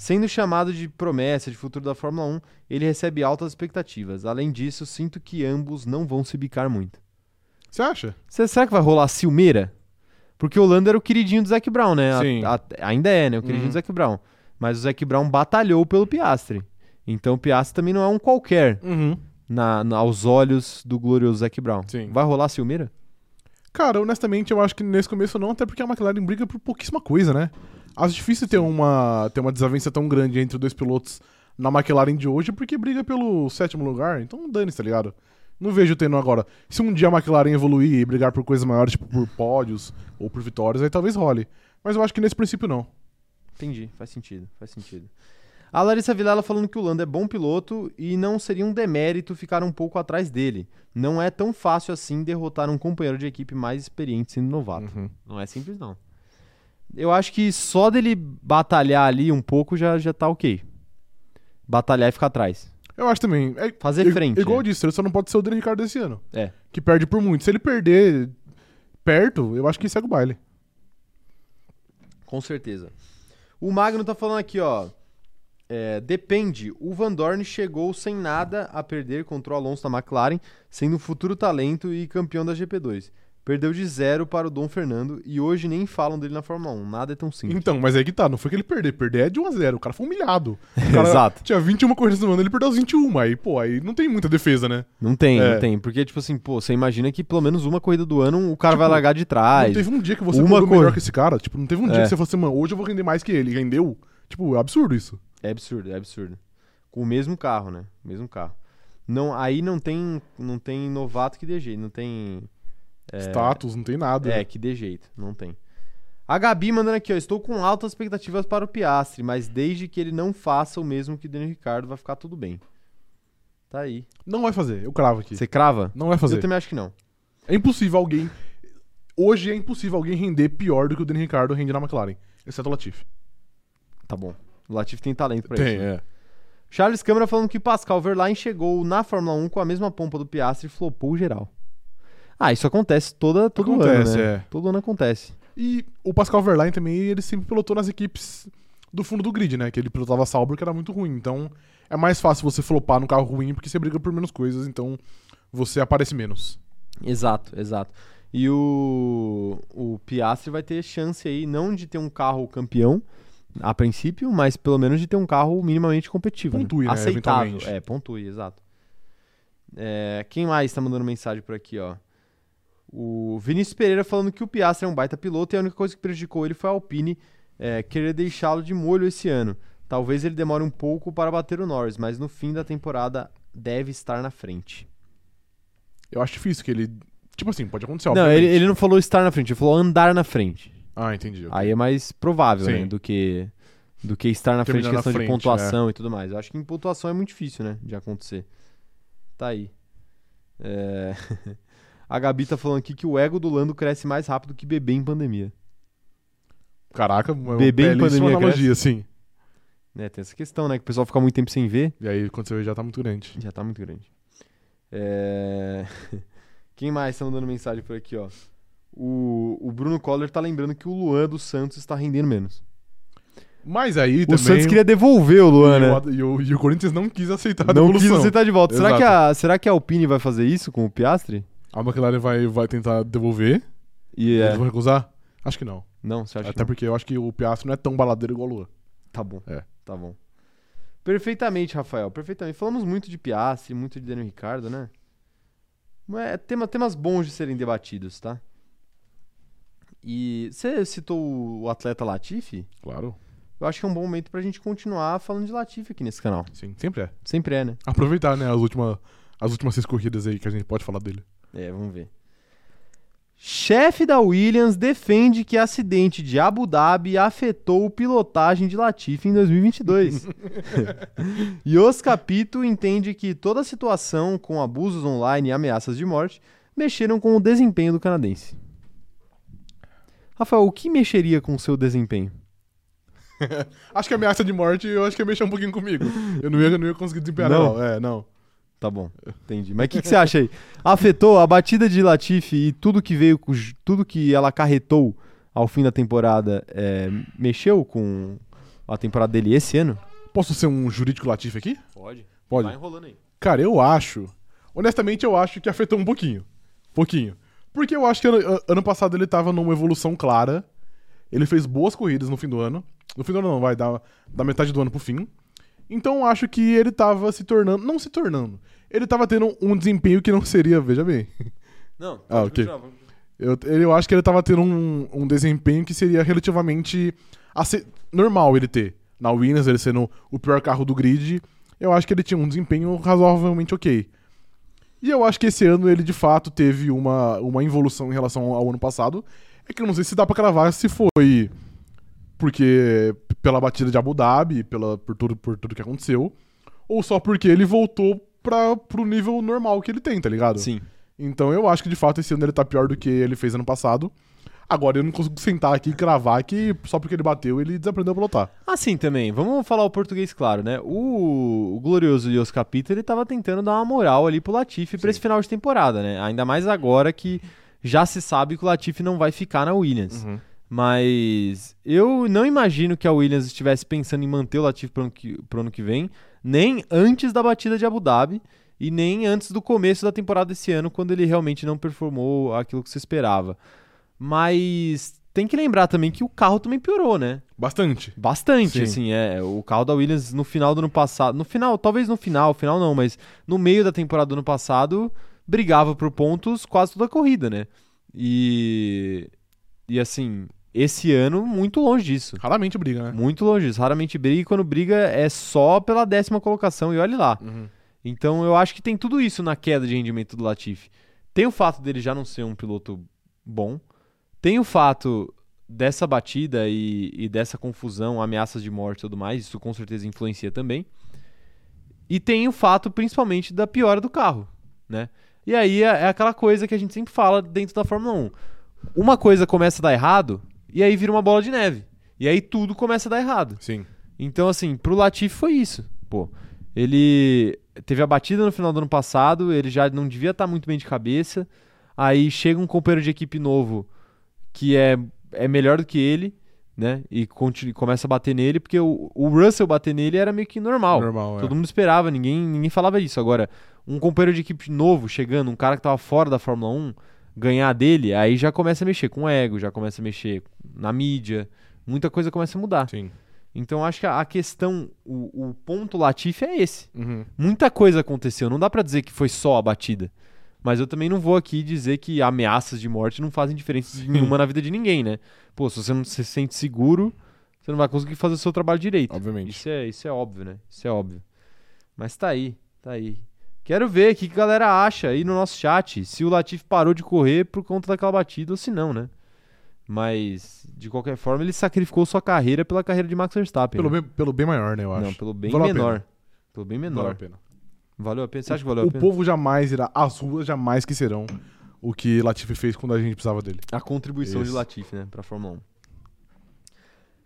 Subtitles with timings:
[0.01, 4.23] Sendo chamado de promessa de futuro da Fórmula 1, ele recebe altas expectativas.
[4.23, 7.01] Além disso, sinto que ambos não vão se bicar muito.
[7.69, 8.15] Você acha?
[8.29, 9.73] Cê- será que vai rolar Silmeira?
[10.37, 12.13] Porque o Lando era o queridinho do Zac Brown, né?
[12.13, 12.43] A- Sim.
[12.45, 13.37] a- ainda é, né?
[13.39, 13.69] O queridinho Uhum.
[13.71, 14.17] do Zac Brown.
[14.57, 16.63] Mas o Zac Brown batalhou pelo Piastri.
[17.05, 19.17] Então o Piastri também não é um qualquer Uhum.
[19.49, 21.81] na, na- aos olhos do glorioso Zac Brown.
[21.87, 22.09] Sim.
[22.13, 22.89] Vai rolar Silmeira?
[23.73, 27.01] Cara, honestamente, eu acho que nesse começo não, até porque a McLaren briga por pouquíssima
[27.01, 27.51] coisa, né?
[27.99, 31.21] Acho difícil ter uma, ter uma desavença tão grande entre dois pilotos
[31.57, 34.21] na McLaren de hoje, porque briga pelo sétimo lugar.
[34.21, 35.13] Então dane-se, tá ligado?
[35.59, 36.47] Não vejo tendo agora.
[36.69, 40.29] Se um dia a McLaren evoluir e brigar por coisas maiores, tipo por pódios ou
[40.29, 41.45] por vitórias, aí talvez role.
[41.83, 42.87] Mas eu acho que nesse princípio não.
[43.55, 45.09] Entendi, faz sentido, faz sentido.
[45.71, 49.35] A Larissa Vilela falando que o Lando é bom piloto e não seria um demérito
[49.35, 50.67] ficar um pouco atrás dele.
[50.95, 54.89] Não é tão fácil assim derrotar um companheiro de equipe mais experiente sendo novato.
[54.95, 55.09] Uhum.
[55.27, 55.95] Não é simples, não.
[56.95, 60.61] Eu acho que só dele batalhar ali um pouco já, já tá ok.
[61.67, 62.71] Batalhar e ficar atrás.
[62.97, 63.53] Eu acho também.
[63.57, 64.59] É, Fazer i- frente, Igual é.
[64.59, 66.19] eu disse, ele só não pode ser o Daniel Ricardo desse ano.
[66.33, 66.51] É.
[66.71, 67.43] Que perde por muito.
[67.43, 68.29] Se ele perder
[69.05, 70.37] perto, eu acho que segue o baile.
[72.25, 72.91] Com certeza.
[73.59, 74.89] O Magno tá falando aqui, ó.
[75.67, 76.73] É, depende.
[76.79, 80.99] O Van Dorn chegou sem nada a perder contra o Alonso da McLaren, sendo um
[80.99, 83.11] futuro talento e campeão da GP2.
[83.45, 86.87] Perdeu de zero para o Dom Fernando e hoje nem falam dele na Fórmula 1.
[86.89, 87.57] Nada é tão simples.
[87.57, 88.91] Então, mas aí que tá, não foi que ele perder.
[88.93, 90.57] Perder é de 1 a 0 O cara foi humilhado.
[90.93, 91.43] Cara Exato.
[91.43, 93.17] Tinha 21 corridas no ano, ele perdeu as 21.
[93.17, 94.85] Aí, pô, aí não tem muita defesa, né?
[95.01, 95.53] Não tem, É.
[95.53, 95.79] não tem.
[95.79, 98.73] Porque, tipo assim, pô, você imagina que pelo menos uma corrida do ano o cara
[98.73, 99.67] Tipo, vai largar de trás.
[99.69, 101.37] Não teve um dia que você Uma correu melhor que esse cara.
[101.39, 102.01] Tipo, não teve um dia É.
[102.03, 103.51] que você falou assim, mano, hoje eu vou render mais que ele.
[103.51, 103.97] Rendeu.
[104.27, 105.19] Tipo, é absurdo isso.
[105.41, 106.37] É absurdo, é absurdo.
[106.91, 107.85] Com o mesmo carro, né?
[108.05, 108.53] O mesmo carro.
[109.07, 112.43] Não, aí não tem, não tem novato que jeito, não tem
[113.11, 114.31] é, Status, não tem nada.
[114.31, 115.55] É, que dê jeito, não tem.
[116.27, 119.99] A Gabi mandando aqui, ó, estou com altas expectativas para o Piastri, mas desde que
[119.99, 122.59] ele não faça o mesmo que o Daniel Ricardo, vai ficar tudo bem.
[123.69, 124.05] Tá aí.
[124.25, 125.35] Não vai fazer, eu cravo aqui.
[125.35, 125.91] Você crava?
[125.95, 126.37] Não vai fazer.
[126.37, 126.93] Eu também acho que não.
[127.47, 128.29] É impossível alguém.
[129.17, 132.15] Hoje é impossível alguém render pior do que o Daniel Ricardo rende na McLaren.
[132.45, 133.05] Exceto o Latifi.
[134.07, 134.33] Tá bom.
[134.67, 135.63] O Latifi tem talento pra isso.
[135.63, 135.95] Tem, né?
[135.95, 136.01] é.
[136.69, 140.25] Charles Câmara falando que Pascal Verlaine chegou na Fórmula 1 com a mesma pompa do
[140.25, 141.51] Piastri e flopou geral.
[142.39, 144.35] Ah, isso acontece toda, todo Acontece, ano, né?
[144.35, 144.43] é.
[144.49, 145.33] Todo ano acontece.
[145.57, 148.47] E o Pascal Verlaine também, ele sempre pilotou nas equipes
[148.93, 149.69] do fundo do grid, né?
[149.69, 151.11] Que ele pilotava Sauber, que era muito ruim.
[151.11, 151.51] Então,
[151.89, 154.97] é mais fácil você flopar no carro ruim, porque você briga por menos coisas, então
[155.51, 156.57] você aparece menos.
[157.05, 157.91] Exato, exato.
[158.31, 163.01] E o, o Piastri vai ter chance aí, não de ter um carro campeão,
[163.59, 166.57] a princípio, mas pelo menos de ter um carro minimamente competitivo.
[166.57, 167.11] Pontue, né, Aceitável.
[167.53, 167.69] eventualmente.
[167.69, 168.61] É, pontue, exato.
[169.75, 171.95] É, quem mais tá mandando mensagem por aqui, ó?
[172.91, 175.95] O Vinícius Pereira falando que o Piastri é um baita piloto e a única coisa
[175.95, 177.17] que prejudicou ele foi a Alpine
[177.57, 179.55] é, querer deixá-lo de molho esse ano.
[179.87, 183.91] Talvez ele demore um pouco para bater o Norris, mas no fim da temporada deve
[183.91, 184.87] estar na frente.
[186.11, 186.91] Eu acho difícil que ele.
[187.35, 190.13] Tipo assim, pode acontecer, Não, ele, ele não falou estar na frente, ele falou andar
[190.13, 190.73] na frente.
[190.95, 191.47] Ah, entendi.
[191.51, 192.85] Aí é mais provável, né?
[192.85, 193.47] Do que,
[194.03, 195.31] do que estar na frente, Terminar questão de frente, é.
[195.31, 196.31] pontuação e tudo mais.
[196.31, 197.77] Eu acho que em pontuação é muito difícil, né?
[197.81, 198.45] De acontecer.
[199.37, 199.71] Tá aí.
[200.59, 201.15] É,
[202.09, 204.93] A Gabi tá falando aqui que o ego do Lando cresce mais rápido que bebê
[204.93, 205.53] em pandemia.
[206.91, 209.05] Caraca, uma Bebê em pandemia analogia, sim.
[209.93, 210.09] Né?
[210.09, 210.77] Tem essa questão, né?
[210.79, 211.93] Que o pessoal fica muito tempo sem ver.
[212.01, 213.35] E aí, quando você vê, já tá muito grande.
[213.37, 214.11] Já tá muito grande.
[214.91, 215.85] É...
[216.75, 218.27] Quem mais tá mandando mensagem por aqui, ó?
[218.91, 222.63] O, o Bruno Coller tá lembrando que o Luan dos Santos está rendendo menos.
[223.63, 224.37] Mas aí O também.
[224.43, 225.91] Santos queria devolver o Luan, e, né?
[225.91, 228.75] o, e, o, e o Corinthians não quis aceitar a Não quis aceitar de volta.
[228.75, 231.45] Será que, a, será que a Alpine vai fazer isso com o Piastri?
[231.71, 233.63] A McLaren vai, vai tentar devolver.
[234.15, 234.57] E Eles é.
[234.57, 235.11] vão recusar?
[235.43, 235.83] Acho que não.
[236.01, 236.65] Não, você acha Até que não?
[236.65, 238.67] porque eu acho que o Piastri não é tão baladeiro igual o Luan.
[239.11, 239.41] Tá bom.
[239.47, 239.63] É.
[239.85, 240.15] Tá bom.
[241.03, 242.11] Perfeitamente, Rafael.
[242.11, 242.57] Perfeitamente.
[242.57, 244.89] Falamos muito de Piastri, muito de Daniel Ricardo, né?
[246.17, 248.39] É tema, temas bons de serem debatidos, tá?
[250.03, 252.65] E você citou o atleta Latifi?
[252.81, 253.15] Claro.
[253.59, 256.21] Eu acho que é um bom momento pra gente continuar falando de Latifi aqui nesse
[256.21, 256.45] canal.
[256.53, 257.09] Sim, sempre é.
[257.23, 257.77] Sempre é, né?
[257.85, 258.97] Aproveitar, né, as últimas,
[259.39, 261.23] as últimas seis corridas aí que a gente pode falar dele.
[261.53, 262.09] É, vamos ver.
[263.41, 270.27] Chefe da Williams defende que acidente de Abu Dhabi afetou pilotagem de Latifi em 2022.
[271.65, 276.41] e Os Capito entende que toda a situação com abusos online e ameaças de morte
[276.75, 278.57] mexeram com o desempenho do canadense.
[280.37, 282.33] Rafael, o que mexeria com o seu desempenho?
[283.95, 286.03] Acho que ameaça de morte, eu acho que ia mexer um pouquinho comigo.
[286.43, 287.75] Eu não ia, não ia conseguir desempenhar, Não?
[287.75, 287.83] não.
[287.83, 288.25] É, não.
[288.79, 289.09] Tá bom,
[289.43, 289.73] entendi.
[289.73, 290.49] Mas o que, que você acha aí?
[290.83, 293.51] Afetou a batida de Latifi e tudo que veio, com-
[293.83, 295.13] tudo que ela acarretou
[295.53, 298.37] ao fim da temporada, é, mexeu com
[298.87, 299.97] a temporada dele esse ano?
[300.33, 301.77] Posso ser um jurídico latife aqui?
[301.93, 302.25] Pode.
[302.47, 302.71] Pode.
[302.73, 303.17] enrolando aí.
[303.39, 304.25] Cara, eu acho.
[304.73, 306.45] Honestamente, eu acho que afetou um pouquinho.
[306.93, 307.35] Pouquinho.
[307.73, 310.63] Porque eu acho que ano, ano passado ele tava numa evolução clara.
[311.31, 312.83] Ele fez boas corridas no fim do ano.
[313.17, 315.27] No fim do ano não, vai dar da metade do ano pro fim.
[315.89, 317.83] Então eu acho que ele tava se tornando.
[317.83, 318.59] Não se tornando.
[318.89, 321.27] Ele tava tendo um desempenho que não seria, veja bem.
[321.99, 322.65] Não, Ah, ok.
[323.37, 327.13] Eu, eu acho que ele tava tendo um, um desempenho que seria relativamente
[328.11, 328.95] normal ele ter.
[329.19, 331.41] Na Williams, ele sendo o pior carro do grid,
[331.77, 334.07] eu acho que ele tinha um desempenho razoavelmente ok.
[335.01, 338.53] E eu acho que esse ano ele de fato teve uma, uma evolução em relação
[338.53, 339.23] ao ano passado.
[339.67, 341.49] É que eu não sei se dá pra cravar se foi
[342.39, 346.33] porque pela batida de Abu Dhabi, pela, por, tudo, por tudo que aconteceu,
[346.87, 350.57] ou só porque ele voltou pra, pro nível normal que ele tem, tá ligado?
[350.57, 350.79] Sim.
[351.19, 353.53] Então eu acho que de fato esse ano ele tá pior do que ele fez
[353.53, 354.09] ano passado.
[354.69, 358.11] Agora eu não consigo sentar aqui e cravar que só porque ele bateu ele desaprendeu
[358.11, 358.51] a pilotar.
[358.65, 360.79] Assim também, vamos falar o português claro, né?
[360.81, 365.07] O, o glorioso Jos Capito, ele tava tentando dar uma moral ali pro Latifi pra
[365.07, 365.09] Sim.
[365.09, 366.21] esse final de temporada, né?
[366.21, 367.41] Ainda mais agora que
[367.83, 370.25] já se sabe que o Latifi não vai ficar na Williams.
[370.69, 375.61] Mas eu não imagino que a Williams estivesse pensando em manter o Latifi que, pro
[375.61, 376.11] ano que vem,
[376.43, 378.39] nem antes da batida de Abu Dhabi
[378.79, 382.83] e nem antes do começo da temporada desse ano, quando ele realmente não performou aquilo
[382.83, 383.57] que se esperava.
[384.17, 387.41] Mas tem que lembrar também que o carro também piorou, né?
[387.57, 388.13] Bastante.
[388.15, 388.83] Bastante, Sim.
[388.83, 389.41] assim, é.
[389.41, 391.37] O carro da Williams no final do ano passado.
[391.37, 393.17] No final, talvez no final, final não, mas
[393.47, 395.11] no meio da temporada do ano passado,
[395.47, 397.65] brigava por pontos quase toda a corrida, né?
[398.13, 399.29] E.
[399.87, 400.47] E assim,
[400.81, 402.37] esse ano, muito longe disso.
[402.39, 403.11] Raramente briga, né?
[403.11, 403.81] Muito longe disso.
[403.81, 407.37] Raramente briga e quando briga é só pela décima colocação, e olhe lá.
[407.41, 407.67] Uhum.
[408.03, 410.89] Então eu acho que tem tudo isso na queda de rendimento do Latifi.
[411.33, 413.03] Tem o fato dele já não ser um piloto
[413.45, 413.77] bom.
[414.41, 415.33] Tem o fato
[415.67, 419.41] dessa batida e, e dessa confusão, ameaças de morte e tudo mais.
[419.41, 420.85] Isso com certeza influencia também.
[422.09, 424.47] E tem o fato principalmente da piora do carro,
[424.87, 425.09] né?
[425.45, 428.31] E aí é, é aquela coisa que a gente sempre fala dentro da Fórmula 1.
[428.95, 430.41] Uma coisa começa a dar errado
[430.73, 431.83] e aí vira uma bola de neve.
[432.19, 433.57] E aí tudo começa a dar errado.
[433.59, 433.85] Sim.
[434.17, 435.89] Então, assim, pro Latifi foi isso.
[436.09, 436.29] Pô,
[436.75, 440.67] ele teve a batida no final do ano passado, ele já não devia estar muito
[440.67, 441.47] bem de cabeça.
[441.95, 443.87] Aí chega um companheiro de equipe novo
[444.51, 444.97] que é,
[445.31, 446.33] é melhor do que ele,
[446.75, 447.03] né?
[447.09, 450.59] E continua, começa a bater nele, porque o, o Russell bater nele era meio que
[450.59, 451.01] normal.
[451.01, 451.41] Normal, é.
[451.41, 453.19] Todo mundo esperava, ninguém, ninguém falava isso.
[453.19, 453.49] Agora,
[453.87, 456.93] um companheiro de equipe novo chegando, um cara que tava fora da Fórmula 1,
[457.39, 460.43] ganhar dele, aí já começa a mexer com o ego, já começa a mexer
[460.75, 461.49] na mídia,
[461.87, 462.89] muita coisa começa a mudar.
[462.89, 463.09] Sim.
[463.55, 466.87] Então acho que a, questão, o, o ponto Latifi é esse.
[466.93, 467.25] Uhum.
[467.37, 470.11] Muita coisa aconteceu, não dá pra dizer que foi só a batida.
[470.61, 474.09] Mas eu também não vou aqui dizer que ameaças de morte não fazem diferença Sim.
[474.09, 475.17] nenhuma na vida de ninguém, né?
[475.55, 477.13] Pô, se você não se sente seguro,
[477.61, 479.15] você não vai conseguir fazer o seu trabalho direito.
[479.15, 479.51] Obviamente.
[479.51, 480.57] Isso é, isso é óbvio, né?
[480.69, 481.23] Isso é óbvio.
[481.95, 483.17] Mas tá aí, tá aí.
[483.69, 486.03] Quero ver o que que a galera acha aí no nosso chat.
[486.03, 489.07] Se o Latifi parou de correr por conta daquela batida ou se não, né?
[489.87, 493.79] Mas, de qualquer forma, ele sacrificou sua carreira pela carreira de Max Verstappen.
[493.79, 494.01] Pelo né?
[494.01, 495.05] bem, pelo bem maior, né, eu acho.
[495.05, 496.03] Não, pelo bem Valeu menor.
[496.51, 497.11] Pelo bem Valeu menor.
[497.11, 497.39] a pena.
[497.95, 498.41] Valeu a pena?
[498.41, 499.01] Você acha que valeu a o pena?
[499.01, 501.27] povo jamais irá, as ruas jamais que serão
[501.79, 503.59] o que Latifi fez quando a gente precisava dele.
[503.71, 504.57] A contribuição de Isso.
[504.57, 505.59] Latifi, né, pra Fórmula 1.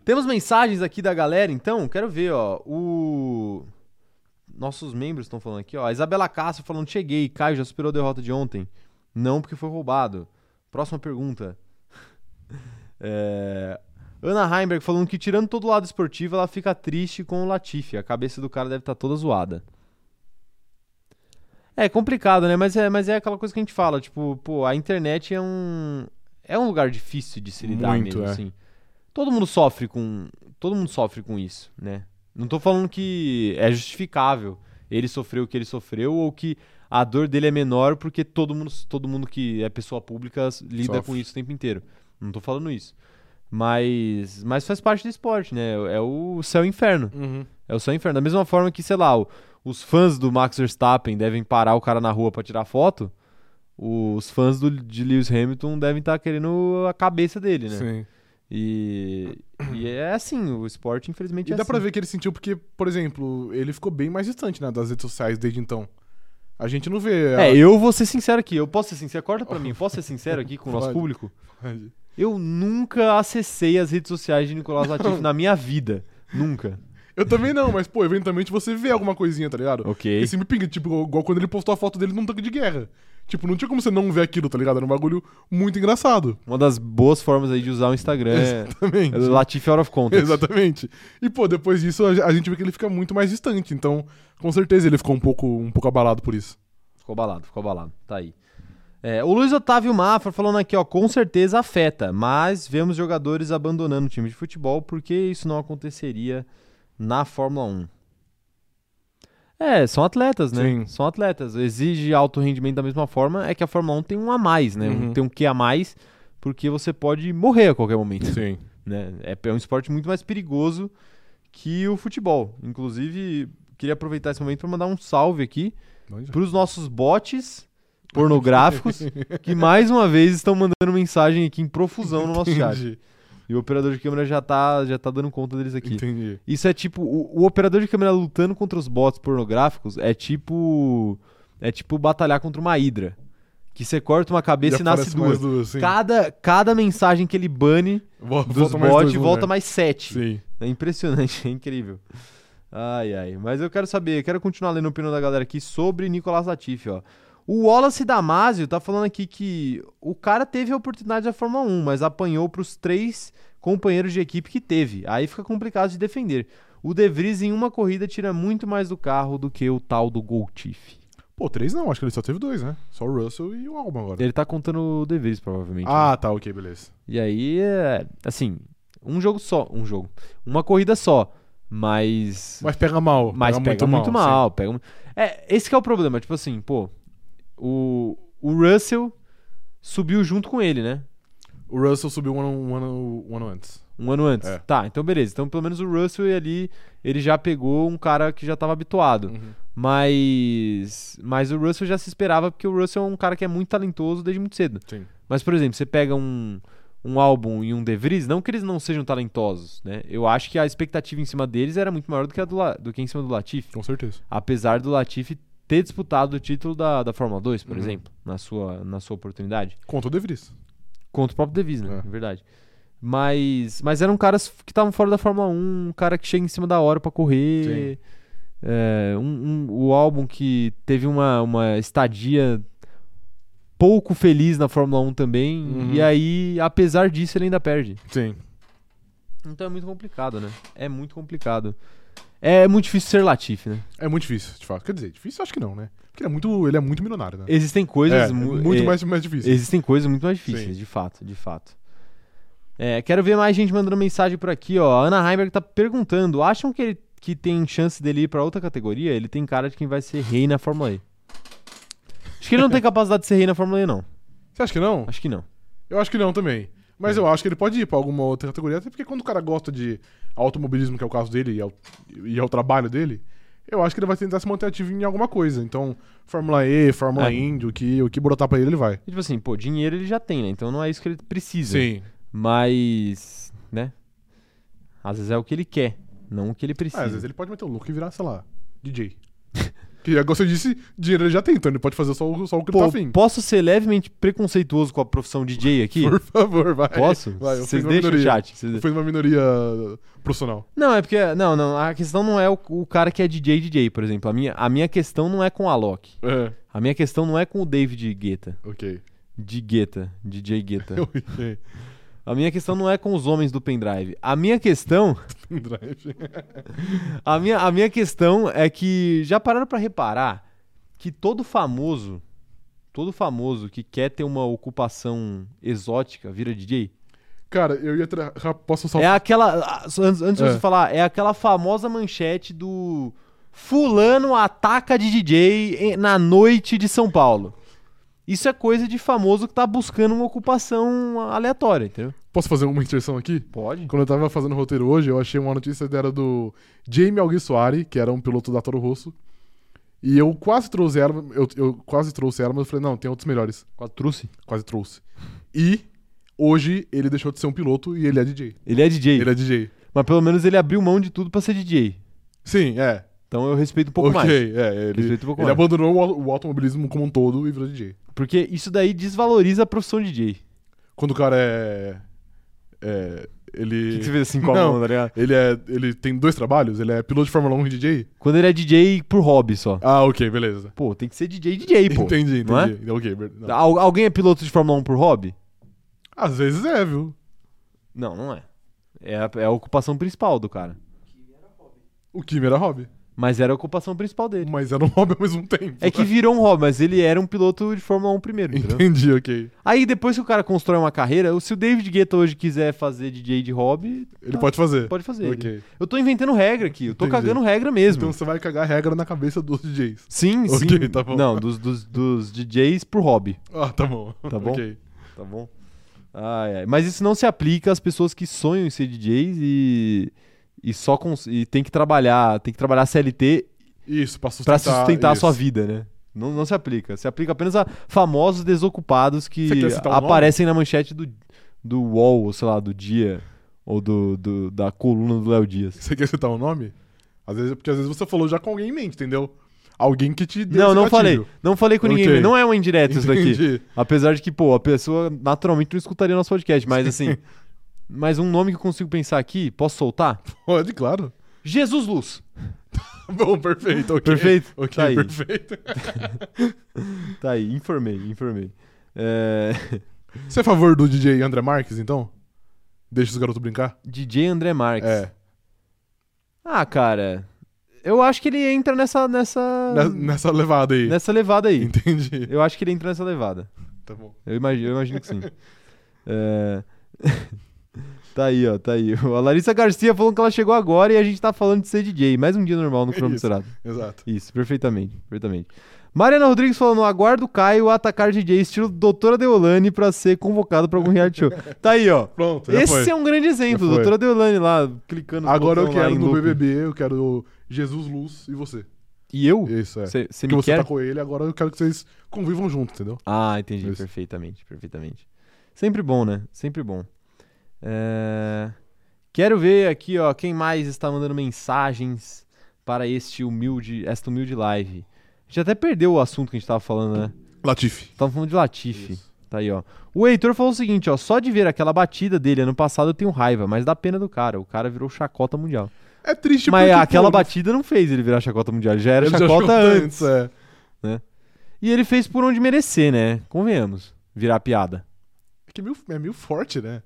[0.04, 1.88] Temos mensagens aqui da galera, então.
[1.88, 2.60] Quero ver, ó.
[2.66, 3.64] O.
[4.56, 5.86] Nossos membros estão falando aqui, ó.
[5.86, 8.68] A Isabela Castro falando: Cheguei, Caio já superou a derrota de ontem.
[9.14, 10.28] Não, porque foi roubado.
[10.70, 11.56] Próxima pergunta.
[13.06, 13.78] É,
[14.22, 17.98] Ana Heimberg falando que, tirando todo o lado esportivo, ela fica triste com o Latifi.
[17.98, 19.62] A cabeça do cara deve estar toda zoada.
[21.76, 22.56] É complicado, né?
[22.56, 25.40] Mas é, mas é aquela coisa que a gente fala, tipo, pô, a internet é
[25.40, 26.06] um
[26.42, 28.30] é um lugar difícil de se lidar Muito, mesmo, é.
[28.30, 28.52] assim.
[29.12, 30.28] Todo mundo sofre com
[30.58, 32.06] todo mundo sofre com isso, né?
[32.34, 34.58] Não tô falando que é justificável
[34.90, 36.56] ele sofreu o que ele sofreu ou que
[36.90, 40.94] a dor dele é menor porque todo mundo todo mundo que é pessoa pública lida
[40.94, 41.02] Sofre.
[41.02, 41.82] com isso o tempo inteiro.
[42.20, 42.94] Não tô falando isso.
[43.50, 45.74] Mas mas faz parte do esporte, né?
[45.94, 47.10] É o céu e inferno.
[47.14, 47.46] Uhum.
[47.68, 48.14] É o céu e inferno.
[48.14, 49.28] Da mesma forma que, sei lá, o-
[49.64, 53.10] os fãs do Max Verstappen devem parar o cara na rua pra tirar foto,
[53.78, 57.76] os fãs do, de Lewis Hamilton devem estar querendo a cabeça dele, né?
[57.76, 58.06] Sim.
[58.50, 59.38] E,
[59.72, 61.70] e é assim, o esporte, infelizmente, E é dá assim.
[61.70, 64.90] pra ver que ele sentiu porque, por exemplo, ele ficou bem mais distante né, das
[64.90, 65.88] redes sociais desde então.
[66.58, 67.32] A gente não vê.
[67.32, 68.54] É, a- eu vou ser sincero aqui.
[68.56, 69.24] Eu posso ser sincero?
[69.24, 69.74] Corta pra mim.
[69.74, 70.98] Posso ser sincero aqui com o nosso Pode.
[70.98, 71.32] público?
[72.16, 76.04] Eu nunca acessei as redes sociais de Nicolás Latifi na minha vida.
[76.32, 76.78] Nunca.
[77.16, 79.88] Eu também não, mas, pô, eventualmente você vê alguma coisinha, tá ligado?
[79.88, 80.20] Ok.
[80.22, 82.88] Esse me pinga, tipo, igual quando ele postou a foto dele num tanque de guerra.
[83.26, 84.76] Tipo, não tinha como você não ver aquilo, tá ligado?
[84.76, 86.38] Era um bagulho muito engraçado.
[86.46, 89.14] Uma das boas formas aí de usar o Instagram é, Exatamente.
[89.14, 90.24] é Latifi out of context.
[90.24, 90.90] Exatamente.
[91.22, 93.72] E, pô, depois disso a a gente vê que ele fica muito mais distante.
[93.72, 94.04] Então,
[94.38, 96.58] com certeza ele ficou um pouco, um pouco abalado por isso.
[96.96, 97.92] Ficou abalado, ficou abalado.
[98.06, 98.34] Tá aí.
[99.02, 104.06] É, o Luiz Otávio Mafra falando aqui, ó, com certeza afeta, mas vemos jogadores abandonando
[104.06, 106.46] o time de futebol porque isso não aconteceria
[106.98, 107.88] na Fórmula 1.
[109.64, 110.62] É, são atletas, né?
[110.62, 110.86] Sim.
[110.86, 111.56] São atletas.
[111.56, 114.76] Exige alto rendimento da mesma forma, é que a Fórmula 1 tem um a mais,
[114.76, 114.88] né?
[114.88, 115.12] Uhum.
[115.12, 115.96] Tem um que a mais,
[116.40, 118.26] porque você pode morrer a qualquer momento.
[118.26, 118.58] Sim.
[118.84, 119.14] né?
[119.22, 120.90] É, é um esporte muito mais perigoso
[121.50, 122.54] que o futebol.
[122.62, 123.48] Inclusive,
[123.78, 125.72] queria aproveitar esse momento para mandar um salve aqui
[126.30, 127.66] para os nossos bots
[128.12, 129.00] pornográficos
[129.42, 132.98] que mais uma vez estão mandando mensagem aqui em profusão no nosso chat.
[133.48, 135.94] E o operador de câmera já tá, já tá dando conta deles aqui.
[135.94, 136.40] Entendi.
[136.46, 141.18] Isso é tipo o, o operador de câmera lutando contra os bots pornográficos é tipo
[141.60, 143.16] é tipo batalhar contra uma hidra,
[143.74, 145.38] que você corta uma cabeça Já e nasce duas.
[145.38, 145.72] duas.
[145.72, 149.64] Cada cada mensagem que ele bane Vol- dos volta mais bots dois no volta mais
[149.64, 150.14] sete.
[150.14, 150.40] Sim.
[150.60, 151.98] É impressionante, é incrível.
[152.72, 153.36] Ai, ai.
[153.36, 156.46] Mas eu quero saber, eu quero continuar lendo a opinião da galera aqui sobre Nicolas
[156.46, 157.02] Latifi, ó.
[157.46, 161.82] O Wallace Damasio tá falando aqui que o cara teve a oportunidade da Fórmula 1,
[161.82, 165.04] mas apanhou pros três companheiros de equipe que teve.
[165.06, 166.46] Aí fica complicado de defender.
[166.82, 170.08] O De Vries em uma corrida tira muito mais do carro do que o tal
[170.10, 170.98] do Goltifi.
[171.36, 172.76] Pô, três não, acho que ele só teve dois, né?
[172.90, 174.22] Só o Russell e o Albon agora.
[174.22, 175.86] Ele tá contando o De Vries, provavelmente.
[175.86, 175.92] né?
[175.92, 176.90] Ah, tá, ok, beleza.
[177.08, 178.56] E aí, é, assim,
[179.04, 180.08] um jogo só, um jogo.
[180.46, 181.32] Uma corrida só,
[181.68, 183.32] mas Mas pega mal.
[183.34, 184.48] Mas pega muito mal.
[184.48, 184.54] sim.
[184.56, 184.80] pega mu-
[185.16, 186.20] É, esse que é o problema.
[186.20, 186.88] Tipo assim, pô,
[187.56, 189.12] o, o Russell
[189.80, 191.02] subiu junto com ele, né?
[191.68, 193.82] O Russell subiu um ano, um ano, um ano antes.
[193.98, 194.48] Um ano antes.
[194.48, 194.58] É.
[194.58, 195.32] Tá, então beleza.
[195.32, 196.70] Então pelo menos o Russell ali,
[197.02, 199.28] ele já pegou um cara que já tava habituado.
[199.28, 199.52] Uhum.
[199.74, 203.48] Mas mas o Russell já se esperava porque o Russell é um cara que é
[203.48, 204.80] muito talentoso desde muito cedo.
[204.86, 205.04] Sim.
[205.28, 206.60] Mas por exemplo, você pega um
[207.06, 210.00] um álbum e um De Vries, não que eles não sejam talentosos, né?
[210.08, 212.56] Eu acho que a expectativa em cima deles era muito maior do que a do,
[212.56, 213.70] La- do que em cima do Latifi.
[213.72, 214.20] Com certeza.
[214.30, 217.82] apesar do Latifi ter disputado o título da, da Fórmula 2, por Uhum.
[217.82, 219.76] exemplo, na sua, na sua oportunidade.
[219.86, 220.52] Contra o De Vries.
[221.12, 222.02] Contra o próprio Devis, né?
[222.04, 222.06] É.
[222.06, 222.44] É verdade.
[223.00, 226.48] Mas, mas eram caras que estavam fora da Fórmula 1, um cara que chega em
[226.48, 227.98] cima da hora pra correr.
[228.62, 232.60] É, um, um- o álbum que teve uma, uma estadia
[233.78, 235.62] pouco feliz na Fórmula 1 também.
[235.62, 235.92] Uhum.
[235.94, 237.96] E aí, apesar disso, ele ainda perde.
[238.10, 238.34] Sim.
[239.46, 240.50] Então é muito complicado, né?
[240.74, 241.74] É muito complicado.
[242.40, 243.78] É muito difícil ser Latifi, né?
[243.98, 244.84] É muito difícil, de fato.
[244.84, 245.88] Quer dizer, difícil acho que não, né?
[246.12, 247.44] Porque ele é muito, ele é muito milionário, né?
[247.48, 249.50] Existem coisas é, mu- muito é, mais, mais difícil.
[249.52, 250.72] Existem coisas muito mais difíceis, Sim.
[250.74, 251.72] de fato, de fato.
[252.78, 255.02] É, quero ver mais gente mandando mensagem por aqui, ó.
[255.02, 258.60] A Ana Heimberg tá perguntando: acham que ele que tem chance dele ir pra outra
[258.60, 259.10] categoria?
[259.12, 261.00] Ele tem cara de quem vai ser rei na Fórmula E.
[262.38, 264.04] Acho que ele não tem capacidade de ser rei na Fórmula E, não.
[264.52, 265.04] Você acha que não?
[265.08, 265.42] Acho que não.
[265.88, 266.68] Eu acho que não também.
[266.98, 269.24] Mas eu acho que ele pode ir pra alguma outra categoria, até porque quando o
[269.24, 269.98] cara gosta de
[270.36, 271.72] automobilismo, que é o caso dele, e é o,
[272.24, 273.22] e é o trabalho dele,
[273.66, 275.62] eu acho que ele vai tentar se manter ativo em alguma coisa.
[275.62, 277.34] Então, Fórmula E, Fórmula É.
[277.34, 278.94] Indy, o que, o que brotar pra ele, ele vai.
[279.06, 280.48] E, tipo assim, pô, dinheiro ele já tem, né?
[280.48, 281.78] Então não é isso que ele precisa.
[281.78, 282.02] Sim.
[282.30, 283.92] Mas, né?
[285.02, 285.96] Às vezes é o que ele quer,
[286.30, 287.02] não o que ele precisa.
[287.02, 288.44] Ah, às vezes ele pode meter o louco e virar, sei lá,
[288.82, 289.16] DJ.
[290.04, 292.58] que, igual você disse, dinheiro ele já tem, então ele pode fazer só, o- só
[292.58, 293.10] o que ele Pô, tá afim.
[293.10, 296.02] posso ser levemente preconceituoso com a profissão DJ aqui?
[296.08, 296.88] Por favor, vai.
[296.88, 297.32] Posso?
[297.40, 298.32] Vai, eu Vocês fiz uma deixam o minoria.
[298.32, 298.56] chat.
[298.56, 299.40] Vocês Eu fiz uma minoria
[300.22, 300.68] profissional.
[300.76, 301.16] Não, é porque.
[301.34, 301.76] Não, não.
[301.76, 304.30] A questão não é o, o cara que é DJ DJ, por exemplo.
[304.30, 306.12] A minha, a minha questão não é com o Alok.
[306.22, 308.56] É, A minha questão não é com o David Guetta.
[308.64, 309.00] ok.
[309.36, 310.12] De Guetta.
[310.24, 310.94] DJ Guetta.
[311.02, 311.58] Ok.
[312.26, 314.16] A minha questão não é com os homens do pendrive.
[314.22, 315.14] A minha questão,
[315.50, 316.16] Drive.
[317.24, 320.44] a minha, a minha questão é que já pararam pra reparar
[320.96, 322.22] que todo famoso,
[322.92, 326.90] todo famoso que quer ter uma ocupação exótica vira DJ?
[327.50, 328.06] Cara, eu ia.
[328.06, 328.32] Tra...
[328.34, 328.98] ra- Posso só.
[328.98, 329.82] É aquela.
[329.98, 330.52] Antes, antes de É.
[330.52, 333.12] você falar, é aquela famosa manchete do
[333.52, 337.54] Fulano ataca de DJ na noite de São Paulo.
[338.26, 342.14] Isso é coisa de famoso que tá buscando uma ocupação aleatória, entendeu?
[342.32, 343.38] Posso fazer uma inserção aqui?
[343.38, 343.86] Pode.
[343.86, 346.52] Quando eu tava fazendo o roteiro hoje, eu achei uma notícia que era do
[346.90, 349.12] Jamie Alguersuari, que era um piloto da Toro Rosso.
[350.02, 353.08] E eu quase trouxe ela, eu, eu quase trouxe ela, mas eu falei, não, tem
[353.10, 353.64] outros melhores.
[353.76, 354.30] Quase trouxe.
[354.46, 355.00] Quase trouxe.
[355.54, 355.80] E
[356.36, 358.56] hoje ele deixou de ser um piloto e ele é DJ.
[358.66, 359.20] Ele é DJ.
[359.20, 359.70] Ele é DJ.
[359.94, 361.96] Mas pelo menos ele abriu mão de tudo pra ser DJ.
[362.42, 363.04] Sim, é.
[363.28, 364.56] Então eu respeito um pouco ok, mais.
[364.56, 364.88] é.
[364.90, 365.58] Ele, Respeito um pouco ele mais.
[365.58, 367.94] abandonou o, o automobilismo como um todo e virou DJ.
[368.14, 370.36] Porque isso daí desvaloriza a profissão de DJ.
[370.94, 371.96] Quando o cara é.
[372.80, 373.28] É.
[373.56, 373.92] O Ele.
[373.92, 374.72] que, que você fez assim com a Não.
[374.72, 375.12] mão, tá ligado?
[375.16, 375.58] Ele é.
[375.68, 376.80] Ele tem dois trabalhos?
[376.80, 378.06] Ele é piloto de Fórmula 1 e DJ?
[378.18, 379.78] Quando ele é DJ por hobby só.
[379.82, 380.72] Ah, ok, beleza.
[380.74, 382.02] Pô, tem que ser DJ DJ, pô.
[382.02, 382.44] entendi, entendi.
[382.50, 382.92] não é?
[382.96, 383.54] Ok, não.
[383.54, 385.34] Al- alguém é piloto de Fórmula 1 por hobby?
[386.16, 387.14] Às vezes é, viu?
[387.94, 388.42] Não, não é.
[389.00, 390.76] É a, é a ocupação principal do cara.
[392.12, 392.88] O Kimi era hobby.
[393.16, 394.50] Mas era a ocupação principal dele.
[394.50, 395.76] Mas era um hobby ao mesmo tempo.
[395.80, 398.74] É que virou um hobby, mas ele era um piloto de Fórmula 1 primeiro, entendeu?
[398.74, 399.50] Entendi, ok.
[399.64, 403.12] Aí depois que o cara constrói uma carreira, se o David Guetta hoje quiser fazer
[403.12, 404.88] DJ de hobby, Ele tá, pode fazer.
[404.88, 405.30] pode fazer.
[405.30, 405.60] Ok.
[405.78, 407.22] Eu tô inventando regra aqui, eu tô Entendi.
[407.22, 408.00] cagando regra mesmo.
[408.02, 410.04] Então você vai cagar regra na cabeça dos DJs.
[410.08, 410.64] Sim, sim.
[410.66, 411.14] Ok, tá bom.
[411.16, 414.12] Não, dos, dos, dos DJs por hobby, Ah, tá bom.
[414.28, 414.50] Tá bom?
[414.50, 414.76] Ok.
[415.16, 415.48] tá bom?
[416.12, 416.66] Ai, ai.
[416.66, 420.12] Mas isso não se aplica às pessoas que sonham em ser DJs e,
[420.64, 423.44] e só cons- e tem que trabalhar, tem que trabalhar CLT
[423.86, 424.58] Isso, pra sustentar.
[424.60, 425.20] pra sustentar a isso.
[425.20, 425.86] sua vida, né?
[426.14, 426.96] Não, não se aplica.
[426.96, 429.74] Se aplica apenas a famosos desocupados que um nome?
[430.06, 431.06] aparecem na manchete do,
[431.62, 433.20] do UOL, ou sei lá, do dia,
[433.66, 435.74] ou do, do- da coluna do Léo Dias.
[435.74, 436.72] Você quer citar o nome?
[437.26, 439.34] Às vezes, porque às vezes você falou já com alguém em mente, entendeu?
[439.76, 441.20] Alguém que te deu Não, não falei.
[441.42, 442.06] Não falei com ninguém.
[442.08, 442.20] Ok.
[442.20, 443.30] Não é uma indireta isso daqui.
[443.30, 443.60] Entendi.
[443.74, 446.68] Apesar de que, pô, a pessoa naturalmente não escutaria nosso podcast.
[446.68, 447.16] Mas assim.
[447.94, 450.20] Mas um nome que eu consigo pensar aqui, posso soltar?
[450.46, 451.12] Pode, claro.
[451.42, 452.22] Jesus Luz.
[453.08, 454.00] Bom, perfeito, ok.
[454.14, 454.52] Perfeito?
[454.56, 454.94] Ok, Tá aí.
[454.96, 455.58] perfeito.
[457.20, 458.50] Tá aí, informei, informei.
[458.96, 459.52] É...
[460.28, 462.08] Você é a favor do DJ André Marques, então?
[462.90, 463.76] Deixa os garotos brincar?
[463.84, 464.88] DJ André Marques.
[464.88, 465.12] É.
[466.44, 467.28] Ah, cara.
[467.82, 469.06] Eu acho que ele entra nessa.
[469.08, 469.40] Nessa,
[469.74, 470.88] Ne- Nessa levada aí.
[470.88, 471.64] nessa levada aí.
[471.64, 472.26] Entendi.
[472.30, 473.50] Eu acho que ele entra nessa levada.
[473.84, 474.14] Tá bom.
[474.24, 475.20] Eu imagino, eu imagino que sim.
[476.06, 476.62] É...
[478.14, 478.94] tá aí, ó, tá aí.
[479.04, 481.82] A Larissa Garcia falou que ela chegou agora e a gente tá falando de ser
[481.82, 482.16] DJ.
[482.16, 483.18] Mais um dia normal no.
[483.18, 483.44] Zerado.
[483.64, 484.02] Exato.
[484.06, 485.48] Isso, perfeitamente, perfeitamente.
[485.92, 490.76] Mariana Rodrigues falando, aguardo o Caio atacar DJ estilo Doutora Deolane pra ser convocado pra
[490.76, 491.30] algum reality show.
[491.62, 492.06] Tá aí, ó.
[492.06, 492.88] Pronto, Esse foi.
[492.88, 493.68] é um grande exemplo.
[493.68, 496.12] Doutora Deolane lá, clicando no Agora eu quero no.
[496.12, 498.64] BBB, eu quero Jesus Luz e você.
[499.12, 499.46] E eu?
[499.48, 499.86] Isso, é.
[499.86, 500.56] Você Porque me você quer?
[500.58, 502.98] tá com ele, agora eu quero que vocês convivam juntos, entendeu?
[503.06, 503.68] Ah, entendi.
[503.68, 503.76] Isso.
[503.76, 505.06] Perfeitamente, perfeitamente.
[505.54, 506.22] Sempre bom, né?
[506.32, 506.84] Sempre bom.
[507.64, 508.50] É,
[509.14, 512.26] Quero ver aqui, ó, quem mais está mandando mensagens
[512.64, 514.84] para este humilde, esta humilde live.
[515.28, 517.12] A gente até perdeu o assunto que a gente tava falando, né?
[517.44, 517.92] Latifi.
[517.96, 518.94] Tava falando de Latifi.
[518.94, 519.12] Isso.
[519.30, 519.62] Tá aí, ó.
[519.94, 520.96] O Heitor falou o seguinte, ó.
[520.96, 524.08] Só de ver aquela batida dele ano passado eu tenho raiva, mas dá pena do
[524.08, 524.40] cara.
[524.40, 525.70] O cara virou chacota mundial.
[526.02, 528.76] É triste mas porque, aquela pô, batida não fez ele virar chacota mundial.
[528.78, 530.02] Já era ele chacota achou antes.
[530.02, 531.00] é.
[531.62, 533.20] E ele fez por onde merecer, né?
[533.28, 533.94] Convenhamos.
[534.12, 534.84] Virar piada.
[535.46, 536.82] É que é meio, é meio forte, né?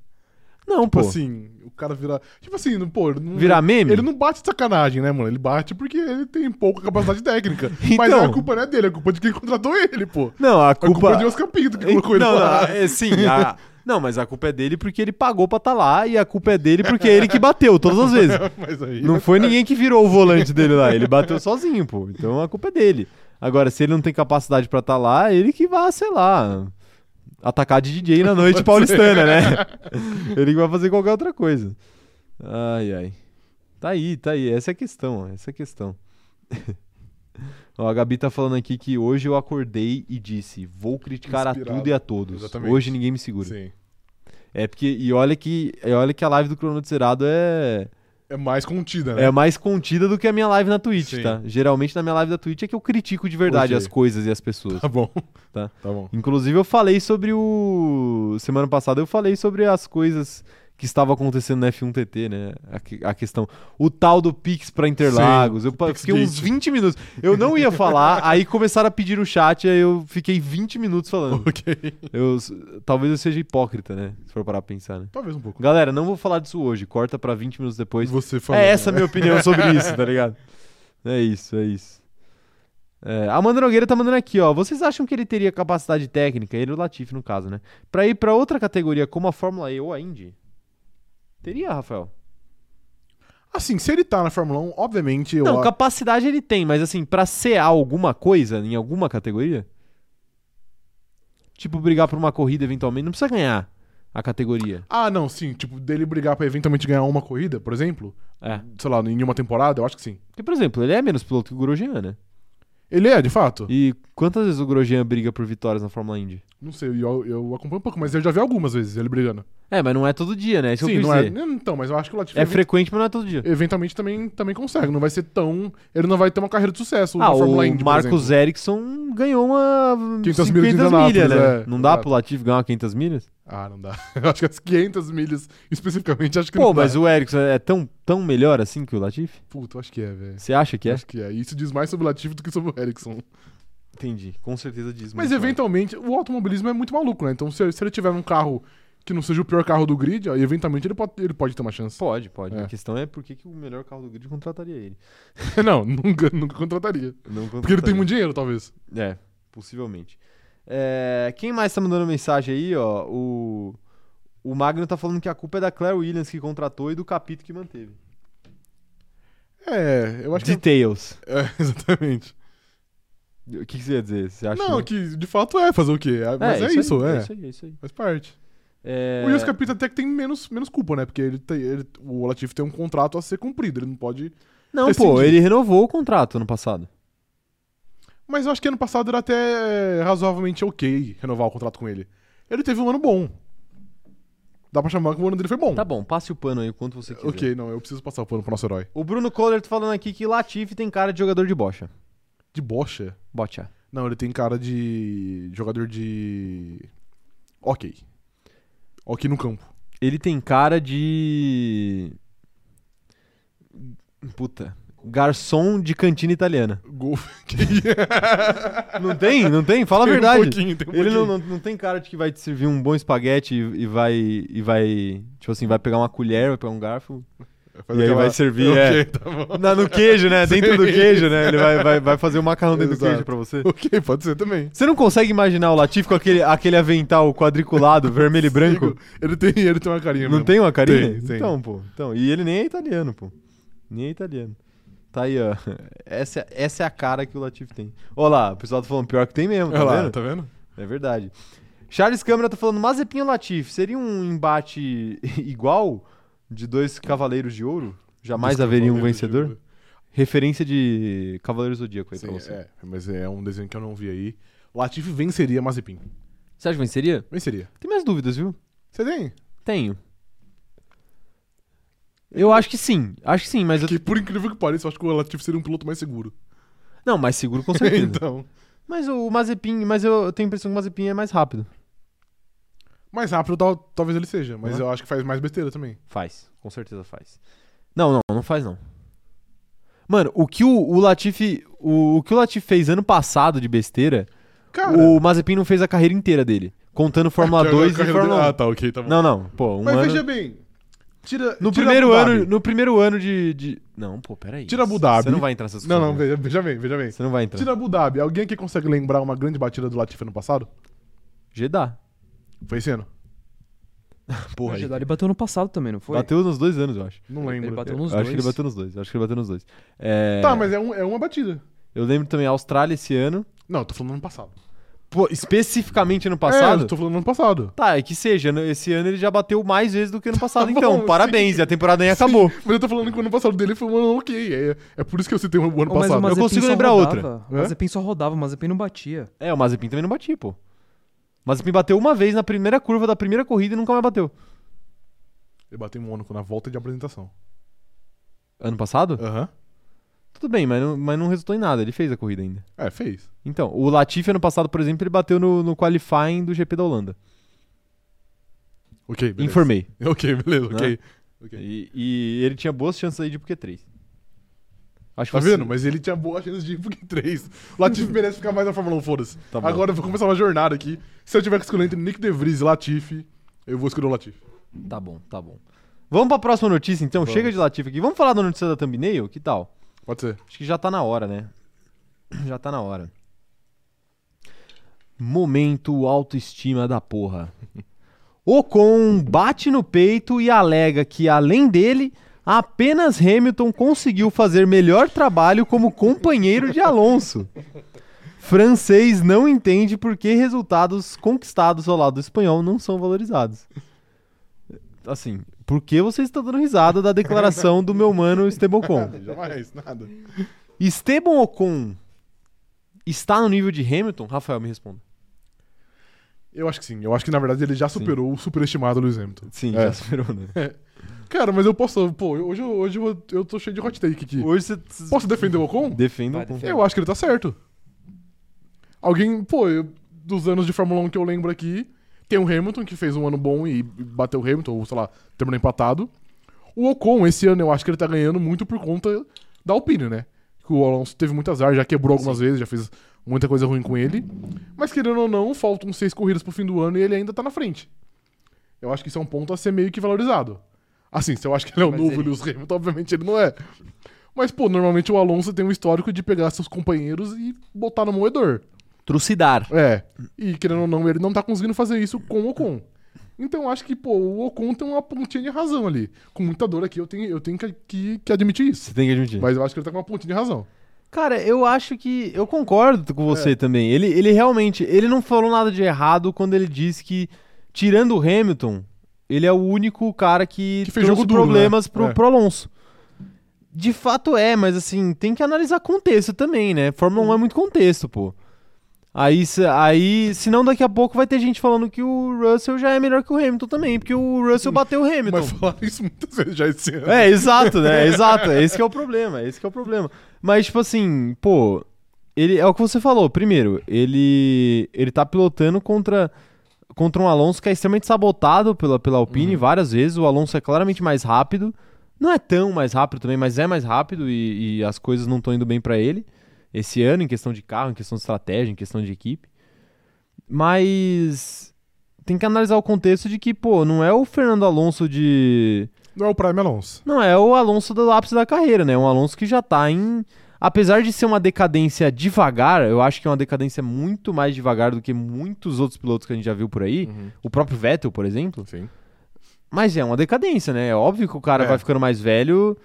[0.68, 1.08] Não, Tipo pô.
[1.08, 2.20] assim, o cara vira.
[2.40, 3.10] Tipo assim, pô.
[3.10, 3.90] ele Não, Virar meme?
[3.92, 5.28] Ele não bate de sacanagem, né, mano?
[5.28, 7.72] Ele bate porque ele tem pouca capacidade técnica.
[7.96, 8.24] Mas Então.
[8.24, 10.30] a culpa não é dele, a culpa é de quem contratou ele, pô.
[10.38, 11.14] Não, a A culpa, culpa...
[11.14, 12.68] é de Oscar Pinto que colocou ele não, lá.
[12.68, 13.56] não, é, sim, a-
[13.86, 16.52] não, mas a culpa é dele porque ele pagou pra estar lá e a culpa
[16.52, 18.38] é dele porque é ele que bateu todas as vezes.
[18.58, 19.00] Mas aí.
[19.00, 22.08] Não foi ninguém que virou o volante dele lá, ele bateu sozinho, pô.
[22.10, 23.08] Então a culpa é dele.
[23.40, 26.66] Agora, se ele não tem capacidade pra estar lá, ele que vai, sei lá,
[27.42, 29.42] atacar de DJ na noite paulistana, né?
[30.36, 31.76] Ele que vai fazer qualquer outra coisa.
[32.42, 33.12] Ai, ai.
[33.80, 34.50] Tá aí, tá aí.
[34.50, 35.94] Essa é a questão, ó, essa é a questão.
[37.78, 41.50] Ó, a Gabi tá falando aqui que hoje eu acordei e disse: vou criticar a
[41.50, 41.78] Inspirado.
[41.78, 42.42] tudo e a todos.
[42.42, 42.72] Exatamente.
[42.72, 43.48] Hoje ninguém me segura.
[43.48, 43.70] Sim.
[44.52, 47.86] É porque, e olha que, e olha que a live do Cronômetro Zerado é,
[48.30, 49.24] É mais contida, né?
[49.24, 51.22] é mais contida do que a minha live na Twitch, Sim.
[51.22, 51.40] tá?
[51.46, 53.78] Geralmente na minha live da Twitch é que eu critico de verdade Ok.
[53.78, 54.80] as coisas e as pessoas.
[54.82, 55.10] Tá bom.
[55.50, 55.70] Tá.
[55.82, 56.10] Tá bom.
[56.12, 58.36] Inclusive eu falei sobre o.
[58.38, 60.44] Semana passada eu falei sobre as coisas
[60.78, 62.54] que estava acontecendo no F1 TT, né?
[62.70, 63.48] A, a questão.
[63.76, 65.64] O tal do Pix pra Interlagos.
[65.64, 66.96] Sim, eu fiquei uns 20 minutos.
[67.20, 71.10] Eu não ia falar, aí começaram a pedir no chat, aí eu fiquei 20 minutos
[71.10, 71.42] falando.
[71.44, 71.76] Ok.
[72.12, 72.38] Eu,
[72.86, 74.12] talvez eu seja hipócrita, né?
[74.24, 75.08] Se for parar pra pensar, né?
[75.10, 75.60] Talvez um pouco.
[75.60, 76.86] Galera, não vou falar disso hoje.
[76.86, 78.08] Corta pra 20 minutos depois.
[78.08, 78.62] Você falou.
[78.62, 80.36] É essa a minha opinião sobre isso, tá ligado?
[81.04, 82.00] É isso, é isso.
[83.04, 84.54] É, a Amanda Nogueira tá mandando aqui, ó.
[84.54, 87.60] Vocês acham que ele teria capacidade técnica, ele o Latifi no caso, né?
[87.90, 90.34] Pra ir pra outra categoria como a Fórmula E ou a Indy?
[91.42, 92.10] Teria, Rafael?
[93.52, 95.44] Assim, se ele tá na Fórmula 1, obviamente eu.
[95.44, 99.66] Não, capacidade ele tem, mas assim, pra ser alguma coisa em alguma categoria?
[101.56, 103.68] Tipo, brigar por uma corrida eventualmente, não precisa ganhar
[104.14, 104.84] a categoria.
[104.88, 105.52] Ah, não, sim.
[105.54, 108.14] Tipo, dele brigar pra eventualmente ganhar uma corrida, por exemplo.
[108.40, 108.60] É.
[108.78, 110.18] Sei lá, em uma temporada, eu acho que sim.
[110.28, 112.16] Porque, por exemplo, ele é menos piloto que o Grosjean, né?
[112.90, 113.66] Ele é, de fato.
[113.68, 116.42] E quantas vezes o Grosjean briga por vitórias na Fórmula Indy?
[116.60, 119.44] Não sei, eu, eu acompanho um pouco, mas eu já vi algumas vezes ele brigando.
[119.70, 120.74] É, mas não é todo dia, né?
[120.74, 121.22] Isso sim, que eu não é.
[121.30, 121.38] dizer.
[121.40, 123.42] Então, mas eu acho que o Latifi É event- frequente, mas não é todo dia.
[123.44, 124.90] eventualmente também, também consegue.
[124.90, 125.72] Não vai ser tão.
[125.94, 127.78] Ele não vai ter uma carreira de sucesso Ah, na Fórmula o Indy.
[127.78, 128.30] por Marcos.
[128.30, 131.36] Ericsson ganhou uma 500 500 milhas milhas, né?
[131.36, 132.02] é, não dá exato.
[132.02, 133.30] pro Latifi ganhar 500 milhas?
[133.46, 133.96] Ah, não dá.
[134.20, 136.82] Eu acho que as 500 milhas, especificamente, acho que Pô, não dá.
[136.82, 139.38] mas o Ericsson é tão, tão melhor assim que o Latifi?
[139.48, 140.34] Puta, eu acho que é, velho.
[140.38, 140.94] Você acha que é?
[140.94, 141.30] Acho que é.
[141.32, 143.18] E isso diz mais sobre o Latifi do que sobre o Ericsson.
[143.98, 145.12] Entendi, com certeza diz.
[145.12, 145.32] Mas mais.
[145.32, 147.32] eventualmente, o automobilismo é muito maluco, né?
[147.32, 148.62] Então, se, se ele tiver um carro
[149.04, 151.62] que não seja o pior carro do grid, aí, eventualmente ele pode, ele pode ter
[151.62, 151.98] uma chance.
[151.98, 152.54] Pode, pode.
[152.54, 152.62] É.
[152.62, 154.96] A questão é por que, que o melhor carro do grid contrataria ele.
[155.64, 157.14] não, nunca, nunca contrataria.
[157.28, 157.94] Não Porque ele tem contrataria.
[157.94, 158.72] muito dinheiro, talvez.
[158.94, 159.16] É,
[159.50, 160.18] possivelmente.
[160.66, 163.06] É, quem mais tá mandando mensagem aí, ó?
[163.08, 163.74] O,
[164.44, 167.04] o Magno tá falando que a culpa é da Claire Williams que contratou e do
[167.04, 167.92] Capito que manteve.
[169.66, 170.52] É, eu acho que.
[170.52, 171.18] Details.
[171.26, 172.36] É, exatamente.
[173.50, 174.30] O que, que você ia dizer?
[174.30, 176.20] Você acha Não, que de fato é fazer o quê?
[176.22, 177.16] É, mas é, isso, aí, é.
[177.16, 177.74] É isso aí, é isso aí.
[177.80, 178.38] Faz parte.
[178.84, 181.04] É, O Yus Capita até que tem menos, menos culpa, né?
[181.06, 184.32] Porque ele tem, ele- o Latifi tem um contrato a ser cumprido, ele não pode.
[184.72, 185.12] Não, rescindir.
[185.12, 186.88] pô, ele renovou o contrato ano passado.
[188.26, 192.06] Mas eu acho que ano passado era até razoavelmente ok renovar o contrato com ele.
[192.50, 193.28] Ele teve um ano bom.
[194.70, 195.74] Dá pra chamar que o ano dele foi bom.
[195.74, 197.26] Tá bom, passe o pano aí quanto você quiser.
[197.26, 198.86] ok, não, eu preciso passar o pano pro nosso herói.
[198.92, 201.88] O Bruno Kohler tá falando aqui que Latifi tem cara de jogador de bocha.
[202.52, 203.16] De bocha?
[203.32, 203.70] Bocha.
[203.92, 206.80] Não, ele tem cara de jogador de.
[207.60, 207.94] Ok.
[209.04, 209.64] Ok no campo.
[210.00, 212.12] Ele tem cara de.
[214.36, 214.76] Puta.
[215.04, 216.82] Garçom de cantina italiana.
[216.86, 217.18] Gol.
[219.00, 219.48] Não tem?
[219.48, 219.86] Não tem?
[219.86, 220.42] Fala a Tem um verdade.
[220.42, 222.82] pouquinho, tem um Ele não, não, não tem cara de que vai te servir um
[222.82, 224.12] bom espaguete e, e vai.
[224.12, 225.24] E vai.
[225.38, 227.24] Tipo assim, vai pegar uma colher, vai pegar um garfo.
[227.86, 229.04] Faz E aí vai servir, Ok, é.
[229.04, 229.58] tá.
[229.58, 230.44] Na, no queijo, né?
[230.48, 231.48] Dentro do queijo, né?
[231.48, 233.10] Ele vai, vai, vai fazer o macarrão dentro do Exato.
[233.12, 233.62] queijo pra você.
[233.68, 234.68] Ok, pode ser também.
[234.72, 238.96] Você não consegue imaginar o Latifi com aquele, aquele avental quadriculado, vermelho e branco?
[239.20, 240.44] Ele tem, ele tem uma carinha Não mesmo.
[240.44, 241.12] tem uma carinha?
[241.12, 241.36] Tem, tem.
[241.36, 241.80] Então, pô.
[241.94, 243.30] Então, e ele nem é italiano, pô.
[243.90, 244.54] Nem é italiano.
[245.10, 245.54] Tá aí, ó.
[246.04, 247.92] Essa, essa é a cara que o Latifi tem.
[248.14, 250.10] Olha lá, o pessoal tá falando pior que tem mesmo, tá vendo?
[250.10, 250.48] tá vendo?
[250.76, 251.30] É verdade.
[251.90, 253.72] Charles Câmara tá falando Mazepin ou Latifi.
[253.72, 256.04] Seria um embate igual
[256.50, 257.98] de dois cavaleiros de ouro?
[258.22, 259.44] Jamais haveria um de vencedor?
[259.44, 259.58] Ouro.
[260.10, 262.52] Referência de Cavaleiro Zodíaco aí pra Sim, você.
[262.52, 264.36] é, mas é um desenho que eu não vi aí.
[264.74, 265.98] Latifi venceria Mazepin.
[266.56, 267.24] Você acha que venceria?
[267.30, 267.68] Venceria.
[267.78, 268.54] Tem minhas dúvidas, viu?
[268.90, 269.32] Você tem?
[269.64, 269.96] Tenho.
[272.30, 273.14] Eu acho que sim.
[273.22, 273.88] Acho que sim, mas eu...
[273.88, 276.32] Que por incrível que pareça, eu acho que o Latifi seria um piloto mais seguro.
[277.06, 278.04] Não, mais seguro com certeza.
[278.04, 278.44] então.
[278.86, 281.66] Mas o Mazepin, mas eu, eu tenho a impressão que o Mazepin é mais rápido.
[283.12, 284.80] Mais rápido tal- talvez ele seja, mas Uhum.
[284.86, 285.96] eu acho que faz mais besteira também.
[286.08, 287.40] Faz, com certeza faz.
[287.96, 288.76] Não, não, não faz não.
[290.06, 293.68] Mano, o que o, o Latifi, o, o que o Latifi fez ano passado de
[293.68, 294.26] besteira,
[294.72, 297.96] Cara, o Mazepin não fez a carreira inteira dele, contando Fórmula que a 2 e
[297.96, 298.38] carreira Fórmula 1.
[298.40, 299.08] dele- Ah, tá, ok, tá bom.
[299.08, 300.02] Não, não, pô, um mas ano...
[300.04, 300.56] veja bem.
[301.24, 302.30] Tira, no tira primeiro Abu Dhabi.
[302.40, 303.82] ano, no primeiro ano de, de...
[303.94, 304.64] Não, pô, peraí.
[304.64, 305.24] Tira Abu Dhabi.
[305.24, 306.08] Você não vai entrar nessas Não, coisas.
[306.10, 307.10] não, veja, veja bem, veja bem.
[307.10, 307.58] Você não vai entrar.
[307.58, 308.18] Tira Abu Dhabi.
[308.20, 310.66] Alguém aqui consegue lembrar uma grande batida do Latifi no passado?
[311.52, 311.98] Jeddah.
[312.66, 313.06] Foi esse ano?
[314.56, 314.78] Porra, o.
[314.78, 316.16] Jeddah ele bateu no passado também, não foi?
[316.16, 317.20] Bateu nos dois anos, eu acho.
[317.28, 317.68] Não lembro.
[317.68, 318.28] Ele bateu Eu nos acho dois.
[318.28, 318.94] que ele bateu nos dois.
[318.96, 319.66] eu Acho que ele bateu nos dois.
[319.98, 321.62] É, Tá, mas é, um, é uma batida.
[321.94, 323.44] Eu lembro também Austrália esse ano.
[323.68, 324.50] Não, eu tô falando ano passado.
[325.10, 326.82] Pô, especificamente ano É, passado?
[326.82, 327.72] eu tô falando ano passado.
[327.74, 328.52] Tá, é que seja.
[328.52, 328.68] né?
[328.68, 330.98] Esse ano ele já bateu mais vezes do que ano passado, Tá então.
[330.98, 331.60] bom, Parabéns, sim.
[331.60, 332.52] e a temporada nem acabou.
[332.66, 334.54] Mas eu tô falando que o ano passado dele foi um ano ok.
[334.54, 336.20] É, é por isso que eu citei o ano Oh, mas o passado.
[336.20, 337.16] Mazepin consigo só lembrar rodava.
[337.16, 337.46] outra.
[337.50, 339.30] O Mazepin só rodava, o Mazepin não batia.
[339.40, 340.54] É, o Mazepin também não batia, pô.
[341.48, 344.30] O Mazepin bateu uma vez na primeira curva da primeira corrida e nunca mais bateu.
[345.70, 347.30] Ele bateu em Mônaco na volta de apresentação.
[348.60, 349.14] Ano passado?
[349.18, 349.48] Aham.
[350.34, 351.80] Tudo bem, mas não, mas não resultou em nada.
[351.80, 352.62] Ele fez a corrida ainda.
[352.76, 353.30] É, fez.
[353.46, 356.84] Então, o Latifi ano passado, por exemplo, ele bateu no, no qualifying do GP da
[356.84, 357.16] Holanda.
[359.08, 359.50] Ok, beleza.
[359.50, 359.86] Informei.
[360.04, 360.74] Ok, beleza, Né?
[360.76, 360.98] ok.
[361.46, 361.58] Ok.
[361.58, 363.80] E, e ele tinha boas chances aí de ir pro Q3.
[365.18, 365.66] Acho Tá vendo?
[365.66, 367.50] Mas ele tinha boa chance de ir pro Q3.
[367.76, 369.36] O Latifi merece ficar mais na Fórmula 1, foda-se.
[369.50, 369.58] Tá.
[369.58, 370.96] Agora eu vou começar uma jornada aqui.
[371.24, 373.26] Se eu tiver que escolher entre Nick DeVries e Latifi,
[373.66, 374.40] eu vou escolher o Latifi.
[374.88, 375.58] Tá bom, tá bom.
[376.08, 377.22] Vamos pra próxima notícia, então.
[377.22, 377.34] Vamos.
[377.34, 378.00] Chega de Latifi aqui.
[378.00, 379.28] Vamos falar da notícia da thumbnail?
[379.28, 379.74] Que tal?
[380.06, 380.36] Pode ser.
[380.46, 381.48] Acho que já tá na hora, né?
[382.46, 383.10] Já tá na hora.
[385.18, 387.52] Momento autoestima da porra.
[388.46, 392.12] Ocon bate no peito e alega que, além dele,
[392.50, 397.46] apenas Hamilton conseguiu fazer melhor trabalho como companheiro de Alonso.
[398.38, 403.66] Francês não entende por que resultados conquistados ao lado do espanhol não são valorizados.
[405.06, 409.10] Assim, por que você está dando risada da declaração do meu mano Esteban Ocon?
[409.22, 410.08] Jamais, nada.
[410.80, 411.94] Esteban Ocon
[413.04, 414.24] está no nível de Hamilton?
[414.24, 415.00] Rafael, me responda.
[416.58, 416.98] Eu acho que sim.
[417.02, 419.46] Eu acho que, na verdade, ele já superou o superestimado Lewis Hamilton.
[419.52, 419.82] Sim, É.
[419.86, 420.72] já superou, né?
[421.28, 422.12] Cara, mas eu posso...
[422.14, 424.40] Pô, hoje, eu- hoje eu, eu tô cheio de hot take aqui.
[424.42, 424.76] Hoje você
[425.08, 425.90] Posso defender o Ocon?
[425.90, 426.58] defende o Ocon.
[426.62, 427.54] Eu acho que ele tá certo.
[429.00, 429.86] Alguém, pô, eu-
[430.24, 431.86] dos anos de Fórmula 1 que eu lembro aqui,
[432.28, 435.08] tem o Hamilton, que fez um ano bom e bateu o Hamilton, ou sei lá,
[435.36, 436.10] terminou empatado.
[436.76, 439.24] O Ocon, esse ano, eu acho que ele tá ganhando muito por conta
[439.64, 440.26] da Alpine, né?
[440.66, 442.90] Que o Alonso teve muito azar, já quebrou algumas vezes, já fez
[443.26, 444.24] muita coisa ruim com ele.
[444.76, 447.42] Mas querendo ou não, faltam seis corridas pro fim do ano e ele ainda tá
[447.42, 447.88] na frente.
[448.80, 450.60] Eu acho que isso é um ponto a ser meio que valorizado.
[451.10, 453.24] Assim, se eu acho que ele é o Mas novo ele- Lewis Hamilton, obviamente ele
[453.24, 453.54] não é.
[454.34, 458.12] Mas, pô, normalmente o Alonso tem um histórico de pegar seus companheiros e botar no
[458.12, 458.60] moedor.
[459.04, 459.66] Trucidar.
[459.72, 460.04] É.
[460.36, 462.80] E querendo ou não, ele não tá conseguindo fazer isso com o Ocon.
[463.38, 466.10] Então eu acho que, pô, o Ocon tem uma pontinha de razão ali.
[466.34, 468.84] Com muita dor aqui, eu tenho, eu tenho que, que, que admitir isso.
[468.84, 469.40] Você tem que admitir.
[469.40, 470.66] Mas eu acho que ele tá com uma pontinha de razão.
[471.10, 472.30] Cara, eu acho que.
[472.34, 473.56] Eu concordo com você É.
[473.56, 473.90] também.
[473.90, 474.84] Ele, ele realmente.
[474.84, 477.28] Ele não falou nada de errado quando ele disse que,
[477.72, 478.82] tirando o Hamilton,
[479.28, 481.90] ele é o único cara que, Que fez trouxe duro, problemas né?
[481.92, 482.12] pro, É.
[482.12, 482.70] pro Alonso.
[483.72, 486.90] De fato é, mas assim, tem que analisar contexto também, né?
[486.92, 488.34] Fórmula 1 é muito contexto, pô.
[489.20, 492.90] Aí, se- aí, senão daqui a pouco vai ter gente falando que o Russell já
[492.90, 495.38] é melhor que o Hamilton também, porque o Russell bateu o Hamilton.
[495.38, 497.10] Mas falaram isso muitas vezes já esse ano.
[497.10, 498.06] É, exato, né?
[498.08, 498.52] Exato.
[498.52, 499.42] Esse que é o problema.
[499.42, 500.08] Esse que é o problema.
[500.40, 501.84] Mas, tipo assim, pô,
[502.36, 503.28] ele é o que você falou.
[503.28, 506.30] Primeiro, ele ele tá pilotando contra
[506.94, 509.60] contra um Alonso que é extremamente sabotado pela, pela Alpine Uhum.
[509.60, 510.16] várias vezes.
[510.16, 511.74] O Alonso é claramente mais rápido.
[512.20, 515.38] Não é tão mais rápido também, mas é mais rápido e, e as coisas não
[515.38, 516.24] estão indo bem pra ele
[516.78, 519.48] esse ano, em questão de carro, em questão de estratégia, em questão de equipe.
[520.48, 521.74] Mas
[522.24, 525.88] tem que analisar o contexto de que, pô, não é o Fernando Alonso de.
[526.16, 527.02] Não é o Prime Alonso.
[527.06, 528.96] Não, é o Alonso do ápice da carreira, né?
[528.98, 530.24] Um Alonso que já tá em.
[530.60, 534.90] Apesar de ser uma decadência devagar, eu acho que é uma decadência muito mais devagar
[534.90, 537.08] do que muitos outros pilotos que a gente já viu por aí.
[537.44, 538.64] O próprio Vettel, por exemplo.
[538.66, 538.88] Sim.
[539.70, 540.88] Mas é uma decadência, né?
[540.88, 541.66] É óbvio que o cara É.
[541.68, 542.76] vai ficando mais velho,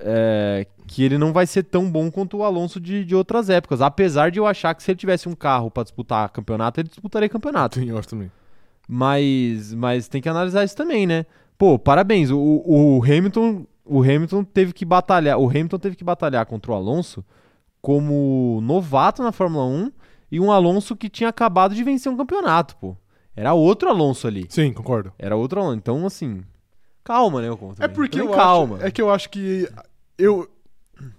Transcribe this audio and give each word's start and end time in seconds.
é, 0.00 0.66
que 0.86 1.02
ele 1.02 1.18
não 1.18 1.32
vai 1.32 1.46
ser 1.46 1.64
tão 1.64 1.90
bom 1.90 2.10
quanto 2.10 2.38
o 2.38 2.44
Alonso 2.44 2.80
de, 2.80 3.04
de 3.04 3.14
outras 3.14 3.50
épocas. 3.50 3.80
Apesar 3.80 4.30
de 4.30 4.38
eu 4.38 4.46
achar 4.46 4.74
que 4.74 4.82
se 4.82 4.90
ele 4.90 4.98
tivesse 4.98 5.28
um 5.28 5.34
carro 5.34 5.70
pra 5.70 5.82
disputar 5.82 6.28
campeonato, 6.30 6.80
ele 6.80 6.88
disputaria 6.88 7.28
campeonato. 7.28 7.78
Sim, 7.80 7.88
eu 7.88 7.98
acho 7.98 8.08
também. 8.08 8.30
Mas, 8.88 9.74
mas 9.74 10.08
tem 10.08 10.22
que 10.22 10.28
analisar 10.28 10.64
isso 10.64 10.76
também, 10.76 11.06
né? 11.06 11.26
Pô, 11.58 11.78
parabéns. 11.78 12.30
O, 12.30 12.38
o 12.38 13.02
Hamilton, 13.02 13.66
o 13.84 14.02
Hamilton 14.02 14.44
teve 14.44 14.72
que 14.72 14.84
batalhar. 14.84 15.38
O 15.38 15.48
Hamilton 15.48 15.78
teve 15.78 15.96
que 15.96 16.04
batalhar 16.04 16.46
contra 16.46 16.72
o 16.72 16.74
Alonso 16.74 17.24
como 17.82 18.60
novato 18.62 19.22
na 19.22 19.32
Fórmula 19.32 19.64
1 19.64 19.92
e 20.30 20.40
um 20.40 20.50
Alonso 20.50 20.96
que 20.96 21.08
tinha 21.08 21.28
acabado 21.28 21.74
de 21.74 21.84
vencer 21.84 22.10
um 22.10 22.16
campeonato, 22.16 22.76
pô. 22.76 22.96
Era 23.36 23.54
outro 23.54 23.88
Alonso 23.88 24.26
ali. 24.26 24.46
Sim, 24.48 24.72
concordo. 24.72 25.12
Era 25.18 25.36
outro 25.36 25.60
Alonso. 25.60 25.76
Então, 25.76 26.06
assim, 26.06 26.42
calma, 27.08 27.42
né, 27.42 27.50
Ocon, 27.50 27.72
É 27.72 27.74
também. 27.74 27.94
porque 27.96 28.20
eu 28.20 28.28
calma. 28.30 28.76
acho, 28.76 28.86
é 28.86 28.90
que 28.90 29.02
eu 29.02 29.10
acho 29.10 29.28
que 29.30 29.68
eu 30.16 30.48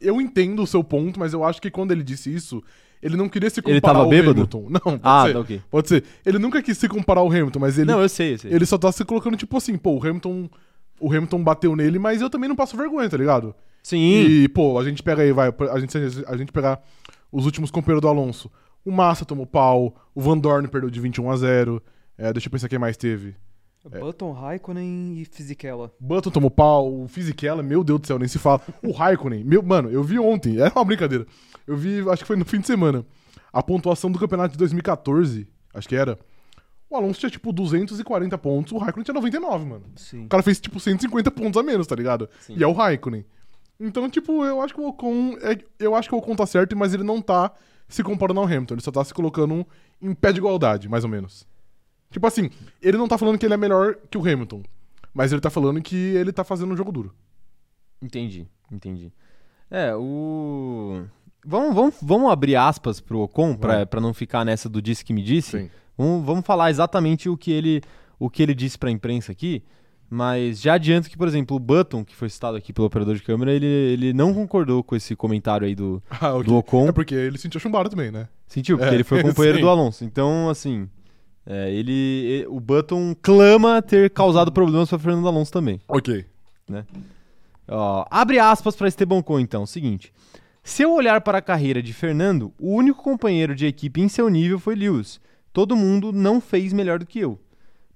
eu 0.02 0.20
entendo 0.22 0.62
o 0.62 0.68
seu 0.68 0.84
ponto, 0.84 1.20
mas 1.20 1.34
eu 1.34 1.44
acho 1.44 1.62
que 1.62 1.72
quando 1.72 1.92
ele 1.92 2.04
disse 2.04 2.34
isso, 2.34 2.62
ele 3.02 3.16
não 3.16 3.28
queria 3.30 3.50
se 3.50 3.62
comparar 3.62 3.74
Ele 3.76 3.82
tava 3.82 4.00
ao 4.00 4.10
bêbado? 4.10 4.32
Hamilton. 4.32 4.68
Não, 4.70 4.80
pode 4.82 5.00
Ah, 5.04 5.24
ser. 5.26 5.34
tá 5.34 5.40
ok. 5.40 5.62
Pode 5.72 5.88
ser. 5.88 6.04
Ele 6.26 6.38
nunca 6.38 6.62
quis 6.62 6.78
se 6.78 6.88
comparar 6.90 7.22
ao 7.22 7.28
Hamilton, 7.28 7.60
mas 7.60 7.78
ele 7.78 7.90
Não, 7.92 8.02
eu 8.02 8.10
sei, 8.10 8.34
eu 8.34 8.38
sei. 8.40 8.54
ele 8.54 8.66
só 8.66 8.78
tá 8.78 8.92
se 8.92 9.06
colocando 9.06 9.38
tipo 9.38 9.56
assim, 9.56 9.78
pô, 9.78 9.92
o 9.98 10.06
Hamilton 10.06 10.50
o 11.00 11.08
Hamilton 11.08 11.42
bateu 11.44 11.76
nele, 11.78 11.98
mas 11.98 12.22
eu 12.22 12.30
também 12.30 12.50
não 12.50 12.58
passo 12.58 12.76
vergonha, 12.76 13.10
tá 13.10 13.16
ligado? 13.16 13.56
Sim. 13.82 13.98
E, 14.28 14.50
pô, 14.50 14.78
a 14.78 14.84
gente 14.84 15.02
pega 15.02 15.22
aí, 15.24 15.32
vai, 15.32 15.48
a 15.72 15.80
gente, 15.80 15.98
a 16.28 16.36
gente 16.36 16.52
pegar 16.52 16.82
os 17.32 17.46
últimos 17.46 17.72
companheiros 17.72 18.02
do 18.02 18.08
Alonso. 18.10 18.52
O 18.84 18.92
Massa 18.92 19.24
tomou 19.24 19.46
pau, 19.46 19.96
o 20.14 20.20
Van 20.20 20.38
Dorn 20.38 20.68
perdeu 20.68 20.90
de 20.90 21.00
21 21.00 21.32
a 21.32 21.38
0. 21.38 21.82
É, 22.18 22.34
deixa 22.34 22.48
eu 22.48 22.52
pensar 22.52 22.68
quem 22.68 22.78
mais 22.78 22.98
teve. 22.98 23.34
Button, 23.86 24.32
Raikkonen 24.34 25.13
e 25.19 25.25
Fisichella. 25.25 25.91
Button 25.99 26.30
tomou 26.32 26.51
pau, 26.51 27.01
o 27.03 27.07
Fisichella, 27.07 27.63
meu 27.63 27.84
Deus 27.84 27.99
do 28.01 28.07
céu, 28.07 28.19
nem 28.19 28.27
se 28.27 28.38
fala. 28.38 28.61
O 28.84 28.91
Raikkonen, 28.91 29.43
meu, 29.43 29.64
mano, 29.64 29.89
eu 29.89 30.03
vi 30.03 30.19
ontem, 30.19 30.60
é 30.60 30.68
uma 30.76 30.84
brincadeira. 30.85 31.26
Eu 31.65 31.77
vi, 31.77 31.99
acho 32.10 32.23
que 32.23 32.27
foi 32.27 32.35
no 32.35 32.43
fim 32.45 32.60
de 32.60 32.68
semana, 32.68 33.06
a 33.53 33.64
pontuação 33.64 34.11
do 34.11 34.19
campeonato 34.19 34.51
de 34.51 34.57
2014, 34.57 35.47
acho 35.73 35.88
que 35.88 35.95
era. 35.95 36.19
O 36.89 36.95
Alonso 36.97 37.19
tinha, 37.19 37.30
tipo, 37.30 37.53
240 37.53 38.38
pontos, 38.38 38.73
o 38.73 38.77
Raikkonen 38.77 39.03
tinha 39.06 39.14
99, 39.14 39.65
mano. 39.65 39.85
Sim. 39.95 40.26
O 40.26 40.27
cara 40.27 40.43
fez, 40.43 40.60
tipo, 40.60 40.80
150 40.80 41.31
pontos 41.31 41.60
a 41.60 41.64
menos, 41.64 41.88
tá 41.88 41.95
ligado? 41.95 42.27
Sim. 42.41 42.56
E 42.57 42.64
é 42.64 42.68
o 42.68 42.73
Raikkonen. 42.73 43.23
Então, 43.80 44.10
tipo, 44.10 44.43
eu 44.43 44.61
acho 44.61 44.73
que 44.73 44.81
o 44.81 44.88
Ocon. 44.89 45.38
é- 45.41 45.57
eu 45.80 45.95
acho 45.95 46.10
que 46.10 46.15
o 46.15 46.18
Ocon 46.18 46.35
tá 46.35 46.45
certo, 46.45 46.76
mas 46.76 46.93
ele 46.93 47.03
não 47.03 47.22
tá 47.22 47.51
se 47.88 48.03
comparando 48.03 48.39
ao 48.41 48.45
Hamilton. 48.45 48.73
Ele 48.73 48.81
só 48.81 48.91
tá 48.91 49.03
se 49.06 49.14
colocando 49.14 49.65
em 50.01 50.14
pé 50.14 50.34
de 50.34 50.39
igualdade, 50.39 50.89
mais 50.89 51.03
ou 51.06 51.10
menos. 51.10 51.47
Tipo 52.11 52.26
assim, 52.27 52.49
ele 52.81 52.98
não 52.98 53.07
tá 53.07 53.18
falando 53.18 53.38
que 53.38 53.45
ele 53.45 53.53
é 53.53 53.57
melhor 53.57 53.95
que 54.10 54.18
o 54.18 54.22
Hamilton. 54.22 54.64
Mas 55.14 55.31
ele 55.31 55.41
tá 55.41 55.49
falando 55.49 55.81
que 55.81 55.95
ele 55.95 56.31
tá 56.31 56.44
fazendo 56.44 56.73
um 56.73 56.77
jogo 56.77 56.91
duro. 56.91 57.14
Entendi, 58.02 58.48
entendi. 58.72 59.11
É, 59.69 59.94
o. 59.95 61.03
Vamos, 61.45 61.73
vamos, 61.76 61.95
vamos 62.02 62.31
abrir 62.31 62.56
aspas 62.56 62.99
pro 62.99 63.19
Ocon 63.19 63.56
pra 63.56 64.02
não 64.02 64.14
ficar 64.14 64.44
nessa 64.44 64.68
do 64.68 64.81
disse 64.81 65.06
que 65.06 65.14
me 65.14 65.22
disse. 65.23 65.52
Sim. 65.60 65.69
Vamos, 65.98 66.26
vamos 66.26 66.45
falar 66.45 66.69
exatamente 66.69 67.30
o 67.30 67.38
que 67.38 67.52
ele, 67.52 67.81
o 68.18 68.30
que 68.30 68.41
ele 68.44 68.53
disse 68.53 68.77
pra 68.77 68.91
imprensa 68.91 69.31
aqui. 69.31 69.64
Mas 70.10 70.60
já 70.60 70.73
adianto 70.73 71.07
que, 71.10 71.15
por 71.18 71.27
exemplo, 71.27 71.56
o 71.56 71.60
Button, 71.60 72.03
que 72.03 72.15
foi 72.15 72.30
citado 72.30 72.57
aqui 72.57 72.73
pelo 72.73 72.88
operador 72.88 73.15
de 73.15 73.22
câmera, 73.22 73.52
ele, 73.52 73.65
ele 73.65 74.11
não 74.14 74.34
concordou 74.34 74.84
com 74.84 74.95
esse 74.95 75.15
comentário 75.15 75.68
aí 75.68 75.76
do, 75.76 76.02
Ah, 76.19 76.34
ok. 76.34 76.44
do 76.45 76.56
Ocon. 76.56 76.88
É 76.88 76.91
porque 76.91 77.14
ele 77.14 77.38
sentiu 77.38 77.60
chumbado 77.60 77.90
também, 77.90 78.10
né? 78.10 78.27
Sentiu, 78.48 78.76
porque 78.77 78.91
É, 78.91 78.95
ele 78.95 79.03
foi 79.03 79.22
companheiro 79.23 79.60
sim. 79.60 79.64
do 79.64 79.69
Alonso. 79.69 80.03
Então, 80.03 80.49
assim, 80.49 80.90
É, 81.45 81.72
ele, 81.72 81.91
e- 82.44 82.45
o 82.48 82.60
Button 82.60 83.16
clama 83.22 83.82
ter 83.82 84.10
causado 84.11 84.52
problemas 84.52 84.90
para 84.90 84.99
Fernando 84.99 85.28
Alonso 85.28 85.52
também. 85.52 85.80
Ok. 85.88 86.26
Ó, 87.68 88.06
abre 88.10 88.40
aspas 88.40 88.76
para 88.76 88.88
Esteban 88.88 89.18
Ocon, 89.18 89.40
então. 89.40 89.66
Seguinte. 89.66 90.14
Se 90.64 90.84
eu 90.84 90.94
olhar 90.94 91.22
para 91.22 91.38
a 91.40 91.41
carreira 91.41 91.82
de 91.82 91.94
Fernando, 91.94 92.53
o 92.60 92.74
único 92.76 93.02
companheiro 93.02 93.56
de 93.56 93.66
equipe 93.66 94.02
em 94.02 94.07
seu 94.10 94.30
nível 94.30 94.60
foi 94.60 94.76
Lewis. 94.76 95.20
Todo 95.52 95.76
mundo 95.76 96.11
não 96.11 96.40
fez 96.40 96.74
melhor 96.74 96.99
do 96.99 97.06
que 97.06 97.20
eu. 97.20 97.40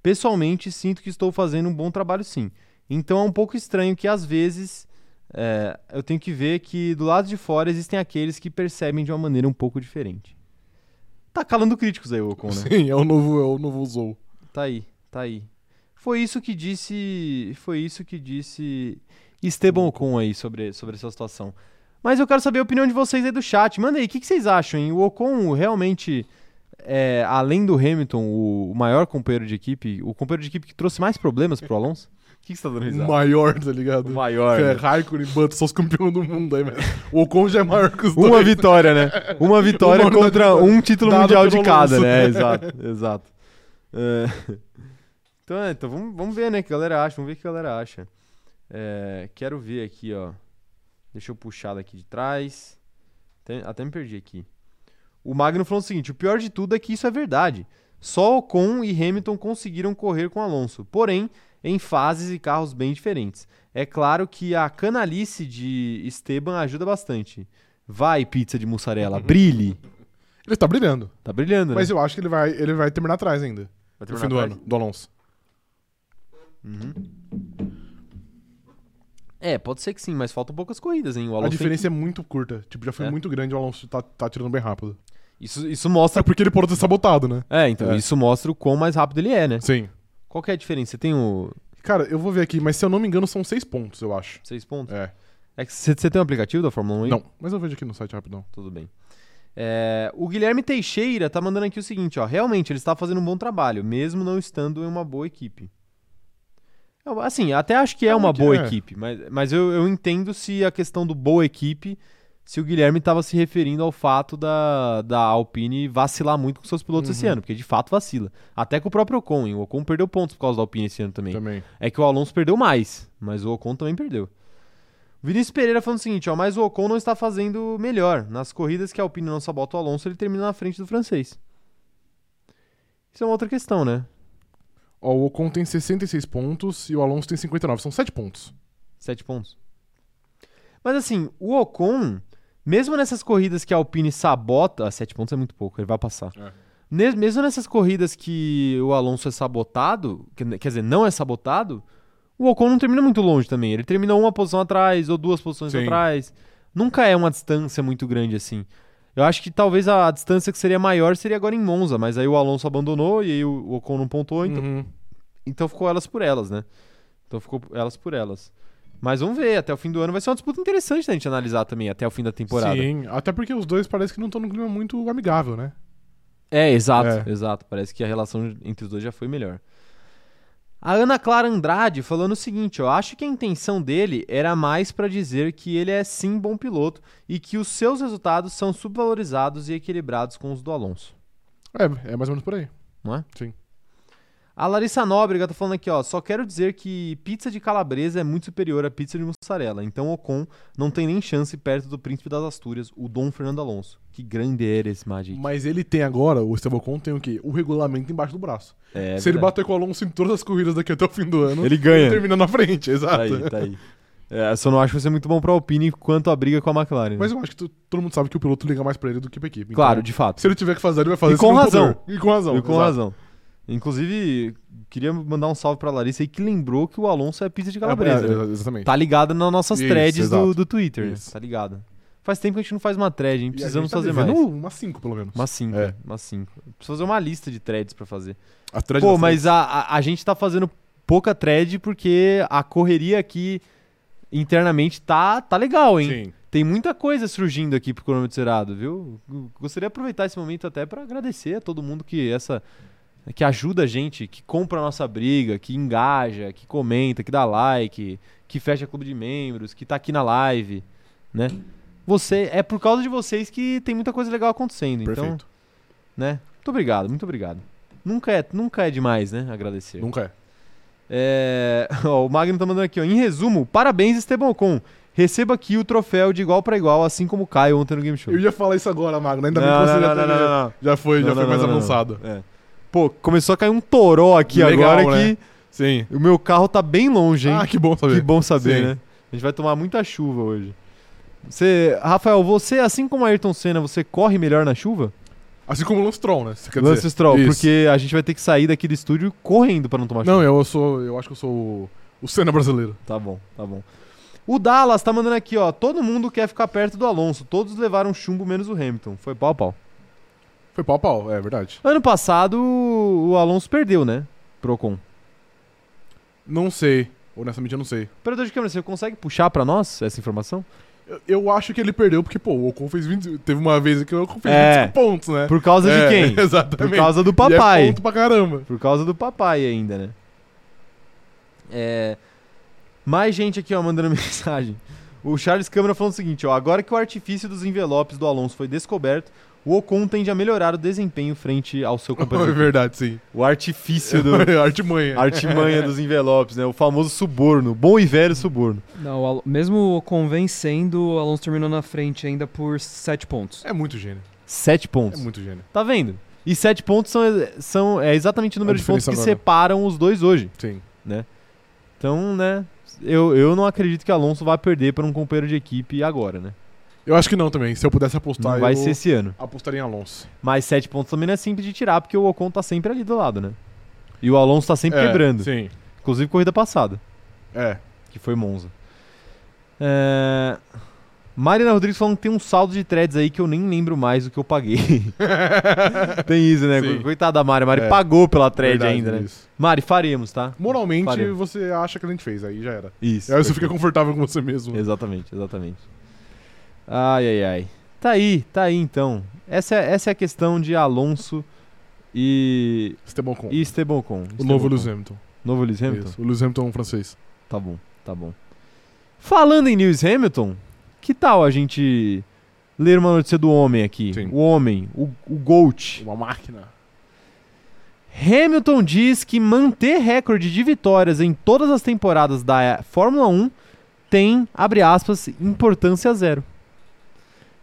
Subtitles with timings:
[0.02, 2.52] Pessoalmente, sinto que estou fazendo um bom trabalho sim.
[2.90, 4.88] Então é um pouco estranho que às vezes
[5.34, 9.12] é, eu tenho que ver que do lado de fora existem aqueles que percebem de
[9.12, 10.36] uma maneira um pouco diferente.
[11.34, 12.54] Tá calando críticos aí, o Ocon, né?
[12.54, 14.16] Sim, é o novo, é o novo Zou.
[14.54, 15.44] Tá aí, tá aí.
[15.96, 17.54] Foi isso que disse.
[17.56, 19.02] Foi isso que disse
[19.42, 21.54] Esteban Ocon aí sobre, sobre essa situação.
[22.04, 23.80] Mas eu quero saber a opinião de vocês aí do chat.
[23.82, 24.92] Manda aí, o que, que vocês acham, hein?
[24.92, 26.26] O Ocon realmente,
[26.80, 30.76] é, além do Hamilton, o, o maior companheiro de equipe, o companheiro de equipe que
[30.76, 32.12] trouxe mais problemas pro Alonso?
[32.44, 33.08] O que, que você tá dando O risada?
[33.08, 34.08] maior, tá ligado?
[34.08, 34.60] O maior.
[34.60, 34.74] É, né?
[34.74, 36.76] Raikkonen e Button são os campeões do mundo aí, velho.
[37.10, 38.28] O Ocon já é maior que os dois.
[38.28, 39.12] Uma vitória, né?
[39.40, 42.02] Uma vitória Uma unidade contra um título mundial de cada, Alonso.
[42.02, 42.26] né?
[42.28, 43.32] Exato, exato.
[43.94, 44.26] É,
[45.46, 46.60] Então, é, então vamos, vamos ver, né?
[46.60, 47.16] O que a galera acha.
[47.16, 48.06] Vamos ver o que a galera acha.
[48.70, 50.32] É, quero ver aqui, ó.
[51.14, 52.78] Deixa eu puxar daqui de trás.
[53.44, 54.46] Até, até me perdi aqui.
[55.24, 57.66] O Magno falou o seguinte: o pior de tudo é que isso é verdade.
[58.02, 61.30] Só Ocon e Hamilton conseguiram correr com Alonso, porém
[61.64, 63.48] em fases e carros bem diferentes.
[63.74, 67.48] É claro que a canalice de Esteban ajuda bastante.
[67.88, 69.78] Vai, pizza de mussarela, brilhe.
[70.46, 71.10] Ele tá brilhando.
[71.24, 71.76] Tá brilhando, né?
[71.76, 73.64] Mas eu acho que ele vai, ele vai terminar atrás ainda.
[74.00, 74.52] Vai No terminar fim do atrás?
[74.54, 75.10] ano, do Alonso.
[76.64, 76.94] Uhum.
[79.40, 81.28] É, pode ser que sim, mas faltam poucas corridas, hein?
[81.28, 82.64] O Alonso A tem diferença é muito curta.
[82.70, 83.12] Tipo, já foi É.
[83.12, 84.98] muito grande, o Alonso tá, tá tirando bem rápido.
[85.38, 86.22] que- Isso, isso mostra.
[86.22, 87.44] É porque ele pode ter sabotado, né?
[87.50, 87.98] É, então, É.
[87.98, 89.60] isso mostra o quão mais rápido ele é, né?
[89.60, 89.90] Sim.
[90.34, 90.94] Qual que é a diferença?
[90.94, 91.52] Você tem o.
[91.84, 94.18] Cara, eu vou ver aqui, mas se eu não me engano, são seis pontos, eu
[94.18, 94.40] acho.
[94.44, 94.92] Seis pontos?
[94.92, 95.14] É.
[95.56, 97.10] É que você tem um aplicativo da Fórmula 1 aí?
[97.12, 98.44] Não, mas eu vejo aqui no site rapidão.
[98.52, 98.90] Tudo bem.
[99.56, 102.26] É, o Guilherme Teixeira tá mandando aqui o seguinte, ó.
[102.26, 105.70] Realmente, ele está fazendo um bom trabalho, mesmo não estando em uma boa equipe.
[107.06, 108.66] Eu, Assim, até acho que é uma boa é.
[108.66, 111.96] equipe, mas, mas eu, eu entendo se a questão do boa equipe,
[112.46, 116.84] se o Guilherme estava se referindo ao fato da, da Alpine vacilar muito com seus
[116.84, 117.32] pilotos esse Uhum.
[117.34, 118.32] ano, porque de fato vacila.
[118.56, 119.56] Até com o próprio Ocon, hein?
[119.56, 121.34] O Ocon perdeu pontos por causa da Alpine esse ano também.
[121.34, 121.64] Também.
[121.80, 124.30] É que o Alonso perdeu mais, mas o Ocon também perdeu.
[125.22, 128.26] Vinícius Pereira falando o seguinte, ó, mas o Ocon não está fazendo melhor.
[128.30, 131.40] Nas corridas que a Alpine não sabota o Alonso, ele termina na frente do francês.
[133.14, 134.06] Isso é uma outra questão, né?
[135.02, 137.82] Ó, o Ocon tem 66 pontos e o Alonso tem 59.
[137.82, 138.54] São 7 pontos.
[139.00, 139.58] Sete pontos.
[140.84, 142.20] Mas assim, o Ocon,
[142.66, 144.88] mesmo nessas corridas que a Alpine sabota.
[144.88, 146.32] Ah, sete pontos é muito pouco, ele vai passar.
[146.38, 146.52] É.
[146.90, 151.82] Mesmo nessas corridas que o Alonso é sabotado, que- quer dizer, não é sabotado,
[152.38, 153.74] o Ocon não termina muito longe também.
[153.74, 155.84] Ele termina uma posição atrás ou duas posições Sim.
[155.84, 156.34] atrás.
[156.74, 158.66] Nunca é uma distância muito grande assim.
[159.16, 162.28] Eu acho que talvez a distância que seria maior seria agora em Monza, mas aí
[162.28, 164.86] o Alonso abandonou e aí o Ocon não pontuou, então Uhum.
[165.46, 166.64] então ficou elas por elas, né?
[167.28, 168.52] Então ficou elas por elas.
[169.04, 171.28] Mas vamos ver, até o fim do ano vai ser uma disputa interessante da gente
[171.28, 172.74] analisar também, até o fim da temporada.
[172.82, 175.74] Sim, até porque os dois parece que não estão num clima muito amigável, né?
[176.50, 177.30] É, exato, É.
[177.30, 177.66] exato.
[177.66, 179.60] Parece que a relação entre os dois já foi melhor.
[180.82, 184.90] A Ana Clara Andrade falando o seguinte, ó, acho que a intenção dele era mais
[184.90, 189.68] pra dizer que ele é sim bom piloto e que os seus resultados são subvalorizados
[189.68, 191.14] e equilibrados com os do Alonso,
[191.78, 192.70] É, é mais ou menos por aí.
[193.04, 193.26] não é?
[193.36, 193.54] Sim.
[194.56, 196.04] A Larissa Nóbrega tá falando aqui, ó.
[196.04, 199.84] Só quero dizer que pizza de calabresa é muito superior à pizza de mussarela.
[199.84, 200.46] Então o Ocon
[200.78, 204.00] não tem nem chance perto do príncipe das Astúrias, o Dom Fernando Alonso.
[204.12, 205.40] Que grande era esse Magic.
[205.40, 207.40] Mas ele tem agora, o Esteban Ocon tem o quê?
[207.44, 208.76] O regulamento embaixo do braço.
[208.94, 209.42] É, Se ele verdade.
[209.42, 211.76] bater com o Alonso em todas as corridas daqui até o fim do ano, Ele
[211.78, 212.12] ganha.
[212.12, 213.16] termina na frente, exato.
[213.18, 213.78] Tá aí, tá aí.
[214.30, 216.70] É, só não acho que vai ser muito bom pra Alpine quanto a briga com
[216.70, 217.18] a McLaren.
[217.18, 219.20] Mas eu acho que tu- todo mundo sabe que o piloto liga mais pra ele
[219.20, 219.74] do que pra equipe.
[219.74, 220.42] claro, Então, de fato.
[220.42, 221.94] Se ele tiver que fazer, ele vai fazer E com razão.
[221.94, 222.16] poder.
[222.16, 222.58] E com razão.
[222.58, 222.84] E com exato.
[222.86, 223.14] razão.
[223.68, 224.56] Inclusive,
[224.90, 227.80] queria mandar um salve pra Larissa aí que lembrou que o Alonso é pizza de
[227.80, 228.28] calabresa.
[228.28, 228.84] É, é, exatamente.
[228.86, 230.54] Tá ligada nas nossas Isso, threads do, exato.
[230.54, 231.14] do Twitter?
[231.14, 231.32] Isso.
[231.32, 231.84] Tá ligada.
[232.24, 233.48] Faz tempo que a gente não faz uma thread, hein?
[233.48, 234.54] E a Precisamos gente tá fazer devendo mais.
[234.54, 235.36] Umas 5, pelo menos.
[235.36, 235.96] Umas 5, É.
[236.06, 236.52] umas 5.
[236.78, 238.36] Preciso fazer uma lista de threads pra fazer.
[238.72, 240.70] A thread Pô, mas a, a, a gente tá fazendo
[241.08, 243.62] pouca thread porque a correria aqui
[244.32, 246.26] internamente tá, tá legal, hein?
[246.26, 246.34] Sim.
[246.50, 249.20] Tem muita coisa surgindo aqui pro cronômetro zerado, viu?
[249.60, 252.62] Gostaria de aproveitar esse momento até pra agradecer a todo mundo que essa
[253.34, 257.46] que ajuda a gente, que compra a nossa briga, que engaja, que comenta, que dá
[257.46, 260.84] like, que fecha clube de membros, que tá aqui na live,
[261.34, 261.48] né?
[262.06, 265.48] Você é por causa de vocês que tem muita coisa legal acontecendo, então, Perfeito.
[266.18, 266.40] né?
[266.58, 267.60] Muito obrigado, muito obrigado.
[268.04, 269.48] Nunca é, nunca é demais, né?
[269.50, 270.02] Agradecer.
[270.02, 270.32] Nunca é.
[271.10, 273.04] É, ó, o Magno tá mandando aqui, ó.
[273.04, 274.82] Em resumo, parabéns, Esteban Ocon.
[275.14, 278.18] Receba aqui o troféu de igual pra igual, assim como o Caio ontem no Game
[278.18, 278.34] Show.
[278.34, 279.46] Eu ia falar isso agora, Magno.
[279.46, 280.74] Ainda bem Não, que você não, já, não, teve- não, não, não.
[280.82, 282.20] já foi, já foi mais avançado.
[282.24, 282.42] É.
[282.94, 285.36] Pô, começou a cair um toró aqui Legal, agora né?
[285.36, 285.38] que
[285.72, 286.06] Sim.
[286.12, 287.56] o meu carro tá bem longe, hein?
[287.60, 288.14] Ah, que bom saber.
[288.14, 288.82] que bom saber, Sim.
[288.84, 288.98] né?
[289.32, 290.76] A gente vai tomar muita chuva hoje.
[291.50, 295.12] Você, Rafael, você, assim como Ayrton Senna, você corre melhor na chuva?
[295.68, 296.54] Assim como o Lance Stroll, né?
[296.76, 297.10] Lance dizer?
[297.10, 297.48] Stroll, Isso.
[297.48, 300.34] porque a gente vai ter que sair daqui do estúdio correndo pra não tomar Não,
[300.36, 300.46] chuva.
[300.46, 301.02] eu sou.
[301.02, 301.90] Eu acho que eu sou o,
[302.22, 302.96] o Senna brasileiro.
[303.08, 303.82] Tá bom, tá bom.
[304.46, 305.72] O Dallas tá mandando aqui, ó.
[305.72, 307.44] Todo mundo quer ficar perto do Alonso.
[307.44, 309.18] Todos levaram chumbo menos o Hamilton.
[309.20, 309.74] Foi pau pau.
[310.74, 311.80] Foi pau a pau, é verdade.
[311.84, 314.24] Ano passado, o Alonso perdeu, né?
[314.62, 314.98] Pro Ocon.
[316.46, 317.10] Não sei.
[317.36, 318.10] Honestamente, eu não sei.
[318.22, 320.64] Operador de câmera, você consegue puxar pra nós essa informação?
[321.08, 323.38] Eu, eu acho que ele perdeu porque, pô, o Ocon fez 20.
[323.40, 324.86] Teve uma vez que o Ocon fez É.
[324.88, 325.48] 25 pontos, né?
[325.48, 326.38] Por causa É, de quem?
[326.44, 326.90] Exatamente.
[326.90, 327.88] Por causa do E é papai.
[327.88, 328.60] ponto pra caramba.
[328.68, 330.10] Por causa do papai ainda, né?
[331.72, 332.18] É.
[333.06, 334.76] Mais gente aqui, ó, mandando mensagem.
[335.24, 336.54] O Charles Câmara falando o seguinte, ó.
[336.54, 339.32] Agora que o artifício dos envelopes do Alonso foi descoberto,
[339.66, 342.54] o Ocon tende a melhorar o desempenho frente ao seu É companheiro.
[342.54, 343.20] verdade, sim.
[343.34, 344.36] o artifício do.
[344.62, 345.18] Artimanha.
[345.20, 346.66] Artimanha dos envelopes, né?
[346.66, 347.74] O famoso suborno.
[347.74, 348.82] Bom e velho suborno.
[349.00, 353.64] Não, o Al- mesmo convencendo, o Alonso terminou na frente ainda por 7 pontos.
[353.66, 354.22] É muito gênio.
[354.46, 355.22] Sete É pontos.
[355.22, 355.64] muito gênio.
[355.72, 356.16] Tá vendo?
[356.46, 357.22] E sete pontos são,
[357.60, 359.24] são é exatamente o número de pontos que agora.
[359.24, 360.52] separam os dois hoje.
[360.58, 360.82] Sim.
[361.98, 362.66] Então, né?
[363.02, 366.54] Eu, eu não acredito que Alonso vá perder para um companheiro de equipe agora, né?
[367.06, 367.76] Eu acho que não também.
[367.76, 369.36] Se eu pudesse apostar, Não vai eu ser esse ano.
[369.38, 370.28] apostaria em Alonso.
[370.42, 373.04] Mas sete pontos também não é simples de tirar, porque o Ocon tá sempre ali
[373.04, 373.52] do lado, né?
[374.22, 375.44] E o Alonso tá sempre É, quebrando.
[375.44, 375.70] Sim.
[376.02, 377.00] Inclusive corrida passada,
[377.54, 377.78] É.
[378.10, 378.68] que foi Monza.
[379.80, 380.58] É...
[381.36, 384.28] Marina Rodrigues falando que tem um saldo de threads aí que eu nem lembro mais
[384.28, 384.78] o que eu paguei.
[386.28, 386.80] tem isso, né?
[386.80, 387.02] Sim.
[387.02, 387.64] Coitada da Mari.
[387.64, 387.88] A Mari É.
[387.90, 389.22] pagou pela thread Verdade, ainda, né?
[389.22, 389.50] isso.
[389.58, 390.54] Mari, faremos, tá?
[390.60, 391.38] Moralmente, Faremos.
[391.38, 392.94] você acha que a gente fez, aí já era.
[393.02, 393.34] Isso.
[393.34, 394.78] aí você fica confortável com você mesmo.
[394.78, 395.78] Exatamente, exatamente.
[396.88, 397.68] Ai, ai, ai.
[398.00, 399.24] Tá aí, tá aí então.
[399.48, 401.44] Essa é, essa é a questão de Alonso
[402.14, 403.50] e, Esteban Con.
[403.52, 404.20] e Esteban Ocon.
[404.20, 404.68] O Esteban novo.
[404.68, 405.16] Lewis Hamilton.
[405.44, 406.10] Novo Lewis Hamilton?
[406.10, 406.22] Isso.
[406.22, 407.18] O Lewis Hamilton francês.
[407.50, 408.34] Tá bom, tá bom.
[409.20, 410.56] Falando em Lewis Hamilton,
[411.02, 412.24] que tal a gente
[412.78, 414.14] ler uma notícia do homem aqui?
[414.14, 414.30] Sim.
[414.32, 416.04] O homem, o, o GOAT.
[416.04, 416.68] Uma máquina.
[418.16, 423.50] Hamilton diz que manter recorde de vitórias em todas as temporadas da Fórmula 1
[424.10, 426.44] tem, abre aspas, importância zero.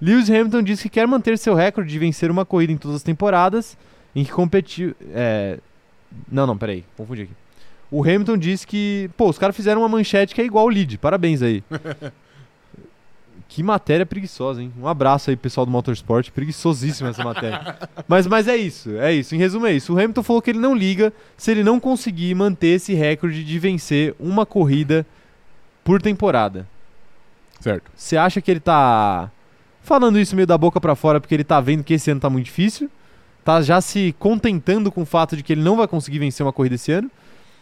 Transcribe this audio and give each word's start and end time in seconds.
Lewis 0.00 0.30
Hamilton 0.30 0.62
diz 0.62 0.80
que 0.80 0.88
quer 0.88 1.06
manter 1.06 1.36
seu 1.36 1.54
recorde 1.54 1.90
de 1.90 1.98
vencer 1.98 2.30
uma 2.30 2.44
corrida 2.44 2.72
em 2.72 2.76
todas 2.76 2.96
as 2.96 3.02
temporadas 3.02 3.76
em 4.14 4.24
que 4.24 4.32
competiu. 4.32 4.94
É... 5.12 5.58
Não, 6.30 6.46
não, 6.46 6.56
peraí, 6.56 6.84
confundi 6.96 7.22
aqui. 7.22 7.32
O 7.90 8.02
Hamilton 8.02 8.38
disse 8.38 8.66
que, 8.66 9.10
pô, 9.16 9.28
os 9.28 9.38
caras 9.38 9.54
fizeram 9.54 9.82
uma 9.82 9.88
manchete 9.88 10.34
que 10.34 10.40
é 10.40 10.44
igual 10.44 10.66
o 10.66 10.68
lead, 10.68 10.96
parabéns 10.98 11.42
aí. 11.42 11.62
que 13.48 13.64
matéria 13.64 14.06
preguiçosa, 14.06 14.62
hein? 14.62 14.72
Um 14.78 14.86
abraço 14.86 15.28
aí, 15.28 15.36
pessoal 15.36 15.66
do 15.66 15.72
Motorsport, 15.72 16.30
preguiçosíssima 16.30 17.10
essa 17.10 17.24
matéria. 17.24 17.76
Mas, 18.06 18.28
mas 18.28 18.46
é 18.46 18.56
isso, 18.56 18.96
é 18.96 19.12
isso. 19.12 19.34
Em 19.34 19.38
resumo, 19.38 19.66
é 19.66 19.72
isso. 19.72 19.92
O 19.92 19.98
Hamilton 19.98 20.22
falou 20.22 20.40
que 20.40 20.50
ele 20.50 20.60
não 20.60 20.74
liga 20.74 21.12
se 21.36 21.50
ele 21.50 21.64
não 21.64 21.80
conseguir 21.80 22.32
manter 22.34 22.76
esse 22.76 22.94
recorde 22.94 23.42
de 23.42 23.58
vencer 23.58 24.14
uma 24.20 24.46
corrida 24.46 25.04
por 25.82 26.00
temporada. 26.00 26.66
Certo. 27.58 27.90
Você 27.94 28.16
acha 28.16 28.40
que 28.40 28.52
ele 28.52 28.60
tá 28.60 29.30
falando 29.82 30.18
isso 30.18 30.34
meio 30.36 30.46
da 30.46 30.58
boca 30.58 30.80
pra 30.80 30.94
fora 30.94 31.20
porque 31.20 31.34
ele 31.34 31.44
tá 31.44 31.60
vendo 31.60 31.84
que 31.84 31.94
esse 31.94 32.10
ano 32.10 32.20
tá 32.20 32.30
muito 32.30 32.46
difícil? 32.46 32.90
Tá 33.44 33.62
já 33.62 33.80
se 33.80 34.14
contentando 34.18 34.92
com 34.92 35.02
o 35.02 35.06
fato 35.06 35.36
de 35.36 35.42
que 35.42 35.52
ele 35.52 35.62
não 35.62 35.76
vai 35.76 35.88
conseguir 35.88 36.18
vencer 36.18 36.44
uma 36.44 36.52
corrida 36.52 36.74
esse 36.74 36.92
ano? 36.92 37.10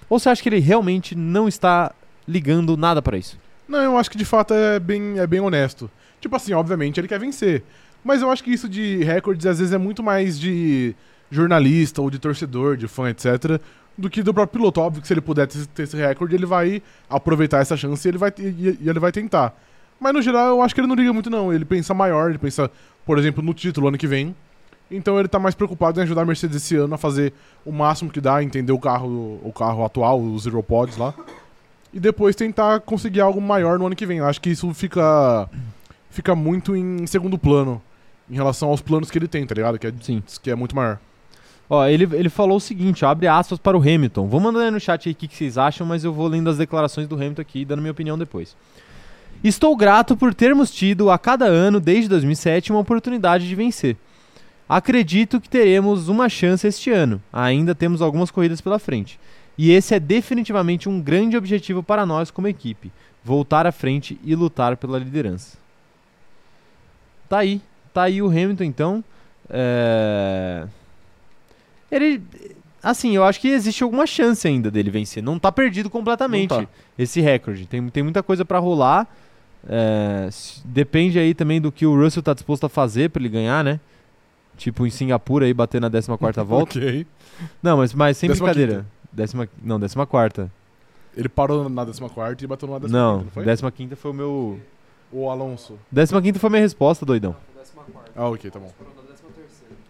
Ou 0.09 0.19
você 0.19 0.29
acha 0.29 0.43
que 0.43 0.49
ele 0.49 0.59
realmente 0.59 1.15
não 1.15 1.47
está 1.47 1.93
ligando 2.27 2.77
nada 2.77 3.01
pra 3.01 3.17
isso? 3.17 3.39
Não, 3.69 3.79
eu 3.81 3.99
acho 3.99 4.11
que 4.11 4.19
de 4.19 4.25
fato 4.25 4.55
é 4.55 4.81
bem, 4.81 5.19
é 5.19 5.27
bem 5.27 5.41
honesto. 5.41 5.91
Tipo 6.21 6.37
assim, 6.37 6.53
obviamente 6.53 6.99
ele 6.99 7.09
quer 7.09 7.21
vencer. 7.21 7.63
Mas 8.03 8.23
eu 8.23 8.31
acho 8.31 8.43
que 8.43 8.51
isso 8.51 8.69
de 8.69 9.05
recordes 9.05 9.47
às 9.47 9.59
vezes 9.59 9.75
é 9.75 9.79
muito 9.79 10.03
mais 10.03 10.39
de 10.39 10.95
jornalista 11.31 12.01
ou 12.01 12.11
de 12.11 12.19
torcedor, 12.19 12.77
de 12.77 12.89
fã, 12.89 13.11
etc. 13.11 13.61
Do 13.97 14.09
que 14.09 14.23
do 14.23 14.33
próprio 14.33 14.61
piloto. 14.61 14.81
Óbvio 14.81 15.03
que 15.03 15.09
se 15.09 15.15
ele 15.15 15.21
puder 15.21 15.47
ter, 15.47 15.67
ter 15.67 15.83
esse 15.83 15.97
recorde, 15.97 16.35
ele 16.35 16.47
vai 16.47 16.83
aproveitar 17.09 17.59
essa 17.59 17.77
chance 17.77 18.07
e 18.07 18.11
ele 18.11 18.19
vai, 18.19 18.33
e, 18.39 18.79
e 18.81 18.89
ele 18.89 18.99
vai 18.99 19.13
tentar. 19.13 19.55
Mas 20.01 20.13
no 20.13 20.23
geral 20.23 20.49
eu 20.49 20.63
acho 20.63 20.75
que 20.75 20.81
ele 20.81 20.89
não 20.89 20.95
liga 20.95 21.13
muito, 21.13 21.29
não. 21.31 21.53
Ele 21.53 21.65
pensa 21.65 21.93
maior, 21.93 22.31
ele 22.31 22.39
pensa, 22.39 22.71
por 23.05 23.19
exemplo, 23.19 23.43
no 23.43 23.53
título 23.53 23.89
ano 23.89 23.99
que 23.99 24.07
vem. 24.07 24.35
Então 24.91 25.19
ele 25.19 25.29
tá 25.29 25.39
mais 25.39 25.55
preocupado 25.55 26.01
em 26.01 26.03
ajudar 26.03 26.23
a 26.23 26.25
Mercedes 26.25 26.57
esse 26.57 26.77
ano 26.77 26.95
a 26.95 26.99
fazer 26.99 27.33
o 27.65 27.73
máximo 27.73 28.11
que 28.11 28.21
dá, 28.21 28.43
entender 28.43 28.73
o 28.73 28.79
carro, 28.79 29.39
o 29.43 29.53
carro 29.53 29.85
atual, 29.85 30.21
os 30.21 30.45
Zero 30.45 30.63
Pods 30.63 30.97
lá. 30.97 31.13
E 31.93 32.01
depois 32.01 32.37
tentar 32.37 32.81
conseguir 32.81 33.21
algo 33.21 33.41
maior 33.41 33.79
no 33.79 33.87
ano 33.87 33.97
que 33.97 34.07
vem. 34.07 34.19
Eu 34.19 34.27
acho 34.27 34.41
que 34.41 34.51
isso 34.51 34.73
fica 34.73 35.49
fica 36.11 36.35
muito 36.35 36.75
em 36.75 37.07
segundo 37.07 37.39
plano 37.39 37.83
em 38.31 38.35
relação 38.35 38.69
aos 38.69 38.81
planos 38.81 39.11
que 39.11 39.19
ele 39.19 39.29
tem, 39.29 39.47
tá 39.47 39.55
ligado? 39.55 39.79
Que 39.79 39.87
é, 39.87 39.93
Sim. 40.01 40.23
que 40.43 40.51
é 40.51 40.55
muito 40.55 40.75
maior. 40.75 40.99
Ó, 41.71 41.85
ele, 41.87 42.09
ele 42.13 42.31
falou 42.31 42.57
o 42.57 42.61
seguinte, 42.61 43.05
abre 43.05 43.27
aspas 43.27 43.59
para 43.59 43.77
o 43.77 43.81
Hamilton. 43.81 44.27
Vou 44.27 44.41
mandando 44.41 44.65
aí 44.65 44.71
no 44.71 44.81
chat 44.81 45.07
aí 45.09 45.13
o 45.13 45.17
que, 45.17 45.29
que 45.29 45.37
vocês 45.37 45.59
acham, 45.59 45.87
mas 45.87 46.03
eu 46.03 46.13
vou 46.13 46.27
lendo 46.27 46.49
as 46.49 46.57
declarações 46.57 47.07
do 47.07 47.15
Hamilton 47.15 47.43
aqui 47.43 47.61
e 47.61 47.65
dando 47.65 47.81
minha 47.81 47.93
opinião 47.93 48.19
depois. 48.19 48.57
Estou 49.43 49.77
grato 49.77 50.17
por 50.17 50.35
termos 50.35 50.71
tido 50.71 51.11
a 51.11 51.19
cada 51.19 51.47
ano, 51.47 51.79
desde 51.79 52.09
2007, 52.09 52.73
uma 52.73 52.81
oportunidade 52.81 53.47
de 53.47 53.55
vencer. 53.55 53.97
Acredito 54.69 55.41
que 55.41 55.49
teremos 55.49 56.09
uma 56.09 56.29
chance 56.29 56.67
este 56.67 56.91
ano. 56.91 57.23
Ainda 57.33 57.75
temos 57.75 58.03
algumas 58.03 58.31
corridas 58.31 58.61
pela 58.61 58.79
frente. 58.79 59.19
E 59.57 59.71
esse 59.71 59.95
é 59.95 60.01
definitivamente 60.01 60.89
um 60.89 61.01
grande 61.01 61.37
objetivo 61.37 61.83
para 61.83 62.05
nós 62.05 62.31
como 62.31 62.49
equipe: 62.49 62.93
voltar 63.25 63.67
à 63.67 63.73
frente 63.73 64.21
e 64.23 64.35
lutar 64.35 64.77
pela 64.77 64.99
liderança. 64.99 65.57
Tá 67.29 67.39
aí, 67.39 67.61
tá 67.93 68.03
aí 68.05 68.21
o 68.21 68.29
Hamilton 68.29 68.65
então. 68.65 69.05
É... 69.49 70.67
Ele, 71.91 72.23
assim, 72.83 73.17
eu 73.17 73.25
acho 73.25 73.41
que 73.41 73.49
existe 73.49 73.83
alguma 73.83 74.07
chance 74.07 74.47
ainda 74.47 74.71
dele 74.71 74.91
vencer. 74.91 75.23
Não 75.23 75.39
tá 75.39 75.51
perdido 75.51 75.89
completamente 75.89 76.51
tá. 76.51 76.67
esse 76.99 77.21
recorde. 77.21 77.67
Tem, 77.67 77.89
tem 77.89 78.03
muita 78.03 78.23
coisa 78.23 78.45
pra 78.45 78.59
rolar. 78.59 79.09
É, 79.69 80.29
depende 80.65 81.19
aí 81.19 81.35
também 81.35 81.61
do 81.61 81.71
que 81.71 81.85
o 81.85 81.95
Russell 81.95 82.23
tá 82.23 82.33
disposto 82.33 82.65
a 82.65 82.69
fazer 82.69 83.11
pra 83.11 83.21
ele 83.21 83.29
ganhar, 83.29 83.63
né? 83.63 83.79
Tipo 84.57 84.87
em 84.87 84.91
Singapura 84.91 85.45
aí 85.45 85.53
bater 85.53 85.81
na 85.81 85.91
14 85.91 86.09
volta. 86.49 86.79
Ok. 86.79 87.07
Não, 87.63 87.77
mas, 87.77 87.93
mas 87.93 88.17
sem 88.17 88.29
Décima 88.29 88.47
brincadeira. 88.47 88.87
Décima, 89.13 89.49
não, 89.63 89.79
14. 90.07 90.51
Ele 91.17 91.29
parou 91.29 91.69
na 91.69 91.85
14 91.85 92.01
e 92.43 92.47
bateu 92.47 92.69
na 92.69 92.81
15, 92.81 92.93
Não, 92.93 93.23
não 93.23 93.31
foi? 93.31 93.45
15 93.45 93.97
foi 93.97 94.11
o 94.11 94.15
meu. 94.15 94.61
O 95.13 95.31
Alonso. 95.31 95.79
15 96.21 96.39
foi 96.39 96.49
a 96.49 96.51
minha 96.51 96.63
resposta, 96.63 97.05
doidão. 97.05 97.37
Ah, 98.17 98.29
ok, 98.29 98.51
tá 98.51 98.59
bom. 98.59 98.73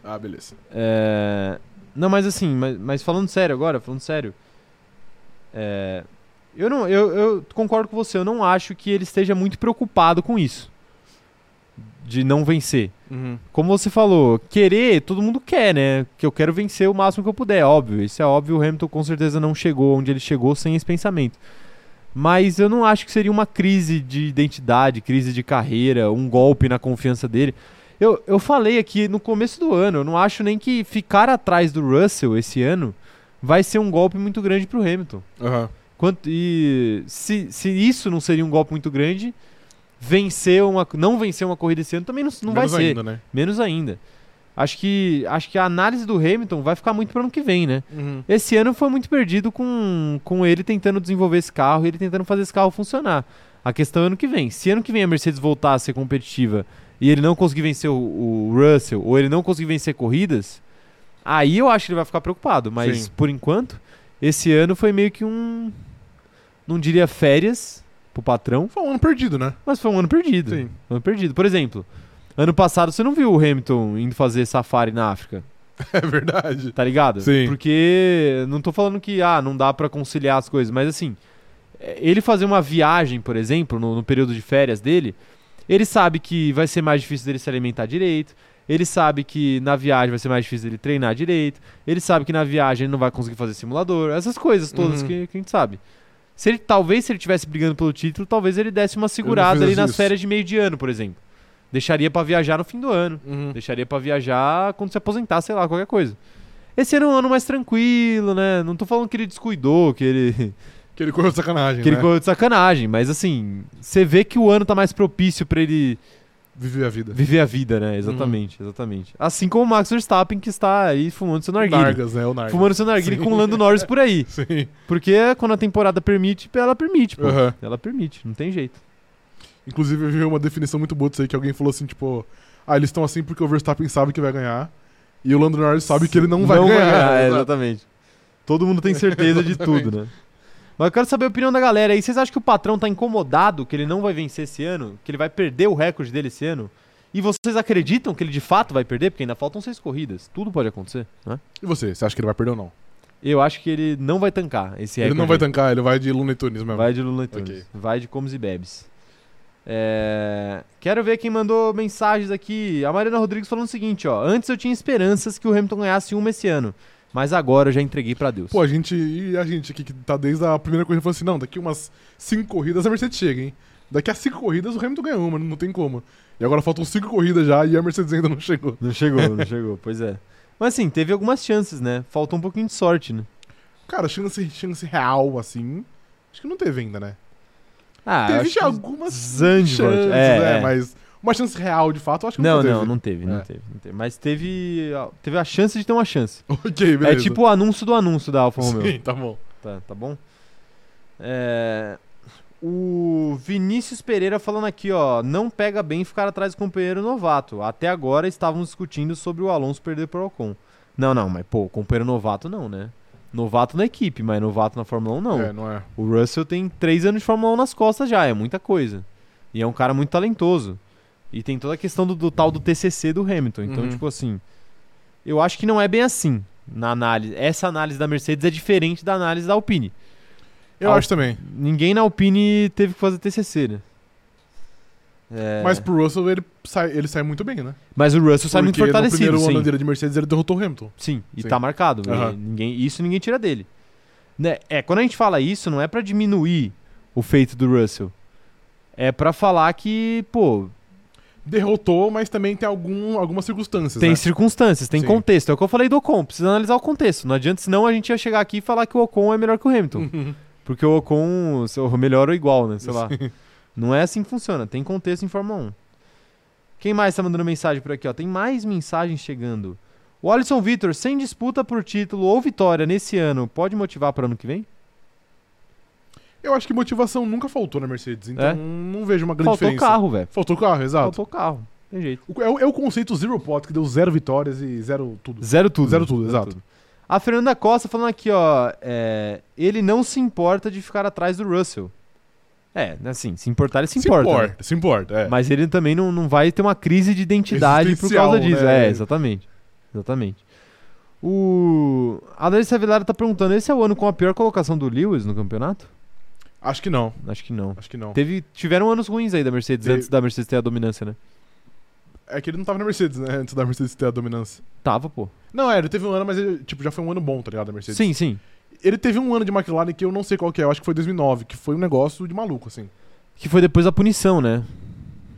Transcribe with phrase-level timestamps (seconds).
[0.04, 0.54] Ah, beleza.
[0.70, 1.58] É,
[1.94, 4.34] Não, mas assim, mas, mas falando sério agora, falando sério.
[5.52, 6.04] é,
[6.58, 10.22] Eu, não, eu, eu concordo com você, eu não acho que ele esteja muito preocupado
[10.22, 10.70] com isso.
[12.04, 12.90] de não vencer.
[13.10, 13.38] Uhum.
[13.52, 16.06] Como você falou, querer, todo mundo quer, né?
[16.16, 18.02] Que eu quero vencer o máximo que eu puder, óbvio.
[18.02, 21.38] Isso é óbvio, o Hamilton com certeza não chegou onde ele chegou sem esse pensamento.
[22.14, 26.68] Mas eu não acho que seria uma crise de identidade, crise de carreira, um golpe
[26.68, 27.54] na confiança dele.
[28.00, 31.70] Eu, eu falei aqui no começo do ano, eu não acho nem que ficar atrás
[31.72, 32.94] do Russell esse ano
[33.42, 35.22] vai ser um golpe muito grande pro Hamilton.
[35.40, 35.68] Aham.
[35.98, 39.34] Quanto, e se, se isso não seria um golpe muito grande,
[40.00, 42.82] vencer uma, não vencer uma corrida esse ano também não, não vai Menos ser.
[42.82, 43.20] ainda, né?
[43.32, 43.98] Menos ainda.
[44.56, 47.66] Acho que, acho que a análise do Hamilton vai ficar muito pro ano que vem,
[47.66, 47.82] né?
[47.92, 48.24] Uhum.
[48.28, 52.24] Esse ano foi muito perdido com, com ele tentando desenvolver esse carro e ele tentando
[52.24, 53.24] fazer esse carro funcionar.
[53.64, 54.50] A questão é ano que vem.
[54.50, 56.64] Se ano que vem a Mercedes voltar a ser competitiva
[57.00, 60.60] e ele não conseguir vencer o, o Russell ou ele não conseguir vencer corridas,
[61.24, 62.72] aí eu acho que ele vai ficar preocupado.
[62.72, 63.10] Mas Sim.
[63.16, 63.80] por enquanto,
[64.20, 65.72] esse ano foi meio que um.
[66.68, 67.82] Não diria férias
[68.14, 69.54] pro patrão, Foi um ano perdido, né?
[69.64, 70.50] mas foi um ano perdido.
[70.50, 70.68] Sim.
[70.90, 71.32] Um ano perdido.
[71.34, 71.84] Por exemplo,
[72.36, 75.42] ano passado você não viu o Hamilton indo fazer safari na África.
[75.92, 76.72] É verdade.
[76.72, 77.20] Tá ligado?
[77.20, 77.46] Sim.
[77.46, 81.16] Porque não tô falando que ah, não dá pra conciliar as coisas, mas assim,
[81.78, 85.14] é, ele fazer uma viagem, por exemplo, no, no período de férias dele,
[85.68, 88.34] ele sabe que vai ser mais difícil dele se alimentar direito,
[88.68, 92.32] ele sabe que na viagem vai ser mais difícil dele treinar direito, ele sabe que
[92.32, 95.06] na viagem ele não vai conseguir fazer simulador, essas coisas todas Uhum.
[95.06, 95.78] que, que a gente sabe.
[96.38, 99.74] Se ele, talvez se ele estivesse brigando pelo título, talvez ele desse uma segurada ali
[99.74, 99.96] nas isso.
[99.96, 101.16] férias de meio de ano, por exemplo.
[101.72, 103.20] Deixaria pra viajar no fim do ano.
[103.26, 103.50] Uhum.
[103.50, 106.16] Deixaria pra viajar quando se aposentar, sei lá, qualquer coisa.
[106.76, 108.62] Esse ano é um ano mais tranquilo, né?
[108.62, 110.54] Não tô falando que ele descuidou, que ele,
[110.94, 112.02] Que ele correu de sacanagem, que ele né?
[112.02, 115.98] correu de sacanagem, mas assim, você vê que o ano tá mais propício pra ele
[116.60, 117.12] Viver a vida.
[117.14, 117.96] viver a vida, né?
[117.96, 119.14] Exatamente, exatamente.
[119.16, 121.80] Assim como o Max Verstappen, que está aí fumando seu narguilé.
[121.80, 122.26] Nargas, né?
[122.26, 122.52] O Nargas.
[122.52, 123.22] Fumando seu narguilé Sim.
[123.22, 124.26] com o Lando Norris por aí.
[124.28, 124.66] Sim.
[124.88, 127.28] Porque quando a temporada permite, ela permite, pô.
[127.28, 127.54] Aham.
[127.62, 128.80] Ela permite, não tem jeito.
[129.68, 132.26] Inclusive, eu vi uma definição muito boa disso aí, que alguém falou assim, tipo...
[132.66, 134.70] Ah, eles estão assim porque o Verstappen sabe que vai ganhar.
[135.24, 137.20] E o Lando Norris sabe que ele não vai ganhar.
[137.20, 137.36] é, Exato.
[137.36, 137.86] exatamente.
[138.44, 140.06] Todo mundo tem certeza de tudo, né?
[140.78, 142.00] Mas eu quero saber a opinião da galera aí.
[142.00, 144.98] Vocês acham que o patrão tá incomodado que ele não vai vencer esse ano?
[145.04, 146.70] Que ele vai perder o recorde dele esse ano?
[147.12, 149.10] E vocês acreditam que ele de fato vai perder?
[149.10, 150.30] Porque ainda faltam seis corridas.
[150.32, 151.40] Tudo pode acontecer, né?
[151.60, 151.94] E você?
[151.94, 152.72] Você acha que ele vai perder ou não?
[153.20, 155.18] Eu acho que ele não vai tancar esse ele recorde.
[155.18, 156.76] não vai tancar, ele vai de Looney Tunes mesmo.
[156.76, 157.50] Vai de e Tunes.
[157.50, 157.64] Ok.
[157.74, 158.86] Vai de comes e bebes.
[159.66, 162.84] É, Quero ver quem mandou mensagens aqui.
[162.84, 164.22] A Mariana Rodrigues falando o seguinte, ó.
[164.22, 166.72] Antes eu tinha esperanças que o Hamilton ganhasse uma esse ano.
[167.12, 168.50] Mas agora eu já entreguei pra Deus.
[168.50, 168.94] Pô, a gente...
[168.94, 171.90] E a gente aqui que tá desde a primeira corrida falou assim, não, daqui umas
[172.16, 173.54] cinco corridas a Mercedes chega, hein?
[173.90, 176.02] Daqui a cinco corridas o Hamilton ganha uma, não tem como.
[176.38, 178.76] E agora faltam cinco corridas já e a Mercedes ainda não chegou.
[178.80, 180.18] Não chegou, não chegou, pois é.
[180.58, 182.04] Mas assim, teve algumas chances, né?
[182.10, 183.22] Faltou um pouquinho de sorte, né?
[183.86, 185.84] Cara, chance, chance real, assim...
[186.30, 187.16] Acho que não teve ainda, né?
[188.04, 190.60] Ah, teve algumas Zandvoort, chances, é, é.
[190.60, 192.74] mas uma chance real, de fato, eu acho que Não, não teve.
[192.74, 193.40] não, não teve, não É.
[193.40, 193.94] teve, não teve.
[193.94, 194.90] Mas teve,
[195.22, 196.42] teve a chance de ter uma chance.
[196.48, 197.08] ok, beleza.
[197.08, 198.82] É tipo o anúncio do anúncio da Alfa Romeo.
[198.92, 199.36] Sim, tá bom.
[199.62, 200.16] Tá, tá bom?
[201.20, 201.98] É,
[202.62, 205.22] O Vinícius Pereira falando aqui, ó.
[205.22, 207.62] Não pega bem ficar atrás do companheiro novato.
[207.62, 210.54] Até agora estávamos discutindo sobre o Alonso perder pro Ocon.
[210.96, 212.90] Não, não, mas pô, companheiro novato não, né?
[213.32, 215.40] Novato na equipe, mas novato na Fórmula 1 não.
[215.40, 215.82] É, não é.
[215.96, 219.04] O Russell tem três anos de Fórmula 1 nas costas já, é muita coisa.
[219.54, 220.78] E é um cara muito talentoso.
[221.32, 223.62] E tem toda a questão do, do tal do TCC do Hamilton.
[223.64, 223.90] Então, Uhum.
[223.90, 224.40] tipo assim,
[225.26, 227.34] eu acho que não é bem assim na análise.
[227.36, 229.92] Essa análise da Mercedes é diferente da análise da Alpine.
[230.80, 231.36] Eu Al- acho também.
[231.54, 233.80] Ninguém na Alpine teve que fazer TCC, né?
[235.30, 237.74] É, Mas pro Russell, ele sai, ele sai muito bem, né?
[237.94, 239.56] mas o Russell sai muito Porque fortalecido, no primeiro sim.
[239.56, 240.90] ano dele de Mercedes, ele derrotou o Hamilton.
[240.96, 241.48] Sim, e Sim.
[241.48, 242.02] tá marcado.
[242.06, 243.66] E Ninguém, isso ninguém tira dele.
[244.38, 246.72] Né, É, quando a gente fala isso, não é pra diminuir
[247.14, 248.10] o feito do Russell.
[248.96, 250.70] É pra falar que, pô,
[251.48, 254.16] Derrotou, mas também tem algum, algumas circunstâncias, tem né?
[254.16, 255.06] circunstâncias, tem Sim.
[255.06, 255.50] contexto.
[255.50, 257.26] É o que eu falei do Ocon, precisa analisar o contexto.
[257.26, 259.58] Não adianta, senão a gente ia chegar aqui e falar que o Ocon é melhor
[259.58, 260.10] que o Hamilton.
[260.12, 260.34] Uhum.
[260.64, 262.78] Porque o Ocon, o melhor ou igual, né?
[262.78, 263.08] Sei lá.
[263.08, 263.30] Sim.
[263.74, 265.72] Não é assim que funciona, tem contexto em Fórmula 1.
[266.80, 268.12] Quem mais tá mandando mensagem por aqui, ó?
[268.12, 269.78] Tem mais mensagens chegando.
[270.20, 274.36] O Alisson Vitor, sem disputa por título ou vitória nesse ano, pode motivar para ano
[274.36, 274.66] que vem?
[276.48, 278.54] Eu acho que motivação nunca faltou na Mercedes, então É?
[278.54, 279.86] não vejo uma grande Faltou diferença.
[279.86, 280.28] carro, velho.
[280.30, 281.04] Faltou carro, exato.
[281.04, 281.66] Faltou carro.
[281.90, 282.22] Tem jeito.
[282.28, 285.44] O- É, o- é o conceito zero pot, que deu zero vitórias e zero tudo.
[285.44, 285.88] Zero tudo.
[285.90, 286.56] Zero tudo, exato.
[287.08, 288.70] A Fernanda Costa falando aqui, ó.
[288.82, 291.90] é, ele não se importa de ficar atrás do Russell.
[292.74, 294.24] É, assim, se importar, ele se, importa.
[294.24, 294.30] né?
[294.30, 295.28] importa, se importa, é.
[295.28, 298.62] Mas ele também não, não vai ter uma crise de identidade por causa disso.
[298.62, 298.86] né?
[298.86, 299.48] É, exatamente.
[299.94, 300.44] Exatamente.
[301.22, 302.22] O.
[302.36, 305.24] A Larissa Velara tá perguntando: esse é o ano com a pior colocação do Lewis
[305.24, 305.88] no campeonato?
[306.60, 307.74] Acho que não, Acho que não.
[307.76, 308.12] acho que não.
[308.12, 311.14] Teve, tiveram anos ruins aí da Mercedes Teve- antes da Mercedes ter a dominância, né?
[312.26, 313.36] É que ele não tava na Mercedes, né?
[313.36, 314.62] Antes da Mercedes ter a dominância.
[314.82, 315.28] Tava, pô.
[315.52, 317.50] Não, é, ele teve um ano, mas ele, tipo, já foi um ano bom, tá
[317.50, 317.68] ligado?
[317.68, 317.96] Da Mercedes.
[317.96, 318.38] Sim, sim.
[318.84, 320.80] Ele teve um ano de McLaren que eu não sei qual que é, eu acho
[320.80, 322.88] que foi 2009, que foi um negócio de maluco, assim.
[323.36, 324.62] Que foi depois da punição, né?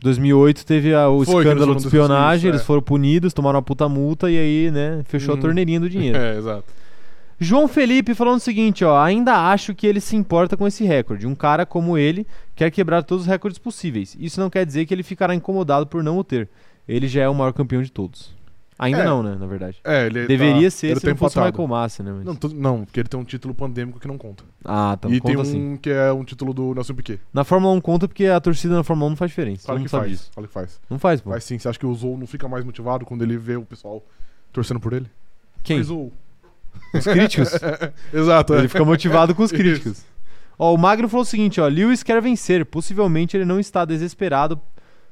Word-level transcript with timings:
2008 0.01 0.65
teve 0.65 0.93
a- 0.93 1.07
o 1.07 1.23
Foi, 1.23 1.43
escândalo 1.43 1.75
de 1.75 1.83
espionagem, 1.83 2.49
eles 2.49 2.61
é. 2.61 2.63
foram 2.63 2.81
punidos, 2.81 3.33
tomaram 3.33 3.57
uma 3.57 3.63
puta 3.63 3.87
multa 3.87 4.29
e 4.31 4.37
aí, 4.37 4.71
né, 4.71 5.03
fechou 5.07 5.33
Uhum. 5.35 5.39
a 5.39 5.41
torneirinha 5.41 5.79
do 5.79 5.87
dinheiro. 5.89 6.17
É, 6.17 6.37
exato. 6.37 6.63
João 7.43 7.67
Felipe 7.67 8.13
falando 8.13 8.37
o 8.37 8.39
seguinte, 8.39 8.85
ó, 8.85 9.01
ainda 9.01 9.49
acho 9.51 9.73
que 9.73 9.87
ele 9.87 9.99
se 9.99 10.15
importa 10.15 10.55
com 10.55 10.67
esse 10.67 10.83
recorde. 10.85 11.25
Um 11.25 11.33
cara 11.33 11.65
como 11.65 11.97
ele 11.97 12.27
quer 12.55 12.69
quebrar 12.69 13.01
todos 13.01 13.23
os 13.23 13.27
recordes 13.27 13.57
possíveis. 13.57 14.15
Isso 14.19 14.39
não 14.39 14.47
quer 14.49 14.63
dizer 14.65 14.85
que 14.85 14.93
ele 14.93 15.01
ficará 15.01 15.33
incomodado 15.33 15.87
por 15.87 16.03
não 16.03 16.17
o 16.19 16.23
ter. 16.23 16.47
Ele 16.87 17.07
já 17.07 17.23
é 17.23 17.27
o 17.29 17.33
maior 17.33 17.51
campeão 17.51 17.81
de 17.81 17.91
todos. 17.91 18.39
Ainda 18.77 18.99
É. 19.01 19.05
não, 19.05 19.21
né, 19.23 19.35
na 19.39 19.45
verdade. 19.47 19.77
É, 19.83 20.05
ele 20.07 20.25
Deveria 20.27 20.69
tá, 20.69 20.75
ser 20.75 20.87
ele 20.87 20.95
se 20.99 21.01
tá 21.05 21.09
não 21.11 21.17
fosse. 21.17 21.39
Michael 21.39 21.67
Massa, 21.67 22.03
né? 22.03 22.11
mas- 22.13 22.25
Não, 22.25 22.49
não, 22.55 22.85
porque 22.85 22.99
ele 22.99 23.09
tem 23.09 23.19
um 23.19 23.23
título 23.23 23.53
pandêmico 23.53 23.99
que 23.99 24.07
não 24.07 24.17
conta. 24.17 24.43
Ah, 24.65 24.97
tá. 24.99 25.07
e 25.09 25.19
tem 25.21 25.35
um 25.37 25.77
que 25.77 25.89
é 25.89 26.11
um 26.11 26.23
título 26.23 26.53
do 26.53 26.73
Nelson 26.75 26.93
Piquet. 26.95 27.19
Na 27.33 27.43
Fórmula 27.43 27.73
1 27.75 27.81
conta 27.81 28.07
porque 28.07 28.25
a 28.25 28.39
torcida 28.39 28.75
na 28.75 28.83
Fórmula 28.83 29.07
1 29.07 29.09
não 29.11 29.17
faz 29.17 29.29
diferença. 29.31 29.65
Claro 29.65 29.79
Todo 29.79 29.85
que 29.85 29.91
sabe 29.91 30.03
faz. 30.05 30.11
disso. 30.17 30.31
Claro 30.33 30.47
que 30.47 30.53
faz. 30.53 30.79
Não 30.89 30.97
faz, 30.99 31.21
pô. 31.21 31.29
Mas 31.31 31.43
sim, 31.43 31.57
você 31.59 31.69
acha 31.69 31.77
que 31.79 31.85
o 31.85 31.93
Zou 31.93 32.17
não 32.17 32.25
fica 32.27 32.47
mais 32.47 32.63
motivado 32.65 33.05
quando 33.05 33.23
ele 33.23 33.37
vê 33.37 33.55
o 33.55 33.63
pessoal 33.63 34.03
torcendo 34.51 34.79
por 34.79 34.93
ele? 34.93 35.05
Quem? 35.63 35.77
Mas 35.77 35.89
o- 35.91 36.11
Os 36.93 37.05
críticos? 37.05 37.49
Exato, 38.13 38.53
é. 38.53 38.59
Ele 38.59 38.67
fica 38.67 38.83
motivado 38.85 39.33
com 39.35 39.43
os 39.43 39.51
críticos. 39.53 40.03
Ó, 40.59 40.73
o 40.73 40.77
Magno 40.77 41.07
falou 41.09 41.23
o 41.23 41.25
seguinte, 41.25 41.59
ó, 41.61 41.67
Lewis 41.67 42.03
quer 42.03 42.21
vencer, 42.21 42.65
possivelmente 42.65 43.35
ele 43.35 43.45
não 43.45 43.59
está 43.59 43.83
desesperado 43.85 44.59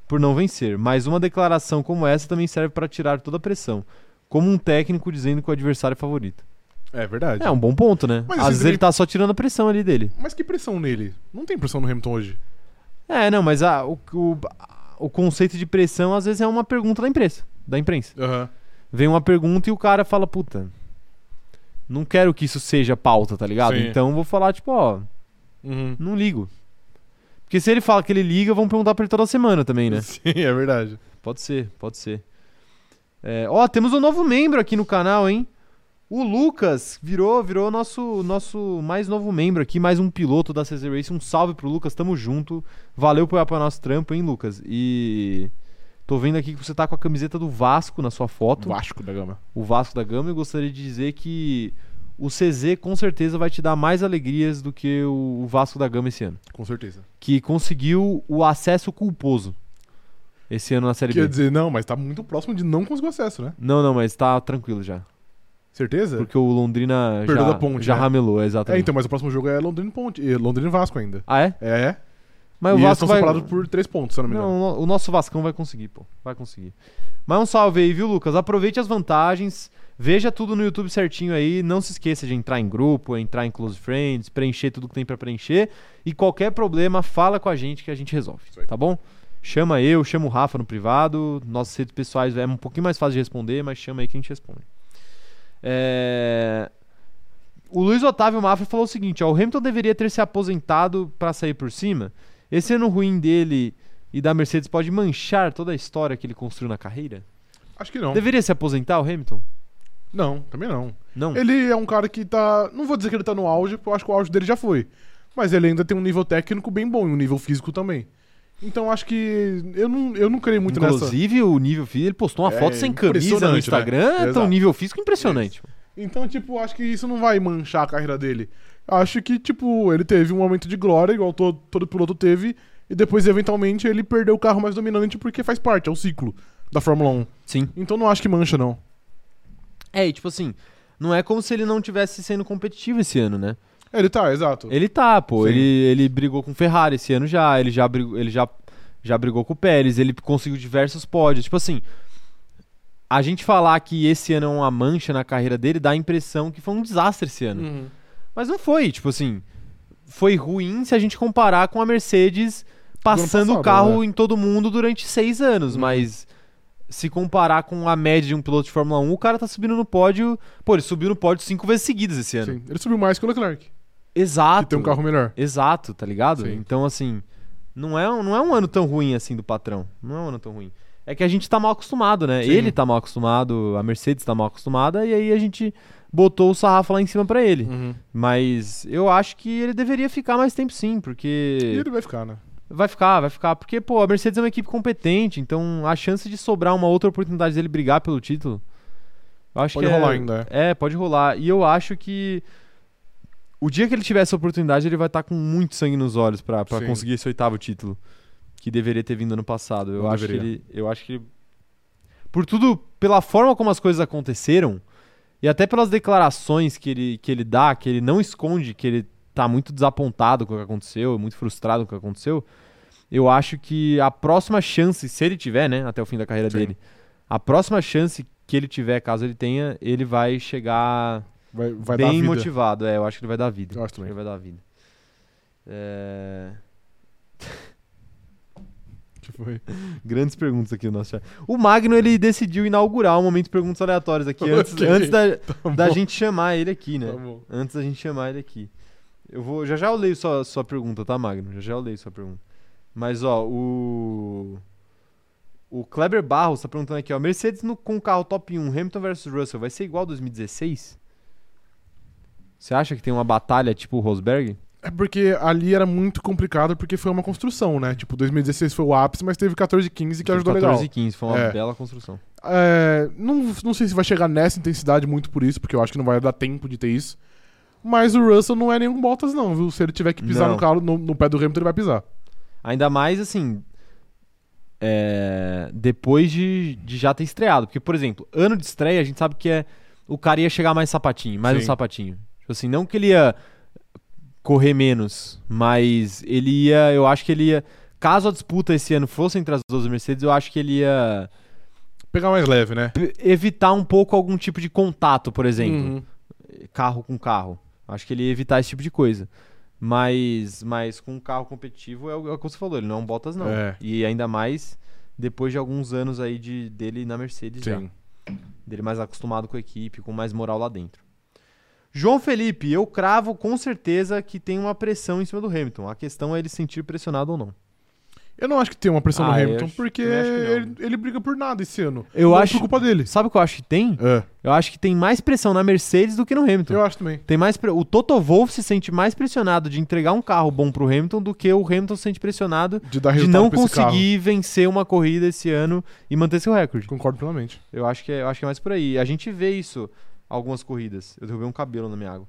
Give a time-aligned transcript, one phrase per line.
[0.08, 3.84] por não vencer, mas uma declaração como essa também serve para tirar toda a pressão,
[4.28, 6.44] como um técnico dizendo que o adversário é favorito.
[6.92, 7.44] É verdade.
[7.44, 8.26] É um bom ponto, né?
[8.28, 10.12] Mas Às vezes também- ele tá só tirando a pressão ali dele.
[10.20, 11.14] Mas que pressão nele?
[11.34, 12.38] Não tem pressão no Hamilton hoje.
[13.08, 14.38] É, não, mas a- o, o,
[15.00, 18.14] o conceito de pressão às vezes é uma pergunta da imprensa, da imprensa.
[18.20, 18.50] Aham.
[18.92, 20.68] Vem uma pergunta e o cara fala, puta,
[21.90, 23.76] não quero que isso seja pauta, tá ligado?
[23.76, 23.88] Sim.
[23.88, 25.00] Então vou falar, tipo, ó,
[25.64, 25.96] Uhum.
[26.00, 26.50] Não ligo.
[27.44, 30.02] Porque se ele fala que ele liga, vão perguntar pra ele toda semana também, né?
[30.02, 31.00] Sim, é verdade.
[31.22, 32.24] Pode ser, pode ser.
[33.22, 35.48] É, ó, temos um novo membro aqui no canal, hein?
[36.10, 40.84] O Lucas virou, virou nosso, nosso mais novo membro aqui, mais um piloto da CZ
[40.84, 41.14] Race.
[41.14, 42.64] Um salve pro Lucas, tamo junto.
[42.96, 44.62] Valeu por apoiar nosso trampo, hein, Lucas?
[44.66, 45.52] E
[46.10, 48.68] tô vendo aqui que você tá com a camiseta do Vasco na sua foto.
[48.68, 49.38] Vasco da Gama.
[49.54, 50.32] o Vasco da Gama.
[50.32, 51.72] Eu gostaria de dizer que
[52.18, 55.88] o CZ com certeza vai te dar mais alegrias do que o o Vasco da
[55.88, 56.38] Gama esse ano.
[56.52, 57.02] Com certeza.
[57.20, 59.56] Que conseguiu o acesso culposo
[60.50, 61.28] esse ano na Série Quer B.
[61.28, 63.54] dizer, não, mas tá muito próximo de não conseguir acesso, né?
[63.60, 65.02] Não, não, mas tá tranquilo já.
[65.72, 66.18] Certeza?
[66.18, 68.02] Porque o Londrina Perdeu já, ponte, já né?
[68.02, 68.82] ramelou, É, exatamente.
[68.82, 70.20] então, mas o próximo jogo é Londrina e Ponte.
[70.22, 71.24] e Londrina e Vasco ainda.
[71.28, 71.54] Ah, é?
[71.62, 71.98] É, é.
[72.60, 73.18] Mas e o eles Vasco estão vai...
[73.18, 74.52] separados por três pontos, se eu não me engano.
[74.52, 76.06] Não, o nosso Vascão vai conseguir, pô.
[76.24, 76.74] Vai conseguir.
[77.26, 78.36] Mas um salve aí, viu, Lucas?
[78.36, 79.72] Aproveite as vantagens.
[79.98, 81.64] Veja tudo no YouTube certinho aí.
[81.64, 85.06] Não se esqueça de entrar em grupo, entrar em Close Friends, preencher tudo que tem
[85.06, 85.70] pra preencher.
[86.06, 88.44] E qualquer problema, fala com a gente que a gente resolve.
[88.68, 88.98] Tá bom?
[89.42, 91.42] Chama eu, chama o Rafa no privado.
[91.46, 94.20] Nossas redes pessoais é um pouquinho mais fácil de responder, mas chama aí que a
[94.20, 94.62] gente responde.
[95.64, 96.70] É...
[97.70, 101.32] O Luiz Otávio Mafra falou o seguinte: ó, o Hamilton deveria ter se aposentado pra
[101.32, 102.12] sair por cima.
[102.52, 103.74] Esse ano ruim dele
[104.12, 107.24] e da Mercedes pode manchar toda a história que ele construiu na carreira?
[107.78, 108.14] Acho que não.
[108.14, 109.42] Deveria se aposentar o Hamilton?
[110.12, 110.94] Não, também não.
[111.16, 111.38] Não.
[111.38, 112.70] Ele é um cara que tá.
[112.74, 114.46] Não vou dizer que ele tá no auge, porque eu acho que o auge dele
[114.46, 114.88] já foi.
[115.36, 118.08] Mas ele ainda tem um nível técnico bem bom e um nível físico também.
[118.62, 119.64] Então acho que.
[119.76, 120.96] Eu não, eu não creio muito nessa.
[120.96, 123.60] Inclusive, o nível físico, ele postou uma É, foto sem camisa no né?
[123.60, 124.48] Instagram, então Exato.
[124.48, 125.62] nível físico impressionante.
[125.96, 128.50] Então, tipo, acho que isso não vai manchar a carreira dele.
[128.92, 132.56] Acho que, tipo, ele teve um momento de glória, igual todo, todo piloto teve,
[132.90, 136.34] e depois, eventualmente, ele perdeu o carro mais dominante porque faz parte, é o ciclo
[136.72, 137.28] da Fórmula 1.
[137.46, 137.70] Sim.
[137.76, 138.78] Então não acho que mancha, não.
[139.92, 140.54] É, e tipo assim,
[141.00, 143.56] não é como se ele não tivesse sendo competitivo esse ano, né?
[143.92, 144.68] Ele tá, exato.
[144.72, 145.44] Ele tá, pô.
[145.44, 145.50] Sim.
[145.50, 148.48] Ele, ele brigou com o Ferrari esse ano já, ele já brigou, ele já,
[149.02, 151.46] já brigou com o Pérez, ele conseguiu diversos pódios.
[151.46, 151.82] Tipo assim,
[153.10, 156.52] a gente falar que esse ano é uma mancha na carreira dele dá a impressão
[156.52, 157.64] que foi um desastre esse ano.
[157.64, 157.86] Uhum.
[158.36, 159.42] Mas não foi, tipo assim,
[160.06, 162.66] foi ruim se a gente comparar com a Mercedes
[163.04, 164.08] passando o carro né?
[164.08, 165.82] em todo mundo durante seis anos, Uhum.
[165.82, 166.28] mas
[166.90, 169.76] se comparar com a média de um piloto de Fórmula 1, o cara tá subindo
[169.76, 170.40] no pódio.
[170.66, 172.54] Pô, ele subiu no pódio cinco vezes seguidas esse ano.
[172.54, 172.64] Sim.
[172.68, 173.68] Ele subiu mais que o Leclerc,
[174.16, 174.64] Exato.
[174.64, 175.32] que tem um carro melhor.
[175.38, 176.44] Exato, tá ligado?
[176.44, 176.54] Sim.
[176.54, 177.22] Então, assim,
[177.76, 179.88] não é, um- não é um ano tão ruim assim do patrão.
[180.02, 180.72] Não é um ano tão ruim.
[181.06, 182.44] É que a gente tá mal acostumado, né?
[182.44, 182.50] Sim.
[182.52, 185.74] Ele tá mal acostumado, a Mercedes tá mal acostumada, e aí a gente
[186.12, 187.64] botou o sarrafo lá em cima pra ele.
[187.64, 187.96] Uhum.
[188.14, 191.60] Mas eu acho que ele deveria ficar mais tempo sim, E porque.
[191.62, 192.38] ele vai ficar, né?
[192.70, 193.56] Vai ficar, vai ficar.
[193.56, 197.10] Porque, pô, a Mercedes é uma equipe competente, então a chance de sobrar uma outra
[197.10, 198.62] oportunidade dele brigar pelo título.
[199.56, 201.38] Eu acho Pode que é- rolar ainda, É, pode rolar.
[201.38, 202.44] E eu acho que.
[203.62, 206.42] O dia que ele tiver essa oportunidade, ele vai estar com muito sangue nos olhos
[206.80, 206.86] Sim.
[206.86, 207.98] conseguir esse oitavo título.
[208.62, 209.92] Que deveria ter vindo ano passado.
[209.92, 210.42] Eu Não acho deveria.
[210.60, 210.80] que ele.
[210.80, 211.24] Eu acho que ele.
[212.32, 214.80] Por tudo, pela forma como as coisas aconteceram,
[215.42, 219.08] e até pelas declarações que ele, que ele dá, que ele não esconde que ele
[219.34, 222.46] tá muito desapontado com o que aconteceu, muito frustrado com o que aconteceu,
[223.12, 226.50] eu acho que a próxima chance, se ele tiver, né, até o fim da carreira
[226.50, 226.58] Sim.
[226.58, 226.78] dele,
[227.30, 232.22] a próxima chance que ele tiver, caso ele tenha, ele vai chegar Vai, vai bem
[232.22, 232.86] motivado.
[232.86, 233.76] É, eu acho que ele vai dar vida.
[233.76, 234.10] Eu acho também.
[234.10, 234.60] Ele vai dar vida.
[235.66, 236.52] É...
[239.36, 239.62] Foi.
[240.04, 241.24] Grandes perguntas aqui no nosso chat.
[241.48, 244.88] O Magno, ele decidiu inaugurar o momento de perguntas aleatórias aqui, antes, Ok.
[244.88, 247.12] antes da, Tá da gente chamar ele aqui, né?
[247.12, 247.20] Tá.
[247.50, 248.70] Antes da gente chamar ele aqui.
[249.32, 249.66] Eu vou.
[249.66, 251.54] Já já eu leio sua, sua pergunta, tá, Magno?
[251.54, 252.40] Já já eu leio sua pergunta.
[252.94, 254.58] Mas, ó, o.
[255.70, 257.20] O Kleber Barros tá perguntando aqui, ó.
[257.20, 260.98] Mercedes no, com carro top 1, Hamilton versus Russell, vai ser igual 2016?
[262.58, 264.58] Você acha que tem uma batalha tipo o Rosberg?
[264.82, 267.94] É porque ali era muito complicado porque foi uma construção, né?
[267.96, 270.86] Tipo, 2016 foi o ápice, mas teve 14 e 15 que ajudou 14 legal.
[270.86, 271.52] e 15, foi uma É.
[271.52, 272.18] bela construção.
[272.46, 275.92] É, não, não sei se vai chegar nessa intensidade muito por isso, porque eu acho
[275.92, 277.18] que não vai dar tempo de ter isso.
[277.84, 279.70] Mas o Russell não é nenhum Bottas, não, viu?
[279.72, 280.54] Se ele tiver que pisar Não.
[280.56, 282.04] no, carro, no, no pé do Hamilton, ele vai pisar.
[282.64, 283.62] Ainda mais assim.
[284.82, 287.68] é, depois de, de já ter estreado.
[287.68, 289.66] Porque, por exemplo, ano de estreia, a gente sabe que é.
[290.08, 291.66] O cara ia chegar mais sapatinho, mais um Sim.
[291.68, 292.18] sapatinho.
[292.40, 293.36] Tipo assim, não que ele ia
[294.44, 296.92] correr menos, mas ele ia.
[296.94, 297.64] Eu acho que ele ia.
[298.00, 301.30] Caso a disputa esse ano fosse entre as duas Mercedes, eu acho que ele ia
[302.12, 302.92] Pegar mais leve, né?
[303.20, 305.96] evitar um pouco algum tipo de contato, por exemplo.
[305.96, 306.04] Uhum.
[306.74, 307.60] Carro com carro.
[307.88, 309.30] Acho que ele ia evitar esse tipo de coisa.
[309.80, 312.96] Mas, mas com um carro competitivo é o, é o que você falou, ele não
[312.96, 313.48] é um Bottas, não.
[313.48, 313.78] É.
[313.80, 314.78] E ainda mais
[315.18, 317.80] depois de alguns anos aí de, dele na Mercedes já.
[317.80, 317.90] Sim.
[318.66, 321.04] Dele mais acostumado com a equipe, com mais moral lá dentro.
[321.92, 325.88] João Felipe, eu cravo com certeza que tem uma pressão em cima do Hamilton.
[325.90, 327.54] A questão é ele se sentir pressionado ou não.
[328.38, 331.20] Eu não acho que tem uma pressão Ah, no Hamilton, acho- porque ele, ele briga
[331.20, 332.06] por nada esse ano.
[332.16, 333.06] Eu não acho- por culpa dele.
[333.06, 333.98] Sabe o que eu acho que tem?
[334.02, 336.74] É, Eu acho que tem mais pressão na Mercedes do que no Hamilton.
[336.74, 337.18] eu acho também.
[337.28, 340.72] Tem mais pre- O Toto Wolff se sente mais pressionado de entregar um carro bom
[340.72, 344.70] pro Hamilton do que o Hamilton se sente pressionado De dar de não conseguir vencer
[344.70, 346.88] uma corrida esse ano e manter seu recorde.
[346.88, 347.60] Concordo plenamente.
[347.74, 348.98] Eu acho que é, eu acho que é mais por aí.
[348.98, 349.90] A gente vê isso
[350.30, 351.18] algumas corridas.
[351.20, 352.28] Eu derrubei um cabelo na minha água.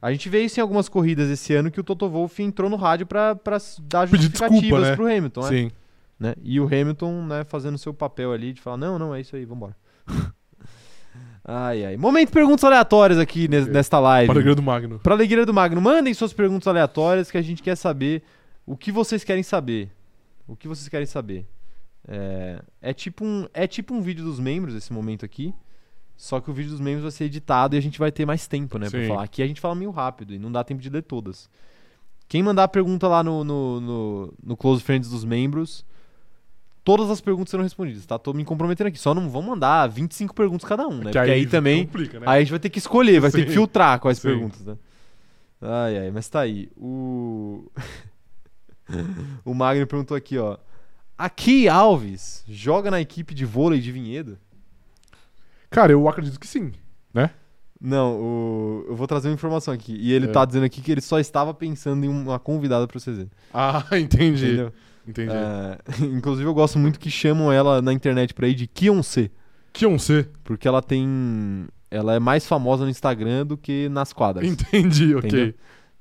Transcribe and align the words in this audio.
A 0.00 0.12
gente 0.12 0.28
vê 0.28 0.44
isso 0.44 0.60
em 0.60 0.62
algumas 0.62 0.88
corridas 0.88 1.28
esse 1.28 1.52
ano 1.54 1.70
que 1.70 1.80
o 1.80 1.84
Toto 1.84 2.08
Wolff 2.08 2.40
entrou 2.42 2.70
no 2.70 2.76
rádio 2.76 3.06
pra, 3.06 3.34
pra 3.34 3.56
s- 3.56 3.80
dar 3.82 4.06
justificativas 4.06 4.60
desculpa, 4.62 4.80
né? 4.90 4.96
pro 4.96 5.06
Hamilton, 5.06 5.40
né? 5.42 5.48
Sim. 5.48 5.70
né? 6.20 6.34
E 6.42 6.60
o 6.60 6.64
Hamilton, 6.66 7.26
né, 7.26 7.44
fazendo 7.44 7.76
seu 7.76 7.92
papel 7.92 8.32
ali 8.32 8.52
de 8.52 8.60
falar: 8.60 8.76
"Não, 8.76 8.98
não, 8.98 9.14
é 9.14 9.20
isso 9.20 9.34
aí, 9.34 9.44
vambora". 9.44 9.74
ai 11.44 11.84
ai. 11.84 11.96
Momento 11.96 12.28
de 12.28 12.32
perguntas 12.32 12.64
aleatórias 12.64 13.18
aqui 13.18 13.48
nesta 13.48 13.98
live. 13.98 14.26
Para 14.28 14.34
a 14.34 14.36
alegria 14.36 14.54
do 14.54 14.62
Magno. 14.62 14.98
Pra 15.00 15.14
alegria 15.14 15.44
do 15.46 15.52
Magno, 15.54 15.80
mandem 15.80 16.14
suas 16.14 16.32
perguntas 16.32 16.66
aleatórias 16.68 17.30
que 17.30 17.38
a 17.38 17.42
gente 17.42 17.62
quer 17.62 17.76
saber 17.76 18.22
o 18.66 18.76
que 18.76 18.90
vocês 18.90 19.24
querem 19.24 19.42
saber. 19.42 19.90
O 20.46 20.56
que 20.56 20.68
vocês 20.68 20.88
querem 20.88 21.06
saber. 21.06 21.46
É, 22.06 22.60
é 22.82 22.92
tipo 22.92 23.24
um, 23.24 23.46
é 23.54 23.66
tipo 23.66 23.94
um 23.94 24.02
vídeo 24.02 24.24
dos 24.24 24.38
membros 24.38 24.74
esse 24.74 24.92
momento 24.92 25.24
aqui. 25.24 25.54
Só 26.16 26.40
que 26.40 26.50
o 26.50 26.54
vídeo 26.54 26.70
dos 26.70 26.80
membros 26.80 27.02
vai 27.02 27.10
ser 27.10 27.24
editado 27.24 27.74
e 27.74 27.78
a 27.78 27.82
gente 27.82 27.98
vai 27.98 28.12
ter 28.12 28.24
mais 28.24 28.46
tempo, 28.46 28.78
né, 28.78 28.88
pra 28.88 29.00
Sim. 29.00 29.08
falar. 29.08 29.24
Aqui 29.24 29.42
a 29.42 29.46
gente 29.46 29.60
fala 29.60 29.74
meio 29.74 29.90
rápido 29.90 30.32
e 30.32 30.38
não 30.38 30.50
dá 30.50 30.62
tempo 30.62 30.80
de 30.80 30.88
ler 30.88 31.02
todas. 31.02 31.50
Quem 32.28 32.42
mandar 32.42 32.64
a 32.64 32.68
pergunta 32.68 33.06
lá 33.08 33.22
no, 33.22 33.44
no, 33.44 33.80
no, 33.80 34.34
no 34.42 34.56
Close 34.56 34.82
Friends 34.82 35.10
dos 35.10 35.24
membros, 35.24 35.84
todas 36.82 37.10
as 37.10 37.20
perguntas 37.20 37.50
serão 37.50 37.64
respondidas, 37.64 38.06
tá? 38.06 38.18
Tô 38.18 38.32
me 38.32 38.44
comprometendo 38.44 38.86
aqui. 38.86 38.98
Só 38.98 39.14
não 39.14 39.28
vão 39.28 39.42
mandar 39.42 39.86
25 39.88 40.34
perguntas 40.34 40.68
cada 40.68 40.86
um, 40.86 40.98
né? 40.98 41.04
Porque 41.04 41.18
aí, 41.18 41.46
também 41.46 41.86
Complica, 41.86 42.20
né? 42.20 42.26
Aí 42.28 42.38
a 42.38 42.40
gente 42.40 42.50
vai 42.50 42.60
ter 42.60 42.70
que 42.70 42.78
escolher, 42.78 43.20
vai 43.20 43.30
ter 43.30 43.42
que 43.42 43.48
Sim. 43.48 43.54
filtrar 43.54 43.98
quais 43.98 44.18
Sim. 44.18 44.28
perguntas, 44.28 44.64
né? 44.64 44.76
Ai, 45.60 45.98
ai, 45.98 46.10
mas 46.10 46.28
tá 46.28 46.40
aí. 46.40 46.70
O. 46.76 47.70
o 49.44 49.54
Magno 49.54 49.86
perguntou 49.86 50.16
aqui, 50.16 50.38
ó. 50.38 50.58
Aqui 51.16 51.68
Alves 51.68 52.44
joga 52.48 52.90
na 52.90 53.00
equipe 53.00 53.34
de 53.34 53.44
vôlei 53.44 53.80
de 53.80 53.90
Vinhedo? 53.92 54.38
Cara, 55.74 55.92
eu 55.92 56.08
acredito 56.08 56.38
que 56.40 56.46
sim. 56.46 56.72
Não, 57.80 58.14
o... 58.18 58.84
eu 58.88 58.96
vou 58.96 59.06
trazer 59.06 59.28
uma 59.28 59.34
informação 59.34 59.74
aqui. 59.74 59.94
E 60.00 60.12
ele 60.12 60.26
É. 60.26 60.28
tá 60.30 60.44
dizendo 60.46 60.64
aqui 60.64 60.80
que 60.80 60.90
ele 60.90 61.02
só 61.02 61.18
estava 61.18 61.52
pensando 61.52 62.02
em 62.04 62.08
uma 62.08 62.38
convidada 62.38 62.86
pro 62.86 62.98
CZ. 62.98 63.26
Ah, 63.52 63.84
entendi. 63.98 64.46
Entendeu? 64.46 64.72
Entendi. 65.06 65.30
É, 65.32 65.78
Inclusive, 66.06 66.48
eu 66.48 66.54
gosto 66.54 66.78
muito 66.78 66.98
que 66.98 67.10
chamam 67.10 67.52
ela 67.52 67.82
na 67.82 67.92
internet 67.92 68.32
pra 68.32 68.48
ir 68.48 68.54
de 68.54 68.66
Kionce. 68.66 69.30
Beyoncé. 69.78 70.26
Porque 70.44 70.66
ela 70.66 70.80
tem. 70.80 71.66
Ela 71.90 72.14
é 72.14 72.18
mais 72.18 72.46
famosa 72.46 72.84
no 72.84 72.90
Instagram 72.90 73.44
do 73.44 73.56
que 73.56 73.88
nas 73.90 74.12
quadras. 74.14 74.48
Entendi, 74.48 75.14
ok. 75.14 75.28
Entendeu? 75.28 75.54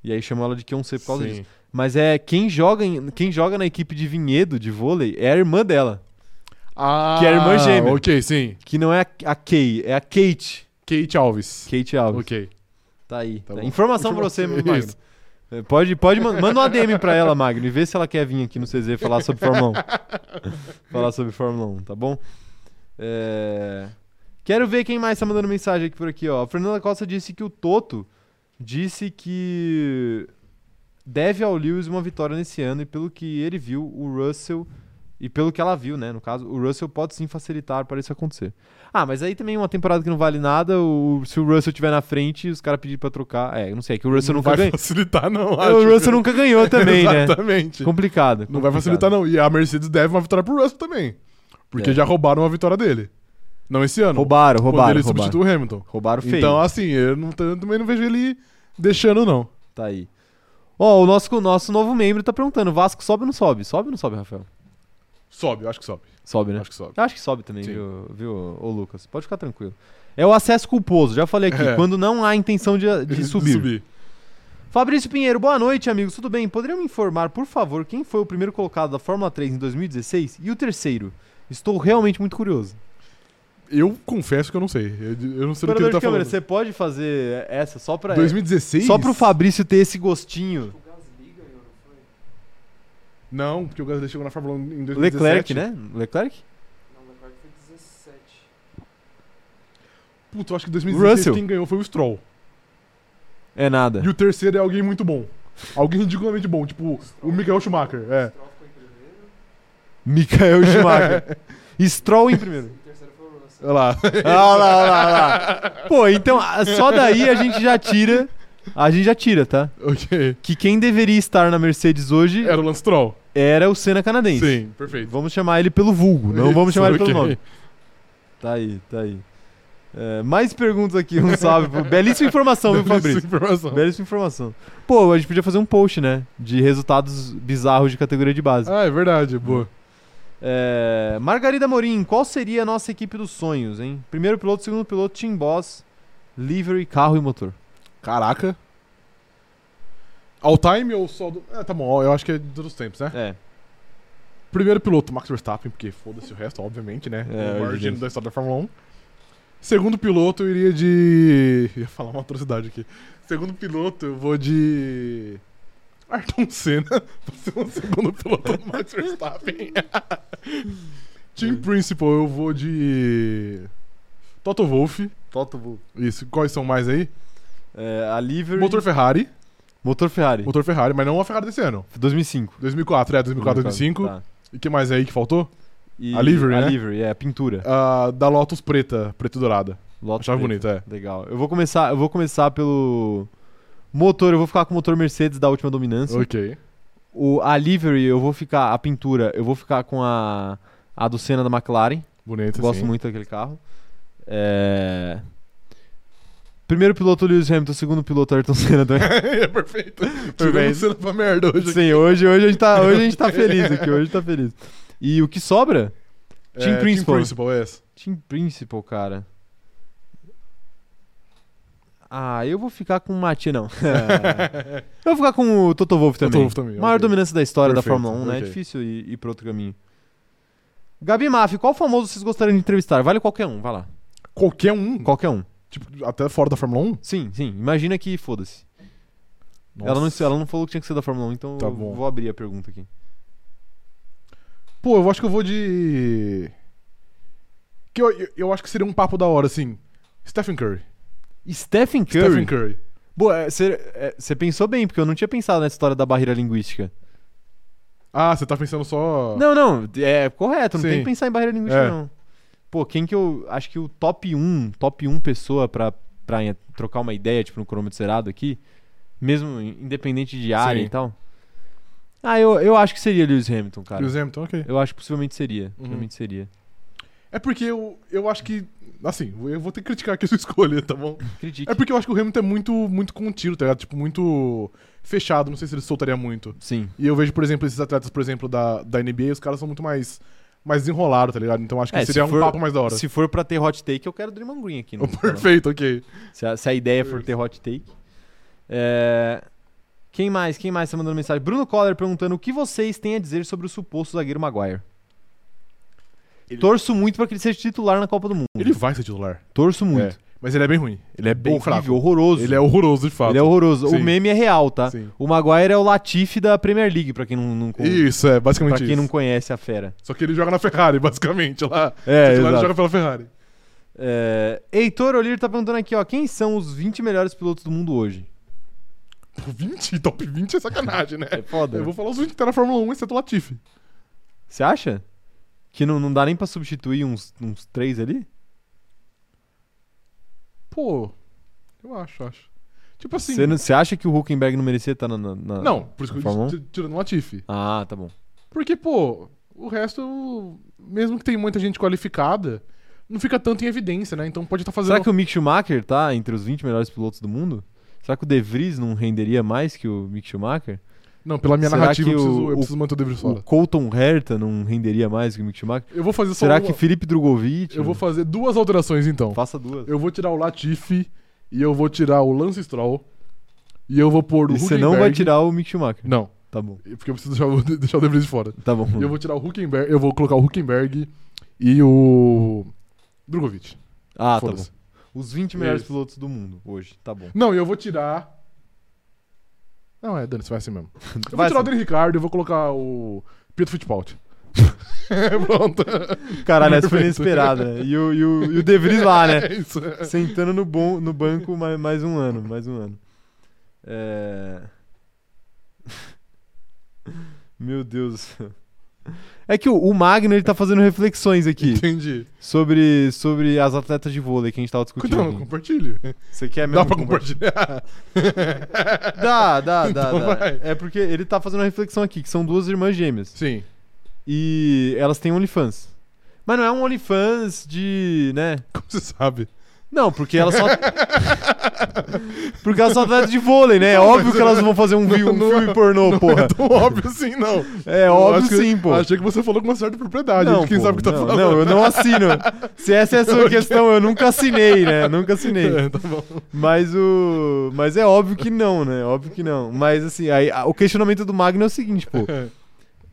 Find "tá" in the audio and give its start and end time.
13.07-13.19, 13.41-13.55, 13.55-13.63, 21.83-21.95, 25.19-25.25, 59.73-59.85, 62.21-62.33, 85.91-85.97, 119.43-119.71, 128.41-128.53, 128.89-128.99, 151.63-151.73, 184.07-184.21, 212.57-212.81, 213.15-213.29, 214.11-214.21, 241.57-241.65, 258.45-258.55, 280.81-280.95, 283.55-283.65, 291.33-291.39, 300.89-300.95, 314.69-314.91, 325.39-325.47, 332.35-332.45, 347.87-347.95, 355.83-356.15, 376.51-376.61, 378.63-378.75, 384.41-384.47, 387.03-387.13, 410.43-410.53, 421.25-421.41, 441.03-441.11, 445.89-445.99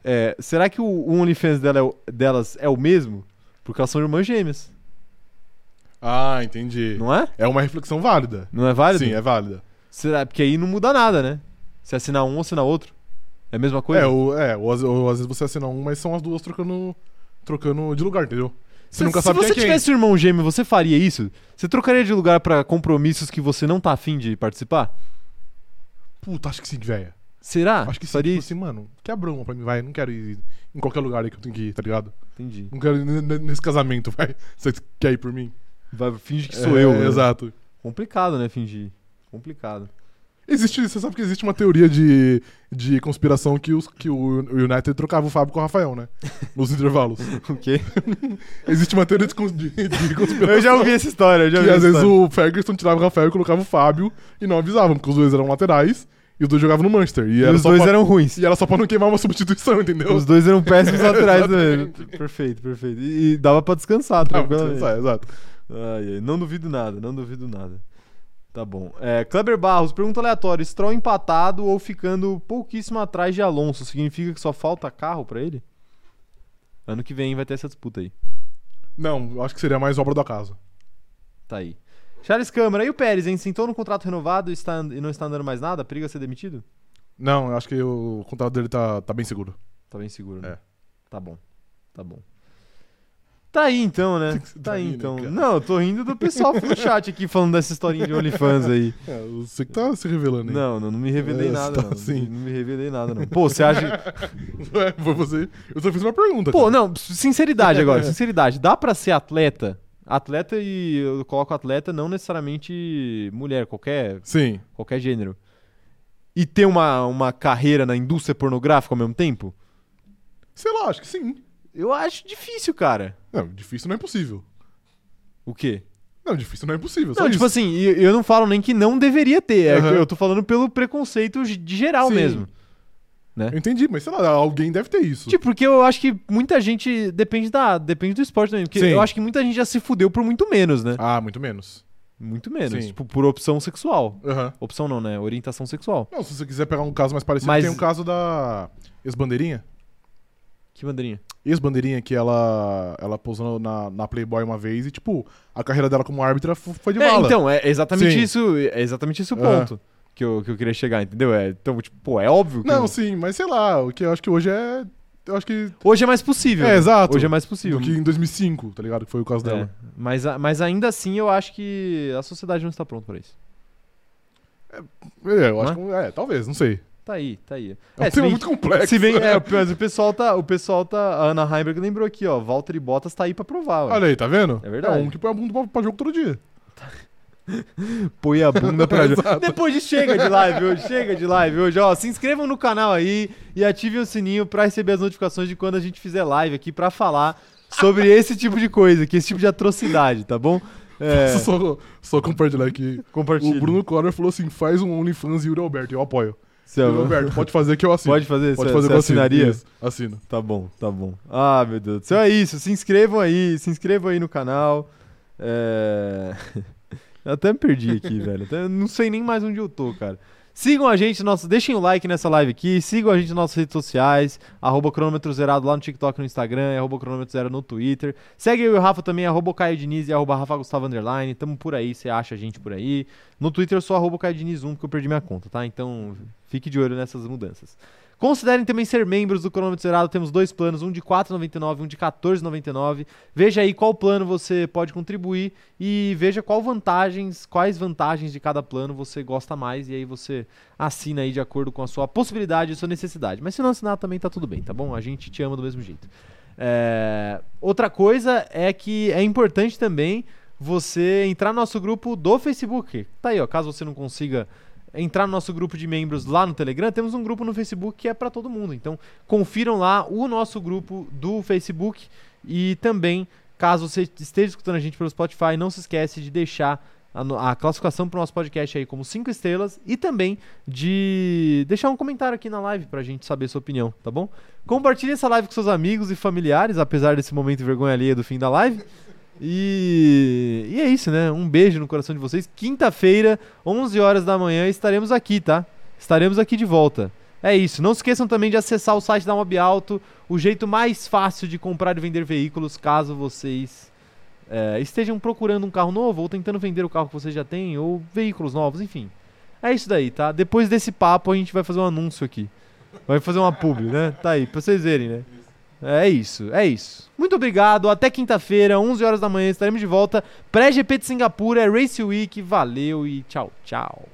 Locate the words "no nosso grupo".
261.55-262.15, 265.27-265.77